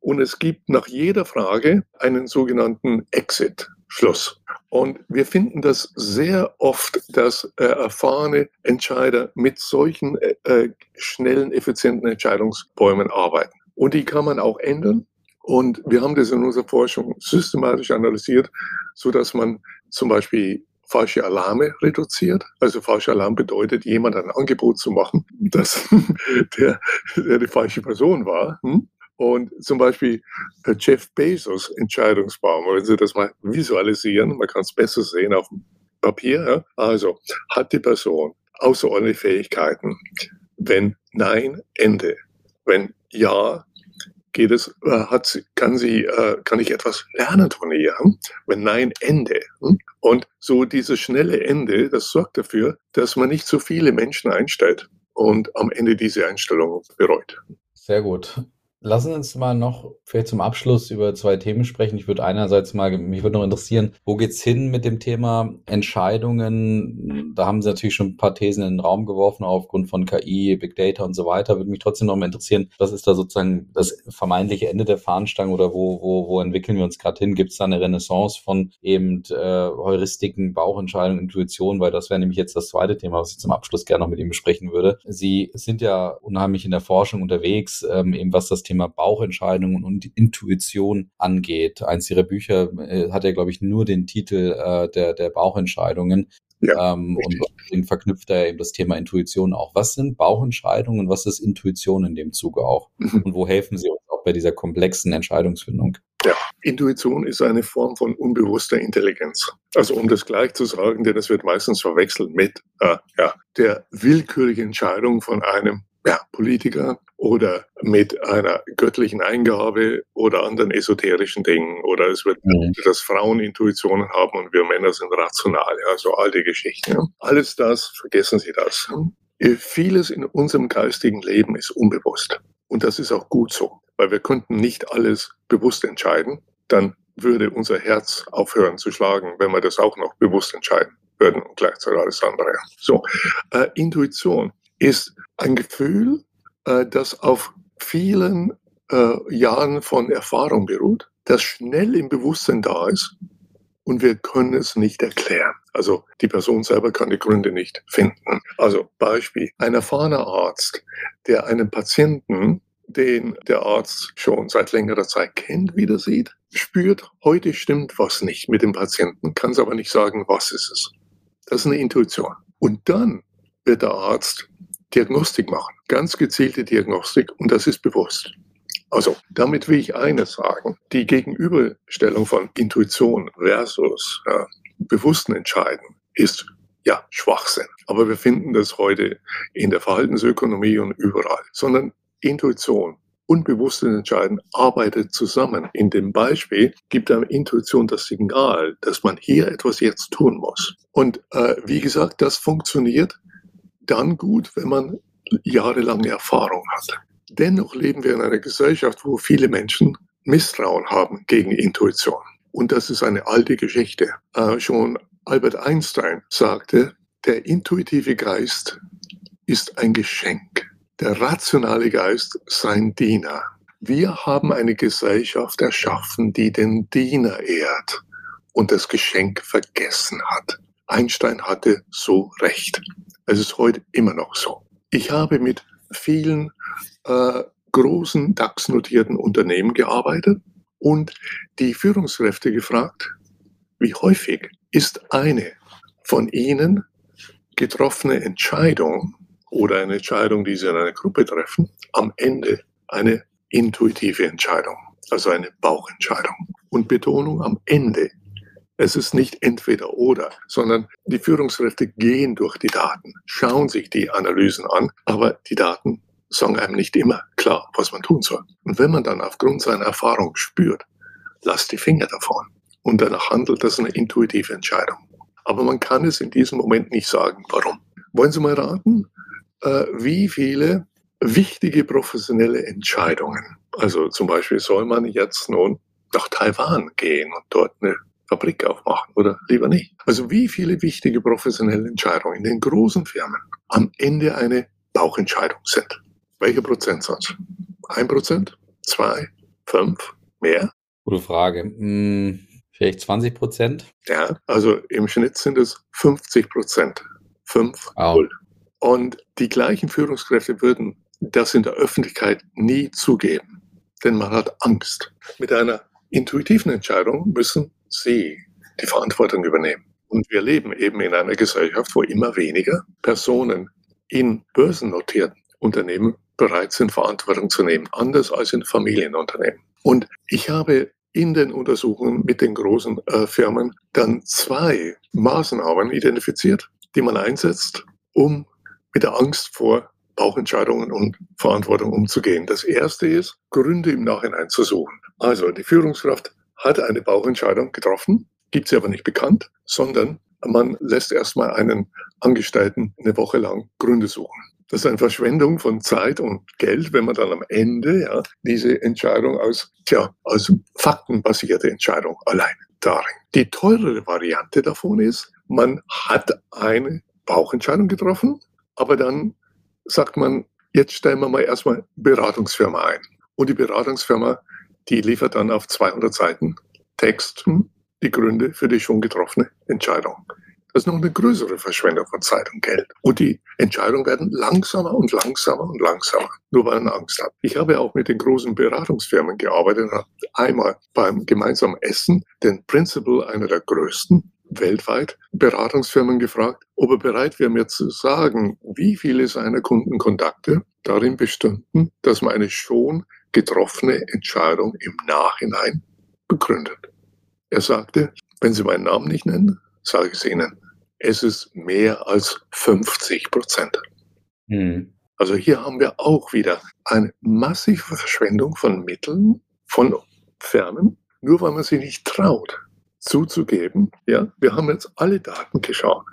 und 0.00 0.20
es 0.20 0.38
gibt 0.38 0.68
nach 0.68 0.86
jeder 0.86 1.24
Frage 1.24 1.84
einen 1.98 2.26
sogenannten 2.26 3.06
Exit. 3.10 3.68
Schluss. 3.94 4.40
Und 4.70 5.00
wir 5.08 5.26
finden 5.26 5.60
das 5.60 5.92
sehr 5.96 6.54
oft, 6.58 7.02
dass 7.14 7.52
äh, 7.58 7.64
erfahrene 7.64 8.48
Entscheider 8.62 9.30
mit 9.34 9.58
solchen 9.58 10.16
äh, 10.16 10.34
äh, 10.44 10.70
schnellen, 10.96 11.52
effizienten 11.52 12.08
Entscheidungsbäumen 12.08 13.10
arbeiten. 13.10 13.52
Und 13.74 13.92
die 13.92 14.06
kann 14.06 14.24
man 14.24 14.38
auch 14.38 14.58
ändern. 14.58 15.06
Und 15.42 15.82
wir 15.84 16.00
haben 16.00 16.14
das 16.14 16.30
in 16.30 16.42
unserer 16.42 16.66
Forschung 16.66 17.16
systematisch 17.18 17.90
analysiert, 17.90 18.50
so 18.94 19.10
dass 19.10 19.34
man 19.34 19.60
zum 19.90 20.08
Beispiel 20.08 20.64
falsche 20.86 21.24
Alarme 21.24 21.74
reduziert. 21.82 22.46
Also 22.60 22.80
falscher 22.80 23.12
Alarm 23.12 23.34
bedeutet, 23.34 23.84
jemand 23.84 24.16
ein 24.16 24.30
Angebot 24.30 24.78
zu 24.78 24.90
machen, 24.90 25.26
dass 25.38 25.86
der, 26.58 26.80
der 27.16 27.38
die 27.38 27.46
falsche 27.46 27.82
Person 27.82 28.24
war. 28.24 28.58
Hm? 28.62 28.88
Und 29.22 29.52
zum 29.62 29.78
Beispiel 29.78 30.20
Jeff 30.80 31.08
Bezos 31.14 31.70
Entscheidungsbaum, 31.76 32.64
wenn 32.74 32.84
Sie 32.84 32.96
das 32.96 33.14
mal 33.14 33.30
visualisieren, 33.42 34.36
man 34.36 34.48
kann 34.48 34.62
es 34.62 34.74
besser 34.74 35.04
sehen 35.04 35.32
auf 35.32 35.48
dem 35.48 35.64
Papier. 36.00 36.64
Also 36.74 37.20
hat 37.50 37.72
die 37.72 37.78
Person 37.78 38.34
außerordentliche 38.54 39.20
Fähigkeiten? 39.20 39.96
Wenn 40.56 40.96
nein, 41.12 41.62
Ende. 41.74 42.16
Wenn 42.64 42.94
ja, 43.10 43.64
geht 44.32 44.50
es, 44.50 44.74
äh, 44.84 44.90
hat 44.90 45.26
sie, 45.26 45.44
kann 45.54 45.78
sie, 45.78 46.04
äh, 46.04 46.38
kann 46.42 46.58
ich 46.58 46.72
etwas 46.72 47.04
lernen 47.12 47.52
von 47.52 47.70
ihr? 47.70 47.94
Wenn 48.48 48.64
nein, 48.64 48.92
Ende. 48.98 49.40
Und 50.00 50.26
so 50.40 50.64
dieses 50.64 50.98
schnelle 50.98 51.44
Ende, 51.44 51.88
das 51.90 52.10
sorgt 52.10 52.38
dafür, 52.38 52.76
dass 52.90 53.14
man 53.14 53.28
nicht 53.28 53.46
so 53.46 53.60
viele 53.60 53.92
Menschen 53.92 54.32
einstellt 54.32 54.90
und 55.12 55.54
am 55.54 55.70
Ende 55.70 55.94
diese 55.94 56.26
Einstellung 56.26 56.82
bereut. 56.96 57.40
Sehr 57.72 58.02
gut. 58.02 58.44
Lassen 58.84 59.10
Sie 59.10 59.14
uns 59.14 59.36
mal 59.36 59.54
noch 59.54 59.92
vielleicht 60.02 60.26
zum 60.26 60.40
Abschluss 60.40 60.90
über 60.90 61.14
zwei 61.14 61.36
Themen 61.36 61.64
sprechen. 61.64 61.96
Ich 61.96 62.08
würde 62.08 62.24
einerseits 62.24 62.74
mal, 62.74 62.98
mich 62.98 63.22
würde 63.22 63.38
noch 63.38 63.44
interessieren, 63.44 63.92
wo 64.04 64.16
geht's 64.16 64.42
hin 64.42 64.72
mit 64.72 64.84
dem 64.84 64.98
Thema 64.98 65.54
Entscheidungen? 65.66 67.32
Da 67.36 67.46
haben 67.46 67.62
Sie 67.62 67.68
natürlich 67.68 67.94
schon 67.94 68.08
ein 68.08 68.16
paar 68.16 68.34
Thesen 68.34 68.64
in 68.64 68.74
den 68.74 68.80
Raum 68.80 69.06
geworfen, 69.06 69.44
aufgrund 69.44 69.88
von 69.88 70.04
KI, 70.04 70.56
Big 70.56 70.74
Data 70.74 71.04
und 71.04 71.14
so 71.14 71.26
weiter. 71.26 71.58
Würde 71.58 71.70
mich 71.70 71.78
trotzdem 71.78 72.08
noch 72.08 72.16
mal 72.16 72.26
interessieren, 72.26 72.70
was 72.78 72.90
ist 72.90 73.06
da 73.06 73.14
sozusagen 73.14 73.70
das 73.72 74.02
vermeintliche 74.08 74.68
Ende 74.68 74.84
der 74.84 74.98
Fahnenstange 74.98 75.52
oder 75.52 75.72
wo, 75.72 76.02
wo, 76.02 76.26
wo 76.26 76.40
entwickeln 76.40 76.76
wir 76.76 76.84
uns 76.84 76.98
gerade 76.98 77.18
hin? 77.20 77.36
Gibt 77.36 77.52
es 77.52 77.58
da 77.58 77.64
eine 77.64 77.80
Renaissance 77.80 78.40
von 78.42 78.72
eben 78.82 79.22
äh, 79.30 79.34
Heuristiken, 79.34 80.54
Bauchentscheidungen, 80.54 81.22
Intuition? 81.22 81.78
Weil 81.78 81.92
das 81.92 82.10
wäre 82.10 82.18
nämlich 82.18 82.38
jetzt 82.38 82.56
das 82.56 82.68
zweite 82.68 82.96
Thema, 82.96 83.20
was 83.20 83.30
ich 83.30 83.38
zum 83.38 83.52
Abschluss 83.52 83.84
gerne 83.84 84.02
noch 84.02 84.10
mit 84.10 84.18
Ihnen 84.18 84.30
besprechen 84.30 84.72
würde. 84.72 84.98
Sie 85.06 85.52
sind 85.54 85.80
ja 85.80 86.08
unheimlich 86.08 86.64
in 86.64 86.72
der 86.72 86.80
Forschung 86.80 87.22
unterwegs, 87.22 87.86
ähm, 87.88 88.12
eben 88.12 88.32
was 88.32 88.48
das 88.48 88.64
Thema 88.64 88.71
Thema 88.72 88.88
Bauchentscheidungen 88.88 89.84
und 89.84 90.10
Intuition 90.16 91.10
angeht. 91.18 91.82
Eins 91.82 92.10
ihrer 92.10 92.22
Bücher 92.22 92.72
äh, 92.78 93.10
hat 93.10 93.24
ja, 93.24 93.32
glaube 93.32 93.50
ich, 93.50 93.60
nur 93.60 93.84
den 93.84 94.06
Titel 94.06 94.56
äh, 94.58 94.88
der, 94.88 95.12
der 95.12 95.28
Bauchentscheidungen. 95.28 96.28
Ja, 96.60 96.94
ähm, 96.94 97.18
und 97.22 97.36
deswegen 97.60 97.84
verknüpft 97.84 98.30
er 98.30 98.48
eben 98.48 98.58
das 98.58 98.72
Thema 98.72 98.96
Intuition 98.96 99.52
auch. 99.52 99.74
Was 99.74 99.94
sind 99.94 100.16
Bauchentscheidungen 100.16 101.00
und 101.00 101.08
was 101.08 101.26
ist 101.26 101.40
Intuition 101.40 102.06
in 102.06 102.14
dem 102.14 102.32
Zuge 102.32 102.62
auch? 102.62 102.88
Mhm. 102.96 103.22
Und 103.24 103.34
wo 103.34 103.46
helfen 103.46 103.76
sie 103.76 103.90
uns 103.90 104.00
auch 104.08 104.24
bei 104.24 104.32
dieser 104.32 104.52
komplexen 104.52 105.12
Entscheidungsfindung? 105.12 105.98
Ja, 106.24 106.34
Intuition 106.62 107.26
ist 107.26 107.42
eine 107.42 107.64
Form 107.64 107.96
von 107.96 108.14
unbewusster 108.14 108.78
Intelligenz. 108.80 109.52
Also 109.74 109.94
um 109.96 110.08
das 110.08 110.24
gleich 110.24 110.54
zu 110.54 110.64
sagen, 110.64 111.02
denn 111.02 111.16
es 111.16 111.28
wird 111.28 111.44
meistens 111.44 111.82
verwechselt 111.82 112.32
mit 112.32 112.62
äh, 112.78 112.96
ja, 113.18 113.34
der 113.58 113.84
willkürlichen 113.90 114.66
Entscheidung 114.66 115.20
von 115.20 115.42
einem 115.42 115.82
ja, 116.04 116.20
Politiker 116.32 116.98
oder 117.16 117.64
mit 117.82 118.20
einer 118.24 118.62
göttlichen 118.76 119.22
Eingabe 119.22 120.02
oder 120.14 120.42
anderen 120.42 120.72
esoterischen 120.72 121.44
Dingen. 121.44 121.82
Oder 121.84 122.08
es 122.08 122.24
wird, 122.24 122.44
mhm. 122.44 122.72
dass 122.84 123.00
Frauen 123.00 123.40
Intuitionen 123.40 124.08
haben 124.08 124.38
und 124.38 124.52
wir 124.52 124.64
Männer 124.64 124.92
sind 124.92 125.12
rational. 125.12 125.76
Ja, 125.88 125.98
so 125.98 126.14
alte 126.14 126.42
Geschichten. 126.42 126.92
Ja. 126.92 127.06
Alles 127.20 127.54
das, 127.54 127.92
vergessen 128.00 128.40
Sie 128.40 128.52
das. 128.52 128.90
Vieles 129.58 130.10
in 130.10 130.24
unserem 130.24 130.68
geistigen 130.68 131.22
Leben 131.22 131.56
ist 131.56 131.70
unbewusst. 131.70 132.40
Und 132.68 132.84
das 132.84 132.98
ist 132.98 133.12
auch 133.12 133.28
gut 133.28 133.52
so, 133.52 133.80
weil 133.96 134.10
wir 134.10 134.20
könnten 134.20 134.56
nicht 134.56 134.92
alles 134.92 135.32
bewusst 135.48 135.84
entscheiden. 135.84 136.40
Dann 136.68 136.96
würde 137.16 137.50
unser 137.50 137.78
Herz 137.78 138.24
aufhören 138.32 138.78
zu 138.78 138.90
schlagen, 138.90 139.34
wenn 139.38 139.52
wir 139.52 139.60
das 139.60 139.78
auch 139.78 139.96
noch 139.96 140.14
bewusst 140.14 140.54
entscheiden 140.54 140.96
würden 141.18 141.42
und 141.42 141.56
gleichzeitig 141.56 142.00
alles 142.00 142.22
andere. 142.22 142.52
So, 142.78 143.02
äh, 143.50 143.68
Intuition 143.74 144.52
ist 144.82 145.14
ein 145.36 145.54
Gefühl, 145.54 146.24
äh, 146.64 146.84
das 146.86 147.20
auf 147.20 147.54
vielen 147.78 148.52
äh, 148.90 149.16
Jahren 149.34 149.80
von 149.80 150.10
Erfahrung 150.10 150.66
beruht, 150.66 151.10
das 151.24 151.42
schnell 151.42 151.94
im 151.94 152.08
Bewusstsein 152.08 152.62
da 152.62 152.88
ist 152.88 153.16
und 153.84 154.02
wir 154.02 154.16
können 154.16 154.54
es 154.54 154.76
nicht 154.76 155.02
erklären. 155.02 155.54
Also 155.72 156.04
die 156.20 156.28
Person 156.28 156.64
selber 156.64 156.92
kann 156.92 157.10
die 157.10 157.18
Gründe 157.18 157.52
nicht 157.52 157.82
finden. 157.88 158.40
Also 158.58 158.90
Beispiel, 158.98 159.50
ein 159.58 159.74
erfahrener 159.74 160.26
Arzt, 160.26 160.84
der 161.26 161.46
einen 161.46 161.70
Patienten, 161.70 162.60
den 162.86 163.36
der 163.46 163.62
Arzt 163.62 164.12
schon 164.16 164.48
seit 164.48 164.72
längerer 164.72 165.06
Zeit 165.06 165.36
kennt, 165.36 165.76
wieder 165.76 165.98
sieht, 165.98 166.34
spürt, 166.50 167.10
heute 167.24 167.54
stimmt 167.54 167.98
was 167.98 168.22
nicht 168.22 168.48
mit 168.48 168.62
dem 168.62 168.72
Patienten, 168.72 169.34
kann 169.34 169.52
es 169.52 169.58
aber 169.58 169.74
nicht 169.74 169.90
sagen, 169.90 170.24
was 170.26 170.50
ist 170.50 170.70
es. 170.70 170.92
Das 171.46 171.60
ist 171.60 171.66
eine 171.66 171.78
Intuition. 171.78 172.34
Und 172.58 172.88
dann 172.88 173.22
wird 173.64 173.82
der 173.82 173.92
Arzt 173.92 174.48
Diagnostik 174.94 175.50
machen, 175.50 175.74
ganz 175.88 176.16
gezielte 176.16 176.64
Diagnostik 176.64 177.30
und 177.38 177.50
das 177.50 177.66
ist 177.66 177.82
bewusst. 177.82 178.32
Also 178.90 179.16
damit 179.30 179.68
will 179.68 179.78
ich 179.78 179.96
eines 179.96 180.32
sagen, 180.32 180.76
die 180.92 181.06
Gegenüberstellung 181.06 182.26
von 182.26 182.50
Intuition 182.58 183.30
versus 183.38 184.22
ja, 184.26 184.46
bewussten 184.78 185.34
Entscheiden 185.34 185.96
ist 186.14 186.46
ja 186.84 187.04
Schwachsinn. 187.10 187.66
Aber 187.86 188.08
wir 188.08 188.16
finden 188.16 188.52
das 188.52 188.76
heute 188.76 189.18
in 189.54 189.70
der 189.70 189.80
Verhaltensökonomie 189.80 190.78
und 190.78 190.92
überall, 190.98 191.42
sondern 191.52 191.92
Intuition 192.20 192.98
und 193.26 193.44
bewusstes 193.44 193.88
Entscheiden 193.88 194.40
arbeitet 194.52 195.14
zusammen. 195.14 195.70
In 195.72 195.88
dem 195.88 196.12
Beispiel 196.12 196.74
gibt 196.90 197.10
einem 197.10 197.22
Intuition 197.24 197.86
das 197.86 198.06
Signal, 198.06 198.76
dass 198.82 199.04
man 199.04 199.16
hier 199.16 199.48
etwas 199.48 199.80
jetzt 199.80 200.10
tun 200.10 200.36
muss. 200.36 200.76
Und 200.90 201.22
äh, 201.30 201.56
wie 201.64 201.80
gesagt, 201.80 202.20
das 202.20 202.36
funktioniert 202.36 203.18
dann 203.86 204.16
gut, 204.16 204.54
wenn 204.56 204.68
man 204.68 204.98
jahrelange 205.44 206.08
Erfahrung 206.08 206.64
hat. 206.70 207.00
Dennoch 207.30 207.74
leben 207.74 208.04
wir 208.04 208.14
in 208.14 208.20
einer 208.20 208.38
Gesellschaft, 208.38 209.04
wo 209.04 209.16
viele 209.16 209.48
Menschen 209.48 209.96
Misstrauen 210.24 210.86
haben 210.86 211.24
gegen 211.26 211.50
Intuition. 211.52 212.22
Und 212.52 212.72
das 212.72 212.90
ist 212.90 213.02
eine 213.02 213.26
alte 213.26 213.56
Geschichte. 213.56 214.10
Äh, 214.34 214.60
schon 214.60 214.98
Albert 215.24 215.56
Einstein 215.56 216.22
sagte, 216.28 216.94
der 217.24 217.46
intuitive 217.46 218.16
Geist 218.16 218.78
ist 219.46 219.78
ein 219.78 219.92
Geschenk. 219.92 220.70
Der 221.00 221.20
rationale 221.20 221.90
Geist 221.90 222.38
sein 222.46 222.94
Diener. 222.94 223.42
Wir 223.80 224.14
haben 224.26 224.52
eine 224.52 224.74
Gesellschaft 224.74 225.60
erschaffen, 225.60 226.32
die 226.32 226.52
den 226.52 226.88
Diener 226.90 227.40
ehrt 227.40 228.02
und 228.52 228.70
das 228.70 228.88
Geschenk 228.88 229.40
vergessen 229.42 230.20
hat. 230.26 230.58
Einstein 230.86 231.42
hatte 231.42 231.82
so 231.90 232.30
recht. 232.40 232.80
Es 233.26 233.38
ist 233.38 233.58
heute 233.58 233.82
immer 233.92 234.14
noch 234.14 234.34
so. 234.34 234.62
Ich 234.90 235.10
habe 235.10 235.38
mit 235.38 235.64
vielen 235.92 236.50
äh, 237.04 237.42
großen 237.70 238.34
DAX-notierten 238.34 239.16
Unternehmen 239.16 239.74
gearbeitet 239.74 240.40
und 240.78 241.14
die 241.58 241.74
Führungskräfte 241.74 242.52
gefragt, 242.52 243.08
wie 243.78 243.94
häufig 243.94 244.50
ist 244.72 245.12
eine 245.12 245.52
von 246.04 246.28
ihnen 246.28 246.84
getroffene 247.56 248.22
Entscheidung 248.22 249.14
oder 249.50 249.82
eine 249.82 249.94
Entscheidung, 249.94 250.44
die 250.44 250.56
sie 250.56 250.68
in 250.68 250.76
einer 250.76 250.92
Gruppe 250.92 251.24
treffen, 251.24 251.70
am 251.92 252.12
Ende 252.16 252.60
eine 252.88 253.22
intuitive 253.50 254.26
Entscheidung, 254.26 254.76
also 255.10 255.30
eine 255.30 255.50
Bauchentscheidung. 255.60 256.48
Und 256.70 256.88
Betonung 256.88 257.42
am 257.42 257.60
Ende 257.66 258.10
es 258.82 258.96
ist 258.96 259.14
nicht 259.14 259.38
entweder 259.42 259.90
oder, 259.94 260.30
sondern 260.48 260.88
die 261.06 261.20
Führungskräfte 261.20 261.86
gehen 261.86 262.34
durch 262.34 262.58
die 262.58 262.66
Daten, 262.66 263.14
schauen 263.26 263.68
sich 263.68 263.90
die 263.90 264.10
Analysen 264.10 264.66
an, 264.66 264.90
aber 265.04 265.38
die 265.48 265.54
Daten 265.54 266.02
sagen 266.28 266.58
einem 266.58 266.74
nicht 266.74 266.96
immer 266.96 267.22
klar, 267.36 267.70
was 267.76 267.92
man 267.92 268.02
tun 268.02 268.22
soll. 268.22 268.42
Und 268.64 268.78
wenn 268.80 268.90
man 268.90 269.04
dann 269.04 269.20
aufgrund 269.20 269.62
seiner 269.62 269.84
Erfahrung 269.84 270.34
spürt, 270.34 270.82
lasst 271.42 271.70
die 271.70 271.78
Finger 271.78 272.06
davon. 272.06 272.46
Und 272.82 273.00
danach 273.00 273.30
handelt 273.30 273.62
das 273.62 273.78
eine 273.78 273.90
intuitive 273.90 274.52
Entscheidung. 274.52 274.96
Aber 275.44 275.62
man 275.62 275.78
kann 275.78 276.04
es 276.04 276.20
in 276.20 276.30
diesem 276.30 276.58
Moment 276.58 276.90
nicht 276.90 277.06
sagen, 277.06 277.44
warum. 277.50 277.80
Wollen 278.12 278.32
Sie 278.32 278.40
mal 278.40 278.54
raten, 278.54 279.06
äh, 279.60 279.84
wie 279.94 280.28
viele 280.28 280.88
wichtige 281.20 281.84
professionelle 281.84 282.66
Entscheidungen, 282.66 283.58
also 283.78 284.08
zum 284.08 284.26
Beispiel 284.26 284.58
soll 284.58 284.86
man 284.86 285.04
jetzt 285.04 285.48
nun 285.48 285.78
nach 286.12 286.28
Taiwan 286.28 286.90
gehen 286.96 287.32
und 287.32 287.44
dort 287.48 287.74
eine 287.80 287.96
Fabrik 288.32 288.64
aufmachen 288.64 289.12
oder 289.14 289.38
lieber 289.48 289.68
nicht. 289.68 289.94
Also 290.06 290.30
wie 290.30 290.48
viele 290.48 290.80
wichtige 290.80 291.20
professionelle 291.20 291.86
Entscheidungen 291.86 292.36
in 292.36 292.44
den 292.44 292.60
großen 292.60 293.04
Firmen 293.04 293.40
am 293.68 293.92
Ende 293.98 294.34
eine 294.34 294.66
Bauchentscheidung 294.94 295.60
sind. 295.64 296.02
Welcher 296.40 296.62
Prozentsatz? 296.62 297.34
Ein 297.88 298.08
Prozent? 298.08 298.56
Zwei? 298.86 299.28
Fünf? 299.66 300.14
Mehr? 300.40 300.72
Gute 301.04 301.20
Frage. 301.20 301.62
Hm, 301.62 302.46
vielleicht 302.72 303.00
20 303.00 303.34
Prozent? 303.34 303.86
Ja, 304.06 304.38
also 304.46 304.76
im 304.88 305.08
Schnitt 305.08 305.36
sind 305.36 305.58
es 305.58 305.84
50 305.92 306.48
Prozent. 306.48 307.04
Fünf, 307.44 307.90
null. 307.98 308.30
Und 308.78 309.18
die 309.38 309.50
gleichen 309.50 309.90
Führungskräfte 309.90 310.62
würden 310.62 311.04
das 311.20 311.54
in 311.54 311.62
der 311.62 311.74
Öffentlichkeit 311.74 312.42
nie 312.54 312.90
zugeben, 312.90 313.62
denn 314.02 314.16
man 314.16 314.30
hat 314.30 314.56
Angst. 314.60 315.12
Mit 315.38 315.52
einer 315.52 315.82
intuitiven 316.08 316.72
Entscheidung 316.72 317.30
müssen 317.34 317.70
sie 317.92 318.38
die 318.80 318.86
Verantwortung 318.86 319.44
übernehmen. 319.44 319.84
Und 320.08 320.26
wir 320.30 320.42
leben 320.42 320.72
eben 320.72 321.00
in 321.00 321.14
einer 321.14 321.34
Gesellschaft, 321.34 321.90
wo 321.94 322.02
immer 322.02 322.36
weniger 322.36 322.84
Personen 323.00 323.70
in 324.08 324.44
börsennotierten 324.52 325.40
Unternehmen 325.58 326.16
bereit 326.36 326.72
sind, 326.72 326.92
Verantwortung 326.92 327.48
zu 327.48 327.62
nehmen, 327.62 327.88
anders 327.92 328.30
als 328.30 328.52
in 328.52 328.64
Familienunternehmen. 328.64 329.60
Und 329.82 330.08
ich 330.28 330.50
habe 330.50 330.90
in 331.12 331.34
den 331.34 331.52
Untersuchungen 331.52 332.24
mit 332.24 332.40
den 332.40 332.54
großen 332.54 332.98
äh, 333.06 333.26
Firmen 333.26 333.74
dann 333.92 334.22
zwei 334.24 334.96
Maßnahmen 335.12 335.92
identifiziert, 335.92 336.68
die 336.94 337.02
man 337.02 337.16
einsetzt, 337.16 337.84
um 338.12 338.46
mit 338.94 339.02
der 339.02 339.18
Angst 339.18 339.54
vor 339.54 339.90
Bauchentscheidungen 340.16 340.92
und 340.92 341.16
Verantwortung 341.38 341.92
umzugehen. 341.92 342.46
Das 342.46 342.64
erste 342.64 343.06
ist, 343.06 343.38
Gründe 343.50 343.92
im 343.92 344.04
Nachhinein 344.04 344.48
zu 344.48 344.62
suchen. 344.62 345.00
Also 345.18 345.50
die 345.50 345.64
Führungskraft 345.64 346.34
hat 346.56 346.80
eine 346.80 347.02
Bauchentscheidung 347.02 347.72
getroffen, 347.72 348.28
gibt 348.50 348.68
sie 348.68 348.76
aber 348.76 348.88
nicht 348.88 349.04
bekannt, 349.04 349.50
sondern 349.64 350.20
man 350.44 350.76
lässt 350.80 351.12
erstmal 351.12 351.52
einen 351.52 351.90
Angestellten 352.20 352.94
eine 352.98 353.16
Woche 353.16 353.38
lang 353.38 353.68
Gründe 353.78 354.08
suchen. 354.08 354.42
Das 354.68 354.80
ist 354.80 354.86
eine 354.86 354.98
Verschwendung 354.98 355.58
von 355.58 355.82
Zeit 355.82 356.18
und 356.18 356.40
Geld, 356.56 356.92
wenn 356.94 357.04
man 357.04 357.14
dann 357.14 357.30
am 357.30 357.44
Ende 357.50 358.02
ja, 358.02 358.22
diese 358.42 358.80
Entscheidung 358.80 359.38
aus, 359.38 359.70
tja, 359.84 360.14
als 360.24 360.50
faktenbasierte 360.76 361.70
Entscheidung 361.70 362.16
allein 362.24 362.54
darin. 362.80 363.04
Die 363.34 363.50
teurere 363.50 364.06
Variante 364.06 364.62
davon 364.62 364.98
ist, 365.00 365.30
man 365.46 365.82
hat 365.90 366.30
eine 366.52 367.02
Bauchentscheidung 367.26 367.86
getroffen, 367.86 368.40
aber 368.76 368.96
dann 368.96 369.34
sagt 369.84 370.16
man, 370.16 370.46
jetzt 370.72 370.94
stellen 370.94 371.20
wir 371.20 371.28
mal 371.28 371.42
erstmal 371.42 371.84
Beratungsfirma 371.96 372.82
ein. 372.82 373.00
Und 373.34 373.50
die 373.50 373.54
Beratungsfirma, 373.54 374.40
die 374.88 375.00
liefert 375.00 375.34
dann 375.34 375.50
auf 375.50 375.68
200 375.68 376.12
Seiten 376.12 376.56
Text 376.96 377.44
die 378.02 378.10
Gründe 378.10 378.52
für 378.52 378.68
die 378.68 378.80
schon 378.80 379.00
getroffene 379.00 379.50
Entscheidung. 379.66 380.26
Das 380.72 380.84
ist 380.84 380.86
noch 380.86 380.94
eine 380.94 381.12
größere 381.12 381.58
Verschwendung 381.58 382.06
von 382.06 382.22
Zeit 382.22 382.50
und 382.52 382.62
Geld. 382.62 382.86
Und 383.02 383.18
die 383.18 383.40
Entscheidungen 383.58 384.06
werden 384.06 384.30
langsamer 384.30 384.94
und 384.94 385.12
langsamer 385.12 385.64
und 385.64 385.80
langsamer, 385.80 386.30
nur 386.50 386.64
weil 386.64 386.80
man 386.80 386.94
Angst 386.94 387.22
hat. 387.22 387.32
Ich 387.42 387.56
habe 387.56 387.78
auch 387.78 387.94
mit 387.94 388.08
den 388.08 388.16
großen 388.16 388.54
Beratungsfirmen 388.54 389.36
gearbeitet 389.36 389.84
und 389.84 389.92
habe 389.92 390.06
einmal 390.32 390.76
beim 390.94 391.26
gemeinsamen 391.26 391.76
Essen 391.82 392.24
den 392.42 392.64
Principal 392.64 393.24
einer 393.24 393.48
der 393.48 393.60
größten 393.60 394.32
weltweit 394.48 395.18
Beratungsfirmen 395.32 396.18
gefragt, 396.18 396.64
ob 396.76 396.90
er 396.90 396.98
bereit 396.98 397.38
wäre, 397.38 397.50
mir 397.50 397.68
zu 397.68 397.90
sagen, 397.90 398.58
wie 398.74 398.96
viele 398.96 399.28
seiner 399.28 399.60
Kundenkontakte 399.60 400.62
darin 400.84 401.16
bestünden, 401.16 401.90
dass 402.02 402.22
man 402.22 402.34
eine 402.34 402.48
schon 402.48 403.04
getroffene 403.32 404.02
Entscheidung 404.12 404.74
im 404.80 404.96
Nachhinein 405.06 405.82
begründet. 406.28 406.78
Er 407.50 407.60
sagte, 407.60 408.12
wenn 408.40 408.54
Sie 408.54 408.64
meinen 408.64 408.84
Namen 408.84 409.08
nicht 409.08 409.26
nennen, 409.26 409.60
sage 409.82 410.08
ich 410.08 410.14
es 410.14 410.24
Ihnen, 410.24 410.58
es 410.98 411.22
ist 411.22 411.54
mehr 411.54 412.06
als 412.06 412.40
50 412.52 413.30
Prozent. 413.30 413.76
Mhm. 414.46 414.94
Also 415.16 415.34
hier 415.34 415.64
haben 415.64 415.80
wir 415.80 415.94
auch 415.98 416.32
wieder 416.32 416.60
eine 416.84 417.12
massive 417.20 417.96
Verschwendung 417.96 418.56
von 418.56 418.84
Mitteln 418.84 419.42
von 419.66 419.94
Firmen, 420.40 420.98
nur 421.20 421.40
weil 421.40 421.52
man 421.52 421.62
sie 421.62 421.78
nicht 421.78 422.04
traut 422.04 422.58
zuzugeben, 423.02 423.90
ja, 424.06 424.28
wir 424.38 424.54
haben 424.54 424.70
jetzt 424.70 424.90
alle 424.96 425.20
Daten 425.20 425.60
geschaut. 425.60 426.06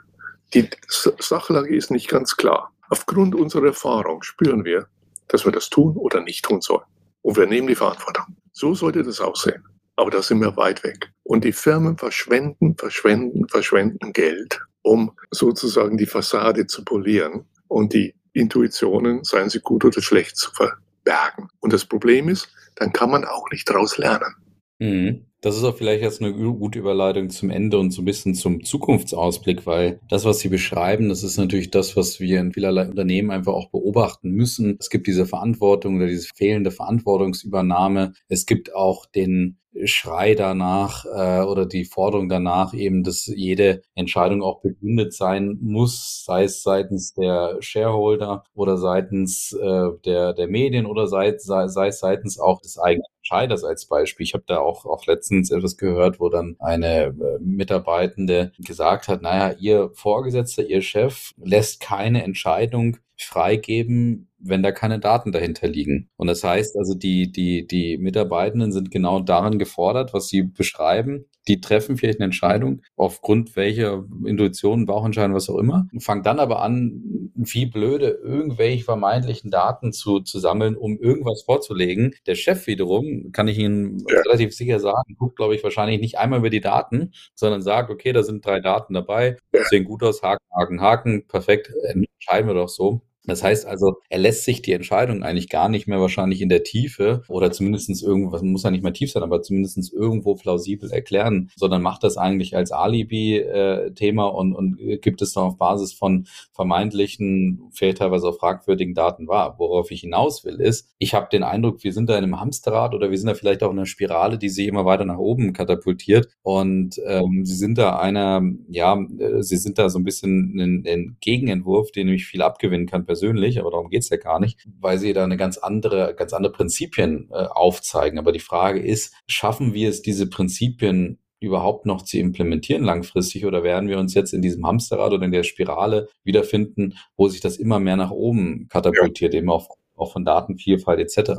Die 0.54 0.68
Sachlage 0.88 1.76
ist 1.76 1.92
nicht 1.92 2.10
ganz 2.10 2.36
klar. 2.36 2.74
Aufgrund 2.90 3.36
unserer 3.36 3.68
Erfahrung 3.68 4.24
spüren 4.24 4.66
wir, 4.66 4.88
dass 5.28 5.46
wir 5.46 5.52
das 5.52 5.70
tun 5.70 5.96
oder 5.96 6.22
nicht 6.22 6.46
tun 6.46 6.62
sollen. 6.62 6.86
Und 7.22 7.38
wir 7.38 7.48
nehmen 7.48 7.68
die 7.68 7.76
Verantwortung. 7.76 8.26
So 8.52 8.74
sollte 8.74 9.04
das 9.04 9.20
aussehen. 9.20 9.64
Aber 9.96 10.12
da 10.12 10.22
sind 10.22 10.40
wir 10.40 10.56
weit 10.56 10.84
weg. 10.84 11.12
Und 11.24 11.44
die 11.44 11.52
Firmen 11.52 11.98
verschwenden, 11.98 12.76
verschwenden, 12.78 13.48
verschwenden 13.50 14.14
Geld, 14.14 14.60
um 14.82 15.12
sozusagen 15.32 15.98
die 15.98 16.06
Fassade 16.06 16.68
zu 16.68 16.86
polieren 16.86 17.46
und 17.68 17.94
die 17.94 18.16
Intuitionen, 18.34 19.24
seien 19.24 19.50
sie 19.50 19.60
gut 19.60 19.84
oder 19.84 20.02
schlecht, 20.02 20.38
zu 20.38 20.52
verbergen. 20.52 21.50
Und 21.60 21.74
das 21.74 21.86
Problem 21.86 22.30
ist, 22.30 22.50
dann 22.76 22.94
kann 22.94 23.12
man 23.12 23.26
auch 23.26 23.50
nicht 23.52 23.70
daraus 23.70 23.98
lernen. 23.98 24.36
Mhm. 24.80 25.26
Das 25.42 25.56
ist 25.56 25.64
auch 25.64 25.78
vielleicht 25.78 26.02
jetzt 26.02 26.22
eine 26.22 26.34
gute 26.34 26.80
Überleitung 26.80 27.30
zum 27.30 27.50
Ende 27.50 27.80
und 27.80 27.92
so 27.92 28.02
ein 28.02 28.06
bisschen 28.06 28.36
zum 28.36 28.64
Zukunftsausblick, 28.64 29.66
weil 29.66 30.02
das, 30.10 30.26
was 30.26 30.40
Sie 30.40 30.50
beschreiben, 30.50 31.08
das 31.08 31.24
ist 31.24 31.38
natürlich 31.38 31.72
das, 31.72 31.96
was 31.96 32.20
wir 32.20 32.42
in 32.42 32.52
vielerlei 32.52 32.90
Unternehmen 32.90 33.32
einfach 33.32 33.54
auch 33.54 33.70
beobachten 33.70 34.32
müssen. 34.32 34.76
Es 34.80 34.90
gibt 34.90 35.08
diese 35.08 35.26
Verantwortung 35.26 35.96
oder 35.96 36.08
diese 36.08 36.28
fehlende 36.36 36.72
Verantwortungsübernahme. 36.72 38.14
Es 38.28 38.46
gibt 38.46 38.76
auch 38.76 39.06
den 39.06 39.60
Schrei 39.86 40.36
danach 40.36 41.06
äh, 41.06 41.42
oder 41.44 41.66
die 41.66 41.86
Forderung 41.86 42.28
danach 42.28 42.74
eben, 42.74 43.04
dass 43.04 43.28
jede 43.28 43.82
Entscheidung 43.96 44.42
auch 44.42 44.62
begründet 44.62 45.14
sein 45.14 45.58
muss, 45.62 46.24
sei 46.26 46.44
es 46.46 46.64
seitens 46.64 47.14
der 47.14 47.58
Shareholder 47.62 48.44
oder 48.56 48.78
seitens 48.78 49.54
äh, 49.54 49.90
der, 50.06 50.34
der 50.34 50.48
Medien 50.48 50.86
oder 50.86 51.08
sei, 51.08 51.38
sei, 51.38 51.68
sei 51.68 51.88
es 51.88 52.00
seitens 52.00 52.40
auch 52.40 52.60
des 52.62 52.78
eigenen 52.80 53.06
Entscheiders 53.30 53.64
als 53.64 53.86
Beispiel. 53.86 54.24
Ich 54.24 54.34
habe 54.34 54.44
da 54.48 54.58
auch, 54.58 54.86
auch 54.86 55.06
letztens 55.06 55.52
etwas 55.52 55.78
gehört, 55.78 56.20
wo 56.20 56.30
dann 56.30 56.56
eine 56.58 57.06
äh, 57.06 57.14
Mitarbeitende 57.40 58.52
gesagt 58.58 59.08
hat, 59.08 59.22
naja, 59.22 59.56
ihr 59.60 59.92
Vorgesetzter, 59.94 60.64
ihr 60.66 60.82
Chef 60.82 61.34
lässt 61.38 61.80
keine 61.80 62.24
Entscheidung 62.24 62.98
freigeben, 63.18 64.32
wenn 64.40 64.64
da 64.64 64.72
keine 64.72 65.00
Daten 65.00 65.32
dahinter 65.32 65.68
liegen. 65.68 66.10
Und 66.18 66.26
das 66.26 66.44
heißt 66.44 66.76
also, 66.76 66.96
die, 66.96 67.32
die, 67.32 67.68
die 67.68 68.00
Mitarbeitenden 68.00 68.72
sind 68.72 68.90
genau 68.90 69.20
daran 69.20 69.60
gefordert, 69.60 70.12
was 70.12 70.28
sie 70.28 70.42
beschreiben. 70.42 71.26
Die 71.48 71.62
treffen 71.62 71.98
vielleicht 71.98 72.20
eine 72.20 72.26
Entscheidung 72.26 72.82
aufgrund 72.96 73.56
welcher 73.56 74.06
Intuition, 74.26 74.86
Bauchentscheidung, 74.86 75.36
was 75.36 75.50
auch 75.50 75.58
immer, 75.58 75.88
fangen 76.00 76.24
dann 76.24 76.40
aber 76.40 76.62
an, 76.62 77.32
wie 77.36 77.66
blöde 77.66 78.20
irgendwelche 78.24 78.84
vermeintlichen 78.84 79.50
Daten 79.50 79.92
zu, 79.94 80.20
zu 80.20 80.40
sammeln, 80.40 80.76
um 80.76 80.98
irgendwas 81.00 81.44
vorzulegen. 81.44 82.14
Der 82.28 82.36
Chef 82.36 82.68
wiederum, 82.68 83.32
kann 83.32 83.48
ich 83.48 83.58
Ihnen 83.58 84.04
ja. 84.08 84.20
relativ 84.22 84.56
sicher 84.56 84.80
sagen, 84.80 85.16
guckt, 85.18 85.38
glaube 85.38 85.56
ich, 85.56 85.64
wahrscheinlich 85.64 86.00
nicht 86.00 86.18
einmal 86.18 86.40
über 86.40 86.50
die 86.50 86.62
Daten, 86.62 87.14
sondern 87.36 87.62
sagt, 87.62 87.90
okay, 87.90 88.14
da 88.14 88.24
sind 88.24 88.46
drei 88.46 88.60
Daten 88.60 88.94
dabei, 88.94 89.38
sehen 89.70 89.86
gut 89.86 90.04
aus, 90.04 90.22
Haken, 90.22 90.46
Haken, 90.52 90.82
Haken, 90.82 91.28
perfekt, 91.28 91.72
entscheiden 91.84 92.48
wir 92.48 92.54
doch 92.54 92.70
so. 92.70 93.02
Das 93.26 93.44
heißt 93.44 93.66
also, 93.66 93.98
er 94.10 94.20
lässt 94.20 94.46
sich 94.46 94.62
die 94.62 94.72
Entscheidung 94.72 95.24
eigentlich 95.24 95.50
gar 95.50 95.70
nicht 95.70 95.88
mehr 95.88 96.00
wahrscheinlich 96.00 96.42
in 96.42 96.50
der 96.50 96.64
Tiefe 96.64 97.22
oder 97.28 97.52
zumindestens 97.52 98.02
irgendwas, 98.02 98.42
muss 98.42 98.64
ja 98.64 98.72
nicht 98.72 98.84
mehr 98.84 98.94
tief 98.94 99.12
sein, 99.12 99.24
aber 99.24 99.42
zumindestens 99.42 99.92
irgendwo 99.92 100.36
plausibel 100.36 100.90
erklären, 100.92 101.52
sondern 101.56 101.82
macht 101.82 102.04
das 102.04 102.18
eigentlich 102.18 102.56
als 102.56 102.72
Alibi-Thema 102.72 104.26
und, 104.26 104.54
und 104.54 104.78
gibt 105.02 105.22
es 105.22 105.34
dann 105.34 105.44
auf 105.44 105.58
Basis 105.58 105.94
von 105.94 106.28
vermeintlichen, 106.54 107.70
vielleicht 107.72 107.98
teilweise 107.98 108.28
auch 108.28 108.38
fragwürdigen 108.38 108.94
Daten 108.94 109.28
wahr. 109.28 109.56
Worauf 109.58 109.92
ich 109.92 110.02
hinaus 110.02 110.46
will, 110.46 110.60
ist, 110.62 110.90
ich 110.98 111.14
habe 111.14 111.28
den 111.32 111.44
Eindruck, 111.44 111.84
wir 111.84 111.94
sind 111.94 112.10
da 112.10 112.18
in 112.18 112.24
einem 112.24 112.40
Hamsterrad 112.40 112.94
oder 112.94 113.12
wir 113.12 113.18
sind 113.18 113.28
da 113.28 113.34
vielleicht 113.34 113.64
auch 113.64 113.72
in 113.72 113.78
einer 113.78 113.86
Spirale, 113.86 114.38
die 114.38 114.50
sich 114.50 114.68
immer 114.68 114.86
weiter 114.86 115.06
nach 115.06 115.18
oben 115.18 115.54
katapultiert 115.54 116.30
und 116.42 117.00
ähm, 117.06 117.46
sie 117.46 117.56
sind 117.56 117.78
da 117.78 118.00
einer, 118.00 118.42
ja, 118.70 118.98
äh, 119.20 119.44
sie 119.44 119.58
sind 119.58 119.78
da 119.78 119.90
so 119.90 120.00
ein 120.00 120.04
bisschen 120.06 120.58
ein, 120.60 120.84
ein 120.88 121.18
Gegenentwurf, 121.20 121.92
den 121.92 122.08
ich 122.08 122.26
viel 122.26 122.42
abgewinnen 122.42 122.88
kann 122.88 123.06
persönlich, 123.10 123.60
aber 123.60 123.72
darum 123.72 123.90
geht's 123.90 124.10
ja 124.10 124.18
gar 124.18 124.40
nicht, 124.40 124.68
weil 124.80 125.00
sie 125.00 125.14
da 125.14 125.24
eine 125.24 125.36
ganz 125.36 125.58
andere, 125.58 126.14
ganz 126.16 126.32
andere 126.32 126.54
Prinzipien 126.54 127.28
äh, 127.32 127.38
aufzeigen. 127.38 128.20
Aber 128.20 128.32
die 128.32 128.40
Frage 128.40 128.80
ist, 128.80 129.16
schaffen 129.28 129.74
wir 129.74 129.90
es, 129.90 130.04
diese 130.04 130.30
Prinzipien 130.30 131.18
überhaupt 131.40 131.88
noch 131.88 132.04
zu 132.04 132.20
implementieren 132.20 132.84
langfristig 132.84 133.48
oder 133.48 133.64
werden 133.64 133.90
wir 133.90 133.98
uns 133.98 134.14
jetzt 134.14 134.32
in 134.32 134.44
diesem 134.44 134.64
Hamsterrad 134.68 135.12
oder 135.12 135.26
in 135.26 135.32
der 135.32 135.42
Spirale 135.42 136.08
wiederfinden, 136.24 137.00
wo 137.18 137.30
sich 137.30 137.42
das 137.42 137.58
immer 137.58 137.80
mehr 137.80 137.96
nach 137.96 138.12
oben 138.12 138.68
katapultiert, 138.70 139.34
ja. 139.34 139.40
eben 139.40 139.50
auch, 139.50 139.70
auch 139.96 140.14
von 140.14 140.24
Datenvielfalt 140.24 141.00
etc. 141.00 141.32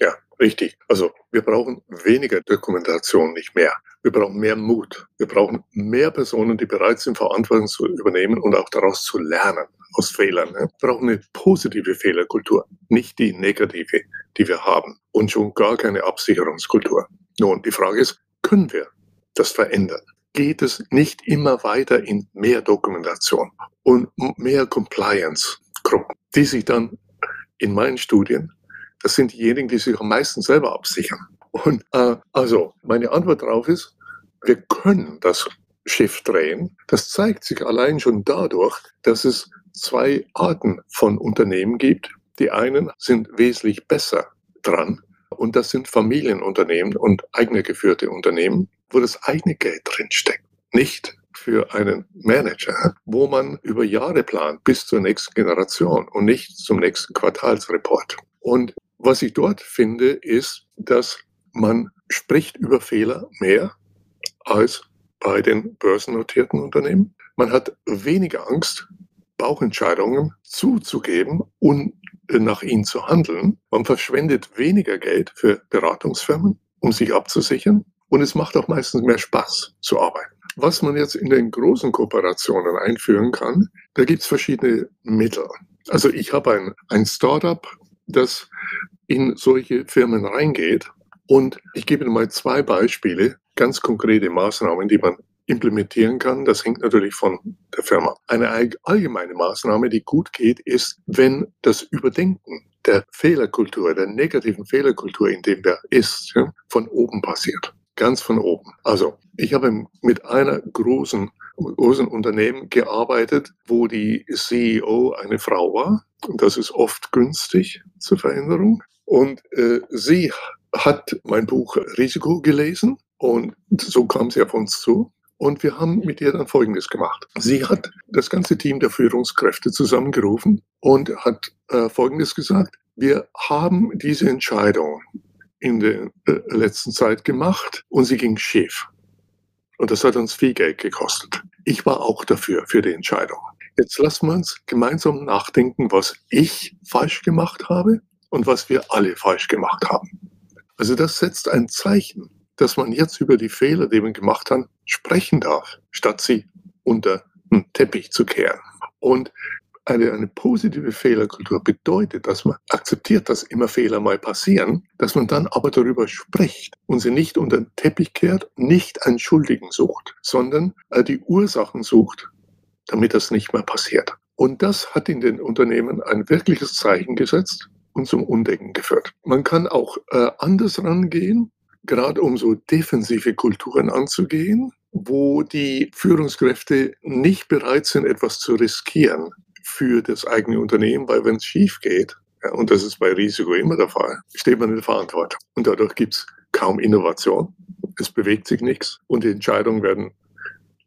Ja, 0.00 0.14
richtig. 0.40 0.78
Also 0.88 1.10
wir 1.30 1.42
brauchen 1.42 1.82
weniger 1.88 2.40
Dokumentation, 2.40 3.34
nicht 3.34 3.54
mehr. 3.54 3.74
Wir 4.02 4.12
brauchen 4.12 4.38
mehr 4.38 4.56
Mut. 4.56 5.06
Wir 5.18 5.26
brauchen 5.26 5.64
mehr 5.72 6.10
Personen, 6.10 6.56
die 6.56 6.66
bereit 6.66 7.00
sind, 7.00 7.18
Verantwortung 7.18 7.66
zu 7.66 7.86
übernehmen 7.86 8.38
und 8.40 8.54
auch 8.54 8.68
daraus 8.70 9.02
zu 9.02 9.18
lernen 9.18 9.66
aus 9.94 10.10
Fehlern. 10.10 10.52
Ne? 10.52 10.68
Wir 10.78 10.88
brauchen 10.88 11.08
eine 11.08 11.20
positive 11.32 11.94
Fehlerkultur, 11.94 12.66
nicht 12.88 13.18
die 13.18 13.32
negative, 13.32 14.02
die 14.36 14.46
wir 14.46 14.64
haben. 14.64 14.98
Und 15.10 15.30
schon 15.30 15.52
gar 15.54 15.76
keine 15.76 16.04
Absicherungskultur. 16.04 17.08
Nun, 17.40 17.62
die 17.62 17.72
Frage 17.72 18.00
ist, 18.00 18.20
können 18.42 18.72
wir 18.72 18.86
das 19.34 19.50
verändern? 19.50 20.02
Geht 20.32 20.62
es 20.62 20.84
nicht 20.90 21.26
immer 21.26 21.64
weiter 21.64 22.04
in 22.04 22.28
mehr 22.32 22.62
Dokumentation 22.62 23.50
und 23.82 24.08
mehr 24.38 24.66
Compliance-Gruppen, 24.66 26.14
die 26.34 26.44
sich 26.44 26.64
dann 26.64 26.98
in 27.58 27.74
meinen 27.74 27.98
Studien, 27.98 28.52
das 29.02 29.14
sind 29.14 29.32
diejenigen, 29.32 29.68
die 29.68 29.78
sich 29.78 29.98
am 30.00 30.08
meisten 30.08 30.42
selber 30.42 30.72
absichern. 30.72 31.18
Und 31.52 31.84
äh, 31.92 32.16
also 32.32 32.74
meine 32.82 33.10
Antwort 33.10 33.42
darauf 33.42 33.68
ist, 33.68 33.96
wir 34.42 34.56
können 34.56 35.18
das 35.20 35.48
Schiff 35.86 36.22
drehen. 36.22 36.76
Das 36.86 37.10
zeigt 37.10 37.44
sich 37.44 37.64
allein 37.64 37.98
schon 38.00 38.24
dadurch, 38.24 38.78
dass 39.02 39.24
es 39.24 39.50
zwei 39.72 40.26
Arten 40.34 40.80
von 40.88 41.18
Unternehmen 41.18 41.78
gibt. 41.78 42.10
Die 42.38 42.50
einen 42.50 42.90
sind 42.98 43.28
wesentlich 43.36 43.86
besser 43.86 44.28
dran 44.62 45.00
und 45.30 45.56
das 45.56 45.70
sind 45.70 45.88
Familienunternehmen 45.88 46.96
und 46.96 47.22
eigene 47.32 47.62
geführte 47.62 48.10
Unternehmen, 48.10 48.68
wo 48.90 49.00
das 49.00 49.22
eigene 49.24 49.54
Geld 49.54 49.82
drinsteckt. 49.84 50.44
Nicht 50.72 51.16
für 51.34 51.72
einen 51.72 52.04
Manager, 52.14 52.94
wo 53.04 53.26
man 53.28 53.58
über 53.62 53.84
Jahre 53.84 54.22
plant 54.22 54.64
bis 54.64 54.86
zur 54.86 55.00
nächsten 55.00 55.34
Generation 55.34 56.08
und 56.08 56.24
nicht 56.24 56.58
zum 56.58 56.78
nächsten 56.78 57.14
Quartalsreport. 57.14 58.16
Und 58.40 58.74
was 58.98 59.22
ich 59.22 59.34
dort 59.34 59.60
finde, 59.60 60.10
ist, 60.10 60.66
dass 60.76 61.20
man 61.58 61.90
spricht 62.08 62.56
über 62.56 62.80
Fehler 62.80 63.28
mehr 63.40 63.74
als 64.44 64.82
bei 65.20 65.42
den 65.42 65.76
börsennotierten 65.76 66.60
Unternehmen. 66.60 67.14
Man 67.36 67.52
hat 67.52 67.76
weniger 67.86 68.48
Angst, 68.50 68.88
Bauchentscheidungen 69.36 70.32
zuzugeben 70.42 71.42
und 71.58 71.94
nach 72.28 72.62
ihnen 72.62 72.84
zu 72.84 73.06
handeln. 73.06 73.58
Man 73.70 73.84
verschwendet 73.84 74.56
weniger 74.56 74.98
Geld 74.98 75.32
für 75.34 75.62
Beratungsfirmen, 75.70 76.58
um 76.80 76.92
sich 76.92 77.14
abzusichern. 77.14 77.84
Und 78.08 78.22
es 78.22 78.34
macht 78.34 78.56
auch 78.56 78.68
meistens 78.68 79.02
mehr 79.02 79.18
Spaß 79.18 79.74
zu 79.80 80.00
arbeiten. 80.00 80.34
Was 80.56 80.82
man 80.82 80.96
jetzt 80.96 81.14
in 81.14 81.30
den 81.30 81.50
großen 81.50 81.92
Kooperationen 81.92 82.76
einführen 82.76 83.32
kann, 83.32 83.68
da 83.94 84.04
gibt 84.04 84.22
es 84.22 84.26
verschiedene 84.26 84.88
Mittel. 85.02 85.46
Also 85.88 86.10
ich 86.10 86.32
habe 86.32 86.52
ein, 86.54 86.74
ein 86.88 87.06
Startup, 87.06 87.64
das 88.06 88.48
in 89.06 89.36
solche 89.36 89.84
Firmen 89.86 90.24
reingeht. 90.24 90.90
Und 91.28 91.60
ich 91.74 91.86
gebe 91.86 92.04
Ihnen 92.04 92.12
mal 92.12 92.30
zwei 92.30 92.62
Beispiele, 92.62 93.36
ganz 93.54 93.80
konkrete 93.80 94.30
Maßnahmen, 94.30 94.88
die 94.88 94.98
man 94.98 95.16
implementieren 95.46 96.18
kann. 96.18 96.44
Das 96.44 96.64
hängt 96.64 96.80
natürlich 96.80 97.14
von 97.14 97.38
der 97.76 97.84
Firma. 97.84 98.14
Eine 98.26 98.48
allgemeine 98.82 99.34
Maßnahme, 99.34 99.88
die 99.88 100.02
gut 100.02 100.32
geht, 100.32 100.60
ist, 100.60 101.00
wenn 101.06 101.52
das 101.62 101.82
Überdenken 101.82 102.70
der 102.86 103.04
Fehlerkultur, 103.12 103.94
der 103.94 104.06
negativen 104.06 104.64
Fehlerkultur, 104.64 105.28
in 105.28 105.42
dem 105.42 105.62
der 105.62 105.78
ist, 105.90 106.34
von 106.68 106.88
oben 106.88 107.20
passiert. 107.20 107.74
Ganz 107.96 108.22
von 108.22 108.38
oben. 108.38 108.70
Also, 108.84 109.18
ich 109.36 109.52
habe 109.52 109.86
mit 110.00 110.24
einer 110.24 110.60
großen, 110.60 111.30
großen 111.56 112.06
Unternehmen 112.06 112.70
gearbeitet, 112.70 113.52
wo 113.66 113.86
die 113.86 114.24
CEO 114.32 115.12
eine 115.12 115.38
Frau 115.38 115.74
war. 115.74 116.04
Und 116.26 116.40
das 116.40 116.56
ist 116.56 116.70
oft 116.70 117.12
günstig 117.12 117.82
zur 117.98 118.18
Veränderung. 118.18 118.82
Und 119.04 119.42
äh, 119.52 119.80
sie 119.90 120.32
hat 120.74 121.18
mein 121.24 121.46
Buch 121.46 121.76
Risiko 121.96 122.40
gelesen 122.40 122.98
und 123.18 123.54
so 123.76 124.06
kam 124.06 124.30
sie 124.30 124.42
auf 124.42 124.54
uns 124.54 124.80
zu. 124.80 125.12
Und 125.36 125.62
wir 125.62 125.78
haben 125.78 126.00
mit 126.00 126.20
ihr 126.20 126.32
dann 126.32 126.48
Folgendes 126.48 126.88
gemacht. 126.88 127.28
Sie 127.38 127.64
hat 127.64 127.90
das 128.08 128.28
ganze 128.28 128.58
Team 128.58 128.80
der 128.80 128.90
Führungskräfte 128.90 129.70
zusammengerufen 129.70 130.62
und 130.80 131.14
hat 131.16 131.52
äh, 131.68 131.88
Folgendes 131.88 132.34
gesagt. 132.34 132.76
Wir 132.96 133.28
haben 133.48 133.96
diese 133.96 134.28
Entscheidung 134.28 135.00
in 135.60 135.78
der 135.78 136.10
äh, 136.26 136.40
letzten 136.48 136.90
Zeit 136.90 137.24
gemacht 137.24 137.84
und 137.88 138.04
sie 138.04 138.16
ging 138.16 138.36
schief. 138.36 138.86
Und 139.78 139.92
das 139.92 140.02
hat 140.02 140.16
uns 140.16 140.32
viel 140.32 140.54
Geld 140.54 140.78
gekostet. 140.78 141.42
Ich 141.64 141.86
war 141.86 142.00
auch 142.00 142.24
dafür, 142.24 142.64
für 142.66 142.82
die 142.82 142.92
Entscheidung. 142.92 143.38
Jetzt 143.76 143.98
lassen 143.98 144.26
wir 144.26 144.34
uns 144.34 144.60
gemeinsam 144.66 145.24
nachdenken, 145.24 145.92
was 145.92 146.14
ich 146.30 146.76
falsch 146.84 147.22
gemacht 147.22 147.68
habe 147.68 148.00
und 148.30 148.46
was 148.46 148.68
wir 148.68 148.84
alle 148.88 149.14
falsch 149.14 149.46
gemacht 149.46 149.88
haben. 149.88 150.27
Also 150.78 150.94
das 150.94 151.18
setzt 151.18 151.48
ein 151.48 151.68
Zeichen 151.68 152.30
dass 152.58 152.76
man 152.76 152.92
jetzt 152.92 153.20
über 153.20 153.36
die 153.36 153.48
Fehler, 153.48 153.86
die 153.88 154.00
man 154.00 154.12
gemacht 154.12 154.50
hat, 154.50 154.68
sprechen 154.84 155.40
darf, 155.40 155.78
statt 155.90 156.20
sie 156.20 156.46
unter 156.82 157.24
den 157.50 157.64
Teppich 157.72 158.10
zu 158.10 158.26
kehren. 158.26 158.60
Und 158.98 159.32
eine, 159.84 160.12
eine 160.12 160.26
positive 160.26 160.92
Fehlerkultur 160.92 161.64
bedeutet, 161.64 162.26
dass 162.26 162.44
man 162.44 162.56
akzeptiert, 162.68 163.30
dass 163.30 163.42
immer 163.42 163.68
Fehler 163.68 164.00
mal 164.00 164.18
passieren, 164.18 164.86
dass 164.98 165.14
man 165.14 165.28
dann 165.28 165.46
aber 165.46 165.70
darüber 165.70 166.08
spricht 166.08 166.74
und 166.86 167.00
sie 167.00 167.10
nicht 167.10 167.38
unter 167.38 167.58
den 167.58 167.70
Teppich 167.76 168.12
kehrt, 168.12 168.50
nicht 168.56 169.06
einen 169.06 169.18
Schuldigen 169.18 169.70
sucht, 169.70 170.14
sondern 170.20 170.74
äh, 170.90 171.02
die 171.02 171.20
Ursachen 171.20 171.82
sucht, 171.82 172.28
damit 172.86 173.14
das 173.14 173.30
nicht 173.30 173.54
mehr 173.54 173.62
passiert. 173.62 174.12
Und 174.34 174.62
das 174.62 174.94
hat 174.94 175.08
in 175.08 175.20
den 175.20 175.40
Unternehmen 175.40 176.02
ein 176.02 176.28
wirkliches 176.28 176.74
Zeichen 176.74 177.16
gesetzt 177.16 177.70
und 177.98 178.06
zum 178.06 178.24
Undenken 178.24 178.72
geführt. 178.72 179.12
Man 179.24 179.44
kann 179.44 179.66
auch 179.66 179.98
äh, 180.10 180.30
anders 180.38 180.82
rangehen 180.82 181.52
gerade 181.88 182.20
um 182.20 182.36
so 182.36 182.54
defensive 182.54 183.34
Kulturen 183.34 183.90
anzugehen, 183.90 184.70
wo 184.92 185.42
die 185.42 185.90
Führungskräfte 185.94 186.94
nicht 187.02 187.48
bereit 187.48 187.86
sind, 187.86 188.06
etwas 188.06 188.38
zu 188.38 188.54
riskieren 188.54 189.30
für 189.64 190.02
das 190.02 190.26
eigene 190.26 190.60
Unternehmen, 190.60 191.08
weil 191.08 191.24
wenn 191.24 191.36
es 191.36 191.44
schief 191.44 191.80
geht, 191.80 192.16
ja, 192.44 192.52
und 192.52 192.70
das 192.70 192.84
ist 192.84 193.00
bei 193.00 193.12
Risiko 193.12 193.54
immer 193.54 193.76
der 193.76 193.88
Fall, 193.88 194.20
steht 194.34 194.60
man 194.60 194.68
in 194.68 194.76
der 194.76 194.84
Verantwortung. 194.84 195.40
Und 195.54 195.66
dadurch 195.66 195.94
gibt 195.96 196.14
es 196.14 196.26
kaum 196.52 196.78
Innovation, 196.78 197.54
es 197.98 198.10
bewegt 198.10 198.46
sich 198.46 198.60
nichts 198.60 199.00
und 199.08 199.24
die 199.24 199.30
Entscheidungen 199.30 199.82
werden 199.82 200.12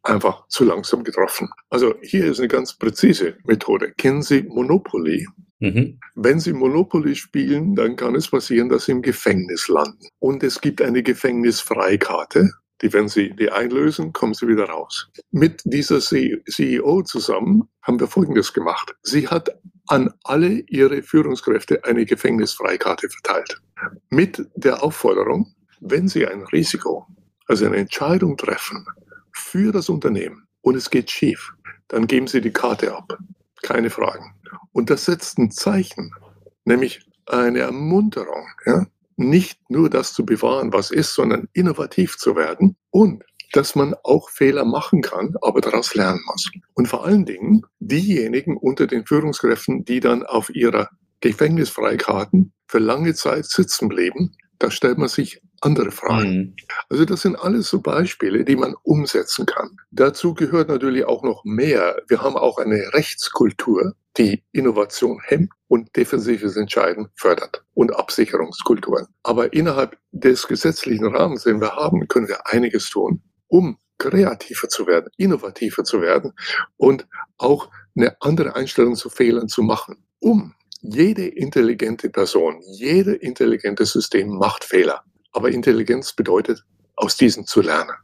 einfach 0.02 0.48
zu 0.48 0.64
langsam 0.64 1.04
getroffen. 1.04 1.50
Also 1.68 1.94
hier 2.02 2.26
ist 2.26 2.38
eine 2.38 2.48
ganz 2.48 2.74
präzise 2.74 3.36
Methode. 3.44 3.92
Kennen 3.92 4.22
Sie 4.22 4.42
Monopoly? 4.42 5.26
Mhm. 5.62 6.00
Wenn 6.16 6.40
Sie 6.40 6.52
Monopoly 6.52 7.14
spielen, 7.14 7.76
dann 7.76 7.94
kann 7.94 8.16
es 8.16 8.26
passieren, 8.28 8.68
dass 8.68 8.86
Sie 8.86 8.92
im 8.92 9.00
Gefängnis 9.00 9.68
landen. 9.68 10.08
Und 10.18 10.42
es 10.42 10.60
gibt 10.60 10.82
eine 10.82 11.04
Gefängnisfreikarte. 11.04 12.50
Die, 12.82 12.92
wenn 12.92 13.06
Sie 13.06 13.30
die 13.30 13.48
einlösen, 13.48 14.12
kommen 14.12 14.34
Sie 14.34 14.48
wieder 14.48 14.64
raus. 14.64 15.08
Mit 15.30 15.62
dieser 15.64 16.00
CEO 16.00 17.02
zusammen 17.02 17.68
haben 17.80 18.00
wir 18.00 18.08
Folgendes 18.08 18.52
gemacht. 18.52 18.96
Sie 19.02 19.28
hat 19.28 19.56
an 19.86 20.12
alle 20.24 20.64
ihre 20.66 21.00
Führungskräfte 21.00 21.84
eine 21.84 22.06
Gefängnisfreikarte 22.06 23.08
verteilt. 23.08 23.60
Mit 24.10 24.44
der 24.56 24.82
Aufforderung, 24.82 25.54
wenn 25.80 26.08
Sie 26.08 26.26
ein 26.26 26.42
Risiko, 26.42 27.06
also 27.46 27.66
eine 27.66 27.76
Entscheidung 27.76 28.36
treffen 28.36 28.84
für 29.30 29.70
das 29.70 29.88
Unternehmen 29.88 30.48
und 30.60 30.74
es 30.74 30.90
geht 30.90 31.08
schief, 31.08 31.52
dann 31.86 32.08
geben 32.08 32.26
Sie 32.26 32.40
die 32.40 32.52
Karte 32.52 32.96
ab. 32.96 33.16
Keine 33.62 33.90
Fragen. 33.90 34.34
Und 34.72 34.90
das 34.90 35.04
setzt 35.04 35.38
ein 35.38 35.50
Zeichen, 35.50 36.12
nämlich 36.64 37.06
eine 37.26 37.60
Ermunterung, 37.60 38.48
ja? 38.66 38.86
nicht 39.16 39.58
nur 39.70 39.88
das 39.90 40.12
zu 40.12 40.24
bewahren, 40.24 40.72
was 40.72 40.90
ist, 40.90 41.14
sondern 41.14 41.48
innovativ 41.52 42.16
zu 42.18 42.34
werden 42.36 42.76
und 42.90 43.24
dass 43.52 43.74
man 43.74 43.94
auch 44.02 44.30
Fehler 44.30 44.64
machen 44.64 45.02
kann, 45.02 45.34
aber 45.42 45.60
daraus 45.60 45.94
lernen 45.94 46.20
muss. 46.26 46.50
Und 46.74 46.88
vor 46.88 47.04
allen 47.04 47.26
Dingen 47.26 47.62
diejenigen 47.80 48.56
unter 48.56 48.86
den 48.86 49.06
Führungskräften, 49.06 49.84
die 49.84 50.00
dann 50.00 50.24
auf 50.24 50.50
ihrer 50.50 50.88
Gefängnisfreikarten 51.20 52.52
für 52.66 52.78
lange 52.78 53.14
Zeit 53.14 53.44
sitzen 53.44 53.88
blieben, 53.88 54.34
da 54.62 54.70
stellt 54.70 54.96
man 54.96 55.08
sich 55.08 55.42
andere 55.60 55.90
Fragen. 55.90 56.30
Mhm. 56.30 56.56
Also 56.88 57.04
das 57.04 57.22
sind 57.22 57.36
alles 57.36 57.68
so 57.68 57.80
Beispiele, 57.80 58.44
die 58.44 58.54
man 58.54 58.74
umsetzen 58.84 59.44
kann. 59.44 59.76
Dazu 59.90 60.34
gehört 60.34 60.68
natürlich 60.68 61.04
auch 61.04 61.24
noch 61.24 61.42
mehr. 61.44 62.00
Wir 62.06 62.22
haben 62.22 62.36
auch 62.36 62.58
eine 62.58 62.92
Rechtskultur, 62.92 63.94
die 64.16 64.44
Innovation 64.52 65.20
hemmt 65.24 65.50
und 65.66 65.96
defensives 65.96 66.56
Entscheiden 66.56 67.08
fördert 67.16 67.64
und 67.74 67.94
Absicherungskulturen. 67.96 69.06
Aber 69.24 69.52
innerhalb 69.52 69.98
des 70.12 70.46
gesetzlichen 70.46 71.06
Rahmens, 71.06 71.42
den 71.42 71.60
wir 71.60 71.74
haben, 71.74 72.06
können 72.06 72.28
wir 72.28 72.46
einiges 72.46 72.88
tun, 72.90 73.22
um 73.48 73.78
kreativer 73.98 74.68
zu 74.68 74.86
werden, 74.86 75.08
innovativer 75.16 75.82
zu 75.82 76.00
werden 76.00 76.32
und 76.76 77.06
auch 77.38 77.68
eine 77.96 78.16
andere 78.20 78.54
Einstellung 78.54 78.94
zu 78.94 79.10
Fehlern 79.10 79.48
zu 79.48 79.62
machen, 79.62 80.04
um 80.20 80.54
jede 80.82 81.26
intelligente 81.26 82.10
Person, 82.10 82.60
jede 82.72 83.14
intelligente 83.14 83.86
System 83.86 84.28
macht 84.28 84.64
Fehler. 84.64 85.02
Aber 85.32 85.50
Intelligenz 85.50 86.12
bedeutet, 86.12 86.64
aus 86.96 87.16
diesen 87.16 87.46
zu 87.46 87.62
lernen. 87.62 87.94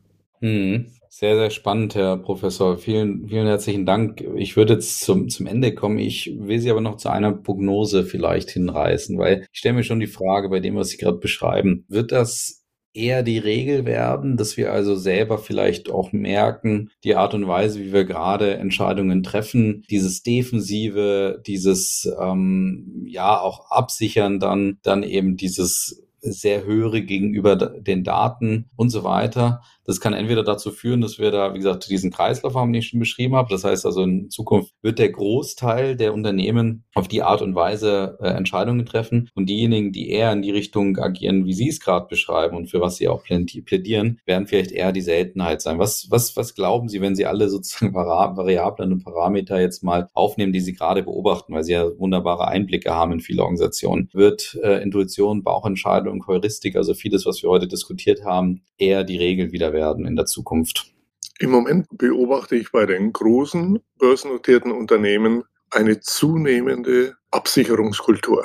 Hm. 0.41 0.93
Sehr, 1.11 1.35
sehr 1.37 1.51
spannend, 1.51 1.97
Herr 1.97 2.17
Professor. 2.17 2.79
Vielen, 2.79 3.29
vielen 3.29 3.49
herzlichen 3.49 3.85
Dank. 3.85 4.21
Ich 4.37 4.57
würde 4.57 4.75
jetzt 4.75 5.01
zum, 5.01 5.29
zum 5.29 5.47
Ende 5.47 5.75
kommen. 5.75 5.99
Ich 5.99 6.33
will 6.39 6.61
Sie 6.61 6.71
aber 6.71 6.81
noch 6.81 6.97
zu 6.97 7.09
einer 7.09 7.33
Prognose 7.33 8.05
vielleicht 8.05 8.51
hinreißen, 8.51 9.19
weil 9.19 9.45
ich 9.53 9.59
stelle 9.59 9.75
mir 9.75 9.83
schon 9.83 9.99
die 9.99 10.07
Frage 10.07 10.49
bei 10.49 10.61
dem, 10.61 10.77
was 10.77 10.91
Sie 10.91 10.97
gerade 10.97 11.19
beschreiben. 11.19 11.85
Wird 11.89 12.13
das 12.13 12.65
eher 12.95 13.23
die 13.23 13.39
Regel 13.39 13.85
werden, 13.85 14.37
dass 14.37 14.57
wir 14.57 14.73
also 14.73 14.97
selber 14.97 15.39
vielleicht 15.39 15.91
auch 15.91 16.13
merken, 16.13 16.91
die 17.05 17.15
Art 17.15 17.35
und 17.35 17.47
Weise, 17.47 17.81
wie 17.81 17.93
wir 17.93 18.05
gerade 18.05 18.55
Entscheidungen 18.55 19.23
treffen, 19.23 19.85
dieses 19.91 20.23
Defensive, 20.23 21.43
dieses 21.47 22.11
ähm, 22.21 23.05
ja 23.07 23.41
auch 23.41 23.71
absichern, 23.71 24.41
dann 24.41 24.79
dann 24.83 25.03
eben 25.03 25.37
dieses 25.37 26.05
sehr 26.21 26.65
höhere 26.65 27.03
gegenüber 27.03 27.57
den 27.57 28.05
Daten 28.05 28.71
und 28.77 28.91
so 28.91 29.05
weiter. 29.05 29.63
Das 29.89 30.01
kann 30.01 30.13
entweder 30.13 30.45
dazu 30.45 30.71
führen, 30.71 31.01
dass 31.01 31.19
wir 31.19 31.31
da, 31.31 31.55
wie 31.55 31.59
gesagt, 31.59 31.89
diesen 31.89 32.11
Kreislauf 32.11 32.55
haben, 32.55 32.75
den 32.75 32.81
ich 32.81 32.89
schon 32.89 33.01
beschrieben 33.01 33.35
habe. 33.35 33.49
Das 33.49 33.65
heißt 33.65 33.87
also, 33.87 34.03
in 34.03 34.29
Zukunft 34.29 34.75
wird 34.83 34.99
der 34.99 35.09
Großteil 35.09 35.97
der 35.97 36.13
Unternehmen 36.13 36.85
auf 36.95 37.09
die 37.09 37.23
Art 37.23 37.41
und 37.41 37.55
Weise 37.55 38.19
äh, 38.21 38.29
Entscheidungen 38.29 38.85
treffen 38.85 39.31
und 39.35 39.49
diejenigen, 39.49 39.91
die 39.91 40.11
eher 40.11 40.31
in 40.31 40.43
die 40.43 40.51
Richtung 40.51 40.99
agieren, 40.99 41.47
wie 41.47 41.55
Sie 41.55 41.71
es 41.71 41.81
gerade 41.81 42.07
beschreiben 42.07 42.55
und 42.55 42.67
für 42.67 42.83
was 42.83 42.97
Sie 42.97 43.09
auch 43.09 43.25
plädieren, 43.25 44.21
werden 44.27 44.47
vielleicht 44.47 44.73
eher 44.73 44.93
die 44.93 45.01
Seltenheit 45.01 45.63
sein. 45.63 45.79
Was, 45.79 46.09
was, 46.11 46.37
was 46.37 46.55
glauben 46.55 46.91
Sie, 46.91 47.01
wenn 47.01 47.17
Sie 47.17 47.25
alle 47.25 47.49
sozusagen 47.49 47.95
Variablen 47.95 48.93
und 48.93 49.05
Parameter 49.05 49.59
jetzt 49.59 49.83
mal 49.83 50.11
aufnehmen, 50.13 50.53
die 50.53 50.61
Sie 50.61 50.75
gerade 50.75 51.03
beobachten, 51.03 51.55
weil 51.55 51.65
Sie 51.65 51.73
ja 51.73 51.99
wunderbare 51.99 52.47
Einblicke 52.47 52.91
haben 52.91 53.13
in 53.13 53.21
viele 53.21 53.41
Organisationen? 53.41 54.11
Wird 54.13 54.59
äh, 54.63 54.83
Intuition, 54.83 55.45
Bauchentscheidung, 55.45 56.27
Heuristik, 56.27 56.77
also 56.77 56.93
vieles, 56.93 57.25
was 57.25 57.43
wir 57.43 57.49
heute 57.49 57.69
diskutiert 57.69 58.27
haben, 58.27 58.65
eher 58.77 59.03
die 59.03 59.17
Regel 59.17 59.51
wieder 59.51 59.73
werden? 59.73 59.78
Werden 59.79 60.07
in 60.07 60.17
der 60.17 60.27
Zukunft? 60.27 60.93
Im 61.39 61.51
Moment 61.51 61.87
beobachte 61.93 62.57
ich 62.57 62.73
bei 62.73 62.85
den 62.85 63.13
großen 63.13 63.79
börsennotierten 63.99 64.73
Unternehmen 64.73 65.45
eine 65.71 66.01
zunehmende 66.01 67.15
Absicherungskultur 67.31 68.45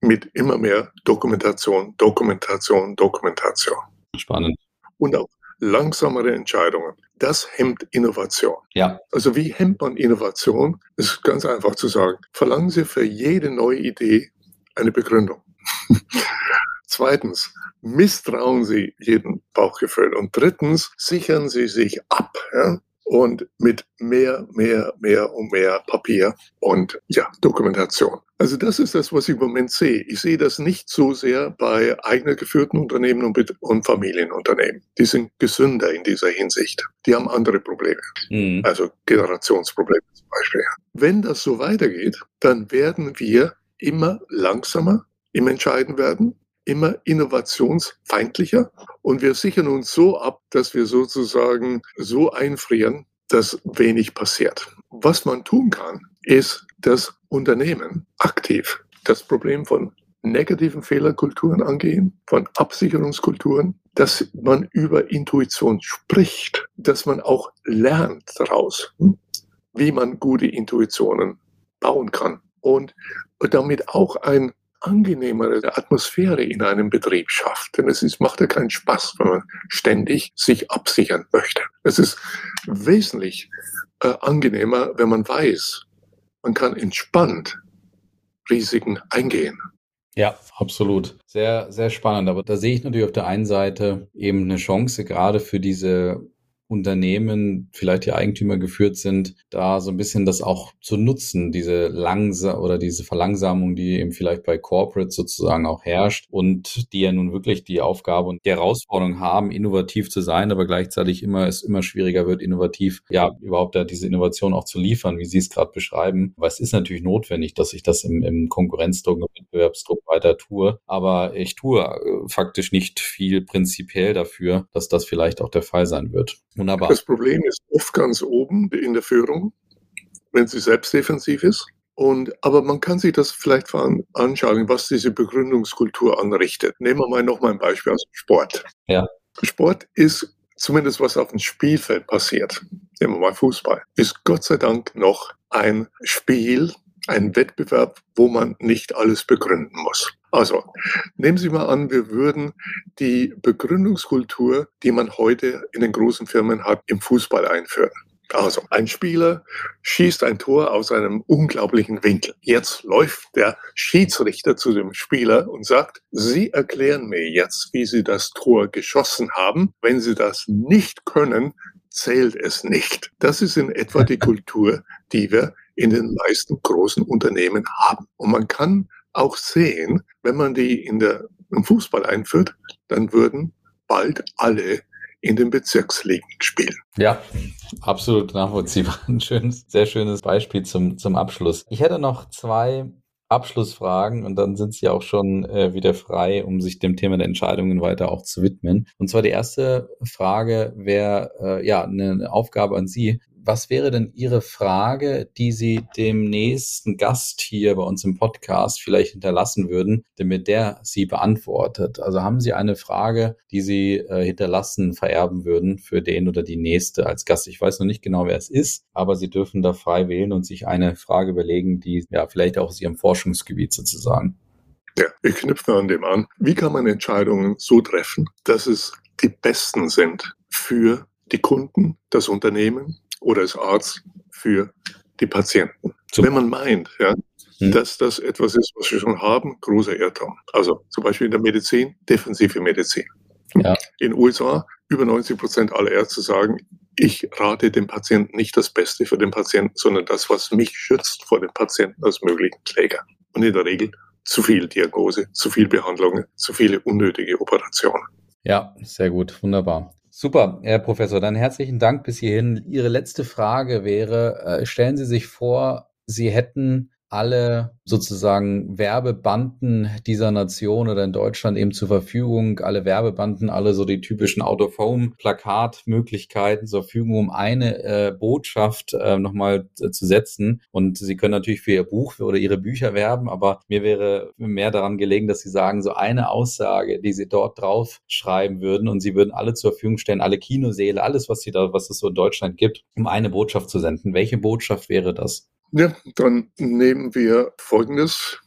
mit 0.00 0.30
immer 0.32 0.56
mehr 0.56 0.90
Dokumentation, 1.04 1.94
Dokumentation, 1.98 2.96
Dokumentation. 2.96 3.76
Spannend. 4.16 4.56
Und 4.96 5.14
auch 5.16 5.28
langsamere 5.58 6.34
Entscheidungen. 6.34 6.94
Das 7.16 7.46
hemmt 7.58 7.86
Innovation. 7.90 8.56
Ja. 8.72 8.98
Also 9.12 9.36
wie 9.36 9.52
hemmt 9.52 9.82
man 9.82 9.98
Innovation? 9.98 10.80
Das 10.96 11.06
ist 11.06 11.22
ganz 11.22 11.44
einfach 11.44 11.74
zu 11.74 11.88
sagen. 11.88 12.16
Verlangen 12.32 12.70
Sie 12.70 12.86
für 12.86 13.04
jede 13.04 13.50
neue 13.50 13.78
Idee 13.78 14.30
eine 14.74 14.92
Begründung. 14.92 15.42
Zweitens, 16.86 17.52
misstrauen 17.82 18.64
Sie 18.64 18.94
jedem 18.98 19.42
Bauchgefühl. 19.54 20.14
Und 20.14 20.36
drittens, 20.36 20.92
sichern 20.96 21.48
Sie 21.48 21.68
sich 21.68 22.00
ab. 22.08 22.36
Ja? 22.52 22.80
und 23.10 23.48
mit 23.58 23.84
mehr, 23.98 24.46
mehr, 24.52 24.94
mehr 25.00 25.34
und 25.34 25.50
mehr 25.50 25.82
Papier 25.88 26.32
und 26.60 27.00
ja, 27.08 27.28
Dokumentation. 27.40 28.20
Also 28.38 28.56
das 28.56 28.78
ist 28.78 28.94
das, 28.94 29.12
was 29.12 29.28
ich 29.28 29.34
im 29.34 29.40
Moment 29.40 29.72
sehe. 29.72 30.02
Ich 30.02 30.20
sehe 30.20 30.38
das 30.38 30.60
nicht 30.60 30.88
so 30.88 31.12
sehr 31.12 31.50
bei 31.50 31.96
eigene 32.04 32.36
geführten 32.36 32.78
Unternehmen 32.78 33.24
und, 33.24 33.56
und 33.58 33.84
Familienunternehmen. 33.84 34.84
Die 34.96 35.06
sind 35.06 35.32
gesünder 35.40 35.92
in 35.92 36.04
dieser 36.04 36.28
Hinsicht. 36.28 36.86
Die 37.04 37.12
haben 37.12 37.28
andere 37.28 37.58
Probleme. 37.58 38.00
Mhm. 38.30 38.62
Also 38.64 38.92
Generationsprobleme 39.06 40.06
zum 40.12 40.28
Beispiel. 40.30 40.62
Wenn 40.92 41.20
das 41.20 41.42
so 41.42 41.58
weitergeht, 41.58 42.16
dann 42.38 42.70
werden 42.70 43.18
wir 43.18 43.54
immer 43.78 44.20
langsamer 44.28 45.04
im 45.32 45.48
Entscheiden 45.48 45.98
werden, 45.98 46.38
immer 46.70 46.96
innovationsfeindlicher 47.04 48.70
und 49.02 49.22
wir 49.22 49.34
sichern 49.34 49.66
uns 49.66 49.92
so 49.92 50.20
ab, 50.20 50.40
dass 50.50 50.72
wir 50.72 50.86
sozusagen 50.86 51.82
so 51.96 52.30
einfrieren, 52.30 53.06
dass 53.28 53.60
wenig 53.64 54.14
passiert. 54.14 54.68
Was 54.90 55.24
man 55.24 55.44
tun 55.44 55.70
kann, 55.70 56.00
ist 56.22 56.64
das 56.78 57.12
Unternehmen 57.28 58.06
aktiv 58.18 58.84
das 59.04 59.22
Problem 59.22 59.66
von 59.66 59.92
negativen 60.22 60.82
Fehlerkulturen 60.82 61.62
angehen, 61.62 62.20
von 62.26 62.48
Absicherungskulturen, 62.56 63.80
dass 63.94 64.28
man 64.34 64.68
über 64.72 65.10
Intuition 65.10 65.80
spricht, 65.82 66.66
dass 66.76 67.06
man 67.06 67.20
auch 67.20 67.50
lernt 67.64 68.30
daraus, 68.36 68.92
hm, 68.98 69.18
wie 69.72 69.90
man 69.90 70.20
gute 70.20 70.46
Intuitionen 70.46 71.40
bauen 71.80 72.10
kann 72.10 72.40
und 72.60 72.94
damit 73.38 73.88
auch 73.88 74.16
eine 74.16 74.52
angenehmere 74.80 75.76
Atmosphäre 75.76 76.42
in 76.42 76.62
einem 76.62 76.90
Betrieb 76.90 77.30
schafft. 77.30 77.76
Denn 77.76 77.88
es 77.88 78.02
ist, 78.02 78.20
macht 78.20 78.40
ja 78.40 78.46
keinen 78.46 78.70
Spaß, 78.70 79.14
wenn 79.18 79.28
man 79.28 79.42
ständig 79.68 80.32
sich 80.34 80.70
absichern 80.70 81.26
möchte. 81.32 81.62
Es 81.82 81.98
ist 81.98 82.18
wesentlich 82.66 83.50
äh, 84.02 84.14
angenehmer, 84.20 84.92
wenn 84.96 85.08
man 85.08 85.28
weiß, 85.28 85.82
man 86.42 86.54
kann 86.54 86.76
entspannt 86.76 87.58
Risiken 88.48 88.98
eingehen. 89.10 89.58
Ja, 90.16 90.38
absolut. 90.56 91.16
Sehr, 91.26 91.70
sehr 91.70 91.90
spannend. 91.90 92.28
Aber 92.28 92.42
da 92.42 92.56
sehe 92.56 92.74
ich 92.74 92.82
natürlich 92.82 93.06
auf 93.06 93.12
der 93.12 93.26
einen 93.26 93.46
Seite 93.46 94.08
eben 94.14 94.42
eine 94.42 94.56
Chance, 94.56 95.04
gerade 95.04 95.38
für 95.40 95.60
diese 95.60 96.20
Unternehmen, 96.70 97.68
vielleicht 97.72 98.06
die 98.06 98.12
Eigentümer 98.12 98.56
geführt 98.56 98.96
sind, 98.96 99.34
da 99.50 99.80
so 99.80 99.90
ein 99.90 99.96
bisschen 99.96 100.24
das 100.24 100.40
auch 100.40 100.72
zu 100.80 100.96
nutzen, 100.96 101.50
diese 101.50 101.88
langsam 101.88 102.60
oder 102.60 102.78
diese 102.78 103.02
Verlangsamung, 103.04 103.74
die 103.74 103.98
eben 103.98 104.12
vielleicht 104.12 104.44
bei 104.44 104.56
Corporate 104.56 105.10
sozusagen 105.10 105.66
auch 105.66 105.84
herrscht 105.84 106.26
und 106.30 106.92
die 106.92 107.00
ja 107.00 107.12
nun 107.12 107.32
wirklich 107.32 107.64
die 107.64 107.80
Aufgabe 107.80 108.28
und 108.28 108.44
die 108.44 108.50
Herausforderung 108.50 109.18
haben, 109.18 109.50
innovativ 109.50 110.10
zu 110.10 110.20
sein, 110.20 110.52
aber 110.52 110.66
gleichzeitig 110.66 111.22
immer 111.22 111.48
es 111.48 111.62
immer 111.62 111.82
schwieriger 111.82 112.26
wird, 112.26 112.40
innovativ, 112.40 113.02
ja, 113.10 113.32
überhaupt 113.40 113.74
da 113.74 113.84
diese 113.84 114.06
Innovation 114.06 114.54
auch 114.54 114.64
zu 114.64 114.78
liefern, 114.78 115.18
wie 115.18 115.24
Sie 115.24 115.38
es 115.38 115.50
gerade 115.50 115.72
beschreiben. 115.72 116.34
Aber 116.36 116.46
es 116.46 116.60
ist 116.60 116.72
natürlich 116.72 117.02
notwendig, 117.02 117.54
dass 117.54 117.72
ich 117.72 117.82
das 117.82 118.04
im, 118.04 118.22
im 118.22 118.48
Konkurrenzdruck 118.48 119.20
und 119.20 119.30
Wettbewerbsdruck 119.36 120.06
weiter 120.06 120.36
tue. 120.38 120.78
Aber 120.86 121.34
ich 121.34 121.56
tue 121.56 121.82
äh, 121.82 122.28
faktisch 122.28 122.72
nicht 122.72 123.00
viel 123.00 123.42
prinzipiell 123.42 124.14
dafür, 124.14 124.68
dass 124.72 124.88
das 124.88 125.04
vielleicht 125.04 125.40
auch 125.40 125.50
der 125.50 125.62
Fall 125.62 125.86
sein 125.86 126.12
wird. 126.12 126.38
Wunderbar. 126.60 126.88
Das 126.88 127.02
Problem 127.02 127.42
ist 127.44 127.60
oft 127.70 127.92
ganz 127.92 128.22
oben 128.22 128.70
in 128.70 128.92
der 128.92 129.02
Führung, 129.02 129.52
wenn 130.32 130.46
sie 130.46 130.60
selbst 130.60 130.92
defensiv 130.92 131.42
ist. 131.42 131.66
Und, 131.94 132.32
aber 132.42 132.62
man 132.62 132.80
kann 132.80 132.98
sich 132.98 133.12
das 133.12 133.30
vielleicht 133.30 133.74
anschauen, 134.14 134.68
was 134.68 134.88
diese 134.88 135.10
Begründungskultur 135.10 136.20
anrichtet. 136.20 136.74
Nehmen 136.78 137.00
wir 137.00 137.08
mal 137.08 137.22
noch 137.22 137.40
mal 137.40 137.52
ein 137.52 137.58
Beispiel 137.58 137.92
aus 137.92 138.04
dem 138.04 138.14
Sport. 138.14 138.64
Ja. 138.86 139.06
Sport 139.42 139.86
ist 139.94 140.34
zumindest 140.56 141.00
was 141.00 141.16
auf 141.16 141.28
dem 141.28 141.38
Spielfeld 141.38 142.06
passiert. 142.06 142.64
Nehmen 143.00 143.14
wir 143.14 143.20
mal 143.20 143.34
Fußball. 143.34 143.82
Ist 143.96 144.24
Gott 144.24 144.44
sei 144.44 144.56
Dank 144.56 144.94
noch 144.94 145.32
ein 145.48 145.88
Spiel, 146.02 146.72
ein 147.06 147.34
Wettbewerb, 147.36 148.00
wo 148.14 148.28
man 148.28 148.56
nicht 148.60 148.94
alles 148.94 149.24
begründen 149.24 149.82
muss. 149.82 150.12
Also, 150.30 150.64
nehmen 151.16 151.38
Sie 151.38 151.48
mal 151.48 151.66
an, 151.66 151.90
wir 151.90 152.10
würden 152.10 152.52
die 152.98 153.34
Begründungskultur, 153.42 154.68
die 154.82 154.92
man 154.92 155.10
heute 155.16 155.68
in 155.72 155.80
den 155.80 155.92
großen 155.92 156.26
Firmen 156.26 156.64
hat, 156.64 156.82
im 156.86 157.00
Fußball 157.00 157.46
einführen. 157.48 157.90
Also, 158.32 158.62
ein 158.70 158.86
Spieler 158.86 159.44
schießt 159.82 160.22
ein 160.22 160.38
Tor 160.38 160.70
aus 160.70 160.92
einem 160.92 161.22
unglaublichen 161.26 162.04
Winkel. 162.04 162.34
Jetzt 162.40 162.84
läuft 162.84 163.34
der 163.34 163.58
Schiedsrichter 163.74 164.56
zu 164.56 164.72
dem 164.72 164.94
Spieler 164.94 165.48
und 165.48 165.66
sagt, 165.66 166.02
Sie 166.12 166.50
erklären 166.50 167.08
mir 167.08 167.28
jetzt, 167.28 167.70
wie 167.72 167.86
Sie 167.86 168.04
das 168.04 168.30
Tor 168.30 168.68
geschossen 168.68 169.30
haben. 169.32 169.74
Wenn 169.82 170.00
Sie 170.00 170.14
das 170.14 170.44
nicht 170.46 171.04
können, 171.04 171.54
zählt 171.88 172.36
es 172.36 172.62
nicht. 172.62 173.10
Das 173.18 173.42
ist 173.42 173.56
in 173.56 173.72
etwa 173.72 174.04
die 174.04 174.18
Kultur, 174.20 174.84
die 175.12 175.32
wir 175.32 175.54
in 175.74 175.90
den 175.90 176.14
meisten 176.14 176.60
großen 176.62 177.02
Unternehmen 177.02 177.64
haben. 177.80 178.06
Und 178.16 178.30
man 178.30 178.46
kann 178.46 178.88
auch 179.12 179.36
sehen, 179.36 180.02
wenn 180.22 180.36
man 180.36 180.54
die 180.54 180.84
in 180.84 180.98
der, 180.98 181.24
im 181.50 181.64
Fußball 181.64 182.06
einführt, 182.06 182.56
dann 182.88 183.12
würden 183.12 183.52
bald 183.86 184.24
alle 184.36 184.80
in 185.20 185.36
den 185.36 185.50
Bezirksligen 185.50 186.28
spielen. 186.38 186.76
Ja, 186.96 187.20
absolut 187.82 188.32
nachvollziehbar. 188.34 188.98
Ein 189.08 189.20
schönes, 189.20 189.66
sehr 189.68 189.86
schönes 189.86 190.22
Beispiel 190.22 190.62
zum, 190.62 190.98
zum 190.98 191.16
Abschluss. 191.16 191.66
Ich 191.68 191.80
hätte 191.80 191.98
noch 191.98 192.30
zwei 192.30 192.86
Abschlussfragen 193.28 194.24
und 194.24 194.34
dann 194.36 194.56
sind 194.56 194.74
Sie 194.74 194.88
auch 194.88 195.02
schon 195.02 195.44
äh, 195.44 195.72
wieder 195.72 195.94
frei, 195.94 196.44
um 196.44 196.60
sich 196.60 196.80
dem 196.80 196.96
Thema 196.96 197.16
der 197.16 197.26
Entscheidungen 197.26 197.80
weiter 197.80 198.10
auch 198.10 198.22
zu 198.22 198.42
widmen. 198.42 198.88
Und 198.98 199.08
zwar 199.08 199.22
die 199.22 199.28
erste 199.28 199.88
Frage 200.02 200.72
wäre 200.76 201.30
äh, 201.40 201.66
ja 201.66 201.84
eine 201.84 202.32
Aufgabe 202.32 202.76
an 202.76 202.88
Sie 202.88 203.20
was 203.42 203.70
wäre 203.70 203.90
denn 203.90 204.12
Ihre 204.14 204.40
Frage, 204.40 205.30
die 205.36 205.52
Sie 205.52 205.86
dem 205.96 206.28
nächsten 206.28 206.96
Gast 206.96 207.40
hier 207.40 207.74
bei 207.74 207.82
uns 207.82 208.04
im 208.04 208.16
Podcast 208.16 208.80
vielleicht 208.80 209.12
hinterlassen 209.12 209.68
würden, 209.70 210.04
damit 210.16 210.48
der 210.48 210.80
sie 210.82 211.06
beantwortet? 211.06 212.00
Also 212.00 212.22
haben 212.22 212.40
Sie 212.40 212.52
eine 212.52 212.76
Frage, 212.76 213.36
die 213.50 213.60
Sie 213.60 213.96
äh, 213.96 214.24
hinterlassen, 214.24 214.94
vererben 214.94 215.44
würden 215.44 215.78
für 215.78 216.02
den 216.02 216.28
oder 216.28 216.42
die 216.42 216.56
nächste 216.56 217.06
als 217.06 217.24
Gast? 217.24 217.48
Ich 217.48 217.60
weiß 217.60 217.80
noch 217.80 217.86
nicht 217.86 218.02
genau, 218.02 218.26
wer 218.26 218.36
es 218.36 218.50
ist, 218.50 218.84
aber 218.92 219.16
Sie 219.16 219.30
dürfen 219.30 219.62
da 219.62 219.72
frei 219.72 220.08
wählen 220.08 220.32
und 220.32 220.44
sich 220.44 220.66
eine 220.66 220.96
Frage 220.96 221.30
überlegen, 221.30 221.80
die 221.80 222.06
ja 222.10 222.26
vielleicht 222.26 222.58
auch 222.58 222.68
aus 222.68 222.80
Ihrem 222.80 222.96
Forschungsgebiet 222.96 223.72
sozusagen. 223.72 224.38
Ja, 224.98 225.06
ich 225.22 225.36
knüpfe 225.36 225.74
an 225.74 225.88
dem 225.88 226.04
an. 226.04 226.26
Wie 226.38 226.54
kann 226.54 226.72
man 226.72 226.86
Entscheidungen 226.86 227.54
so 227.58 227.80
treffen, 227.80 228.28
dass 228.44 228.66
es 228.66 228.92
die 229.22 229.28
besten 229.28 229.88
sind 229.88 230.34
für 230.48 231.06
die 231.32 231.38
Kunden, 231.38 231.96
das 232.10 232.28
Unternehmen 232.28 232.98
oder 233.20 233.42
als 233.42 233.56
Arzt 233.56 234.02
für 234.30 234.72
die 235.20 235.26
Patienten. 235.26 235.94
Super. 236.12 236.26
Wenn 236.26 236.34
man 236.34 236.48
meint, 236.48 236.90
ja, 236.98 237.14
hm. 237.58 237.72
dass 237.72 237.98
das 237.98 238.18
etwas 238.18 238.56
ist, 238.56 238.72
was 238.76 238.90
wir 238.90 238.98
schon 238.98 239.20
haben, 239.20 239.56
großer 239.60 239.96
Irrtum. 239.96 240.36
Also 240.52 240.84
zum 240.88 241.04
Beispiel 241.04 241.26
in 241.26 241.30
der 241.30 241.40
Medizin, 241.40 241.94
defensive 242.08 242.60
Medizin. 242.60 243.04
Ja. 243.54 243.74
In 243.98 244.10
den 244.10 244.14
USA 244.14 244.66
über 244.88 245.04
90 245.04 245.38
Prozent 245.38 245.72
aller 245.72 245.92
Ärzte 245.92 246.22
sagen, 246.22 246.56
ich 246.96 247.28
rate 247.38 247.70
dem 247.70 247.86
Patienten 247.86 248.36
nicht 248.36 248.56
das 248.56 248.70
Beste 248.70 249.06
für 249.06 249.16
den 249.16 249.30
Patienten, 249.30 249.72
sondern 249.74 250.04
das, 250.06 250.28
was 250.28 250.50
mich 250.50 250.70
schützt 250.70 251.24
vor 251.24 251.40
dem 251.40 251.50
Patienten 251.54 252.04
als 252.04 252.20
möglichen 252.22 252.62
Kläger. 252.64 253.00
Und 253.32 253.42
in 253.42 253.52
der 253.52 253.64
Regel 253.64 253.90
zu 254.24 254.42
viel 254.42 254.68
Diagnose, 254.68 255.30
zu 255.32 255.50
viel 255.50 255.68
Behandlungen, 255.68 256.24
zu 256.34 256.52
viele 256.52 256.80
unnötige 256.80 257.40
Operationen. 257.40 258.02
Ja, 258.42 258.74
sehr 258.82 259.10
gut, 259.10 259.42
wunderbar. 259.42 259.94
Super, 260.22 260.60
Herr 260.62 260.80
Professor, 260.80 261.18
dann 261.18 261.34
herzlichen 261.34 261.78
Dank 261.78 262.04
bis 262.04 262.18
hierhin. 262.18 262.62
Ihre 262.68 262.88
letzte 262.88 263.24
Frage 263.24 263.84
wäre, 263.84 264.60
äh, 264.60 264.66
stellen 264.66 264.98
Sie 264.98 265.06
sich 265.06 265.26
vor, 265.26 265.94
Sie 266.04 266.28
hätten 266.28 266.90
alle 267.10 267.72
sozusagen 267.84 268.78
Werbebanden 268.78 269.90
dieser 270.06 270.30
Nation 270.30 270.88
oder 270.88 271.02
in 271.02 271.12
Deutschland 271.12 271.58
eben 271.58 271.72
zur 271.72 271.88
Verfügung, 271.88 272.60
alle 272.60 272.84
Werbebanden, 272.84 273.50
alle 273.50 273.74
so 273.74 273.84
die 273.84 274.00
typischen 274.00 274.42
Out-of-Home-Plakatmöglichkeiten 274.42 276.68
zur 276.68 276.84
Verfügung, 276.84 277.18
um 277.18 277.30
eine 277.30 277.82
äh, 277.82 278.12
Botschaft 278.16 278.94
äh, 278.94 279.18
nochmal 279.18 279.68
äh, 279.80 279.90
zu 279.90 280.06
setzen. 280.06 280.62
Und 280.70 280.98
Sie 280.98 281.16
können 281.16 281.32
natürlich 281.32 281.62
für 281.62 281.72
Ihr 281.72 281.82
Buch 281.82 282.20
oder 282.20 282.38
Ihre 282.38 282.58
Bücher 282.58 282.94
werben, 282.94 283.28
aber 283.28 283.58
mir 283.66 283.82
wäre 283.82 284.32
mehr 284.36 284.70
daran 284.70 284.96
gelegen, 284.96 285.26
dass 285.26 285.40
Sie 285.40 285.50
sagen, 285.50 285.82
so 285.82 285.94
eine 285.94 286.30
Aussage, 286.30 287.00
die 287.00 287.12
Sie 287.12 287.28
dort 287.28 287.60
drauf 287.60 288.00
schreiben 288.06 288.60
würden 288.60 288.86
und 288.86 289.00
Sie 289.00 289.16
würden 289.16 289.32
alle 289.32 289.54
zur 289.54 289.72
Verfügung 289.72 289.98
stellen, 289.98 290.20
alle 290.20 290.38
Kinoseele, 290.38 291.02
alles, 291.02 291.28
was 291.28 291.40
Sie 291.40 291.50
da, 291.50 291.72
was 291.72 291.90
es 291.90 291.98
so 291.98 292.06
in 292.08 292.14
Deutschland 292.14 292.56
gibt, 292.56 292.84
um 292.94 293.08
eine 293.08 293.30
Botschaft 293.30 293.68
zu 293.68 293.80
senden. 293.80 294.14
Welche 294.14 294.38
Botschaft 294.38 294.88
wäre 294.88 295.12
das? 295.12 295.50
Ja, 295.72 295.94
dann 296.16 296.50
nehmen 296.58 297.14
wir 297.14 297.52
Folgendes. 297.58 298.40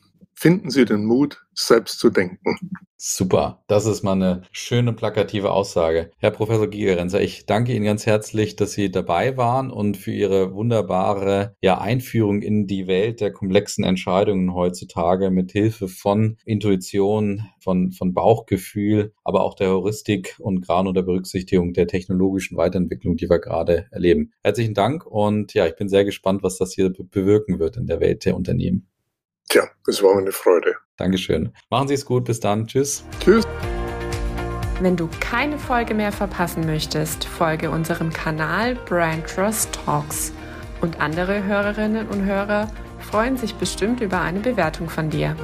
Finden 0.44 0.70
Sie 0.70 0.84
den 0.84 1.06
Mut, 1.06 1.42
selbst 1.54 2.00
zu 2.00 2.10
denken. 2.10 2.58
Super, 2.98 3.64
das 3.68 3.86
ist 3.86 4.04
mal 4.04 4.12
eine 4.12 4.42
schöne 4.52 4.92
plakative 4.92 5.52
Aussage. 5.52 6.12
Herr 6.18 6.32
Professor 6.32 6.68
Gigerenzer, 6.68 7.22
ich 7.22 7.46
danke 7.46 7.74
Ihnen 7.74 7.86
ganz 7.86 8.06
herzlich, 8.06 8.58
dass 8.58 8.74
Sie 8.74 8.92
dabei 8.92 9.38
waren 9.38 9.72
und 9.72 9.96
für 9.96 10.12
Ihre 10.12 10.54
wunderbare 10.54 11.56
ja, 11.62 11.80
Einführung 11.80 12.42
in 12.42 12.68
die 12.68 12.88
Welt 12.88 13.22
der 13.22 13.32
komplexen 13.32 13.86
Entscheidungen 13.86 14.54
heutzutage 14.54 15.32
mit 15.32 15.54
Hilfe 15.54 15.88
von 15.88 16.36
Intuition, 16.44 17.44
von, 17.62 17.94
von 17.94 18.14
Bauchgefühl, 18.14 19.14
aber 19.24 19.44
auch 19.46 19.56
der 19.56 19.70
Heuristik 19.70 20.36
und 20.40 20.60
gerade 20.60 20.90
unter 20.90 21.04
Berücksichtigung 21.04 21.72
der 21.72 21.88
technologischen 21.88 22.58
Weiterentwicklung, 22.58 23.16
die 23.16 23.30
wir 23.30 23.40
gerade 23.40 23.88
erleben. 23.92 24.34
Herzlichen 24.44 24.74
Dank 24.74 25.06
und 25.06 25.54
ja, 25.54 25.68
ich 25.68 25.78
bin 25.78 25.88
sehr 25.88 26.04
gespannt, 26.04 26.44
was 26.44 26.58
das 26.58 26.74
hier 26.74 26.92
bewirken 26.92 27.60
wird 27.60 27.78
in 27.78 27.88
der 27.88 28.02
Welt 28.02 28.26
der 28.26 28.36
Unternehmen. 28.36 28.90
Tja, 29.50 29.68
das 29.86 30.02
war 30.02 30.16
mir 30.16 30.22
eine 30.22 30.32
Freude. 30.32 30.76
Dankeschön. 30.98 31.54
Machen 31.70 31.88
Sie 31.88 31.94
es 31.94 32.06
gut. 32.06 32.26
Bis 32.26 32.40
dann. 32.40 32.68
Tschüss. 32.68 33.04
Tschüss. 33.20 33.46
Wenn 34.82 34.96
du 34.96 35.08
keine 35.20 35.60
Folge 35.60 35.94
mehr 35.94 36.12
verpassen 36.12 36.66
möchtest, 36.66 37.26
folge 37.26 37.70
unserem 37.70 38.12
Kanal 38.12 38.76
Brand 38.76 39.28
Trust 39.28 39.74
Talks. 39.86 40.34
Und 40.82 41.00
andere 41.00 41.44
Hörerinnen 41.44 42.08
und 42.10 42.26
Hörer 42.26 42.70
freuen 43.00 43.38
sich 43.38 43.56
bestimmt 43.56 44.02
über 44.02 44.20
eine 44.20 44.40
Bewertung 44.40 44.90
von 44.90 45.10
dir. 45.10 45.36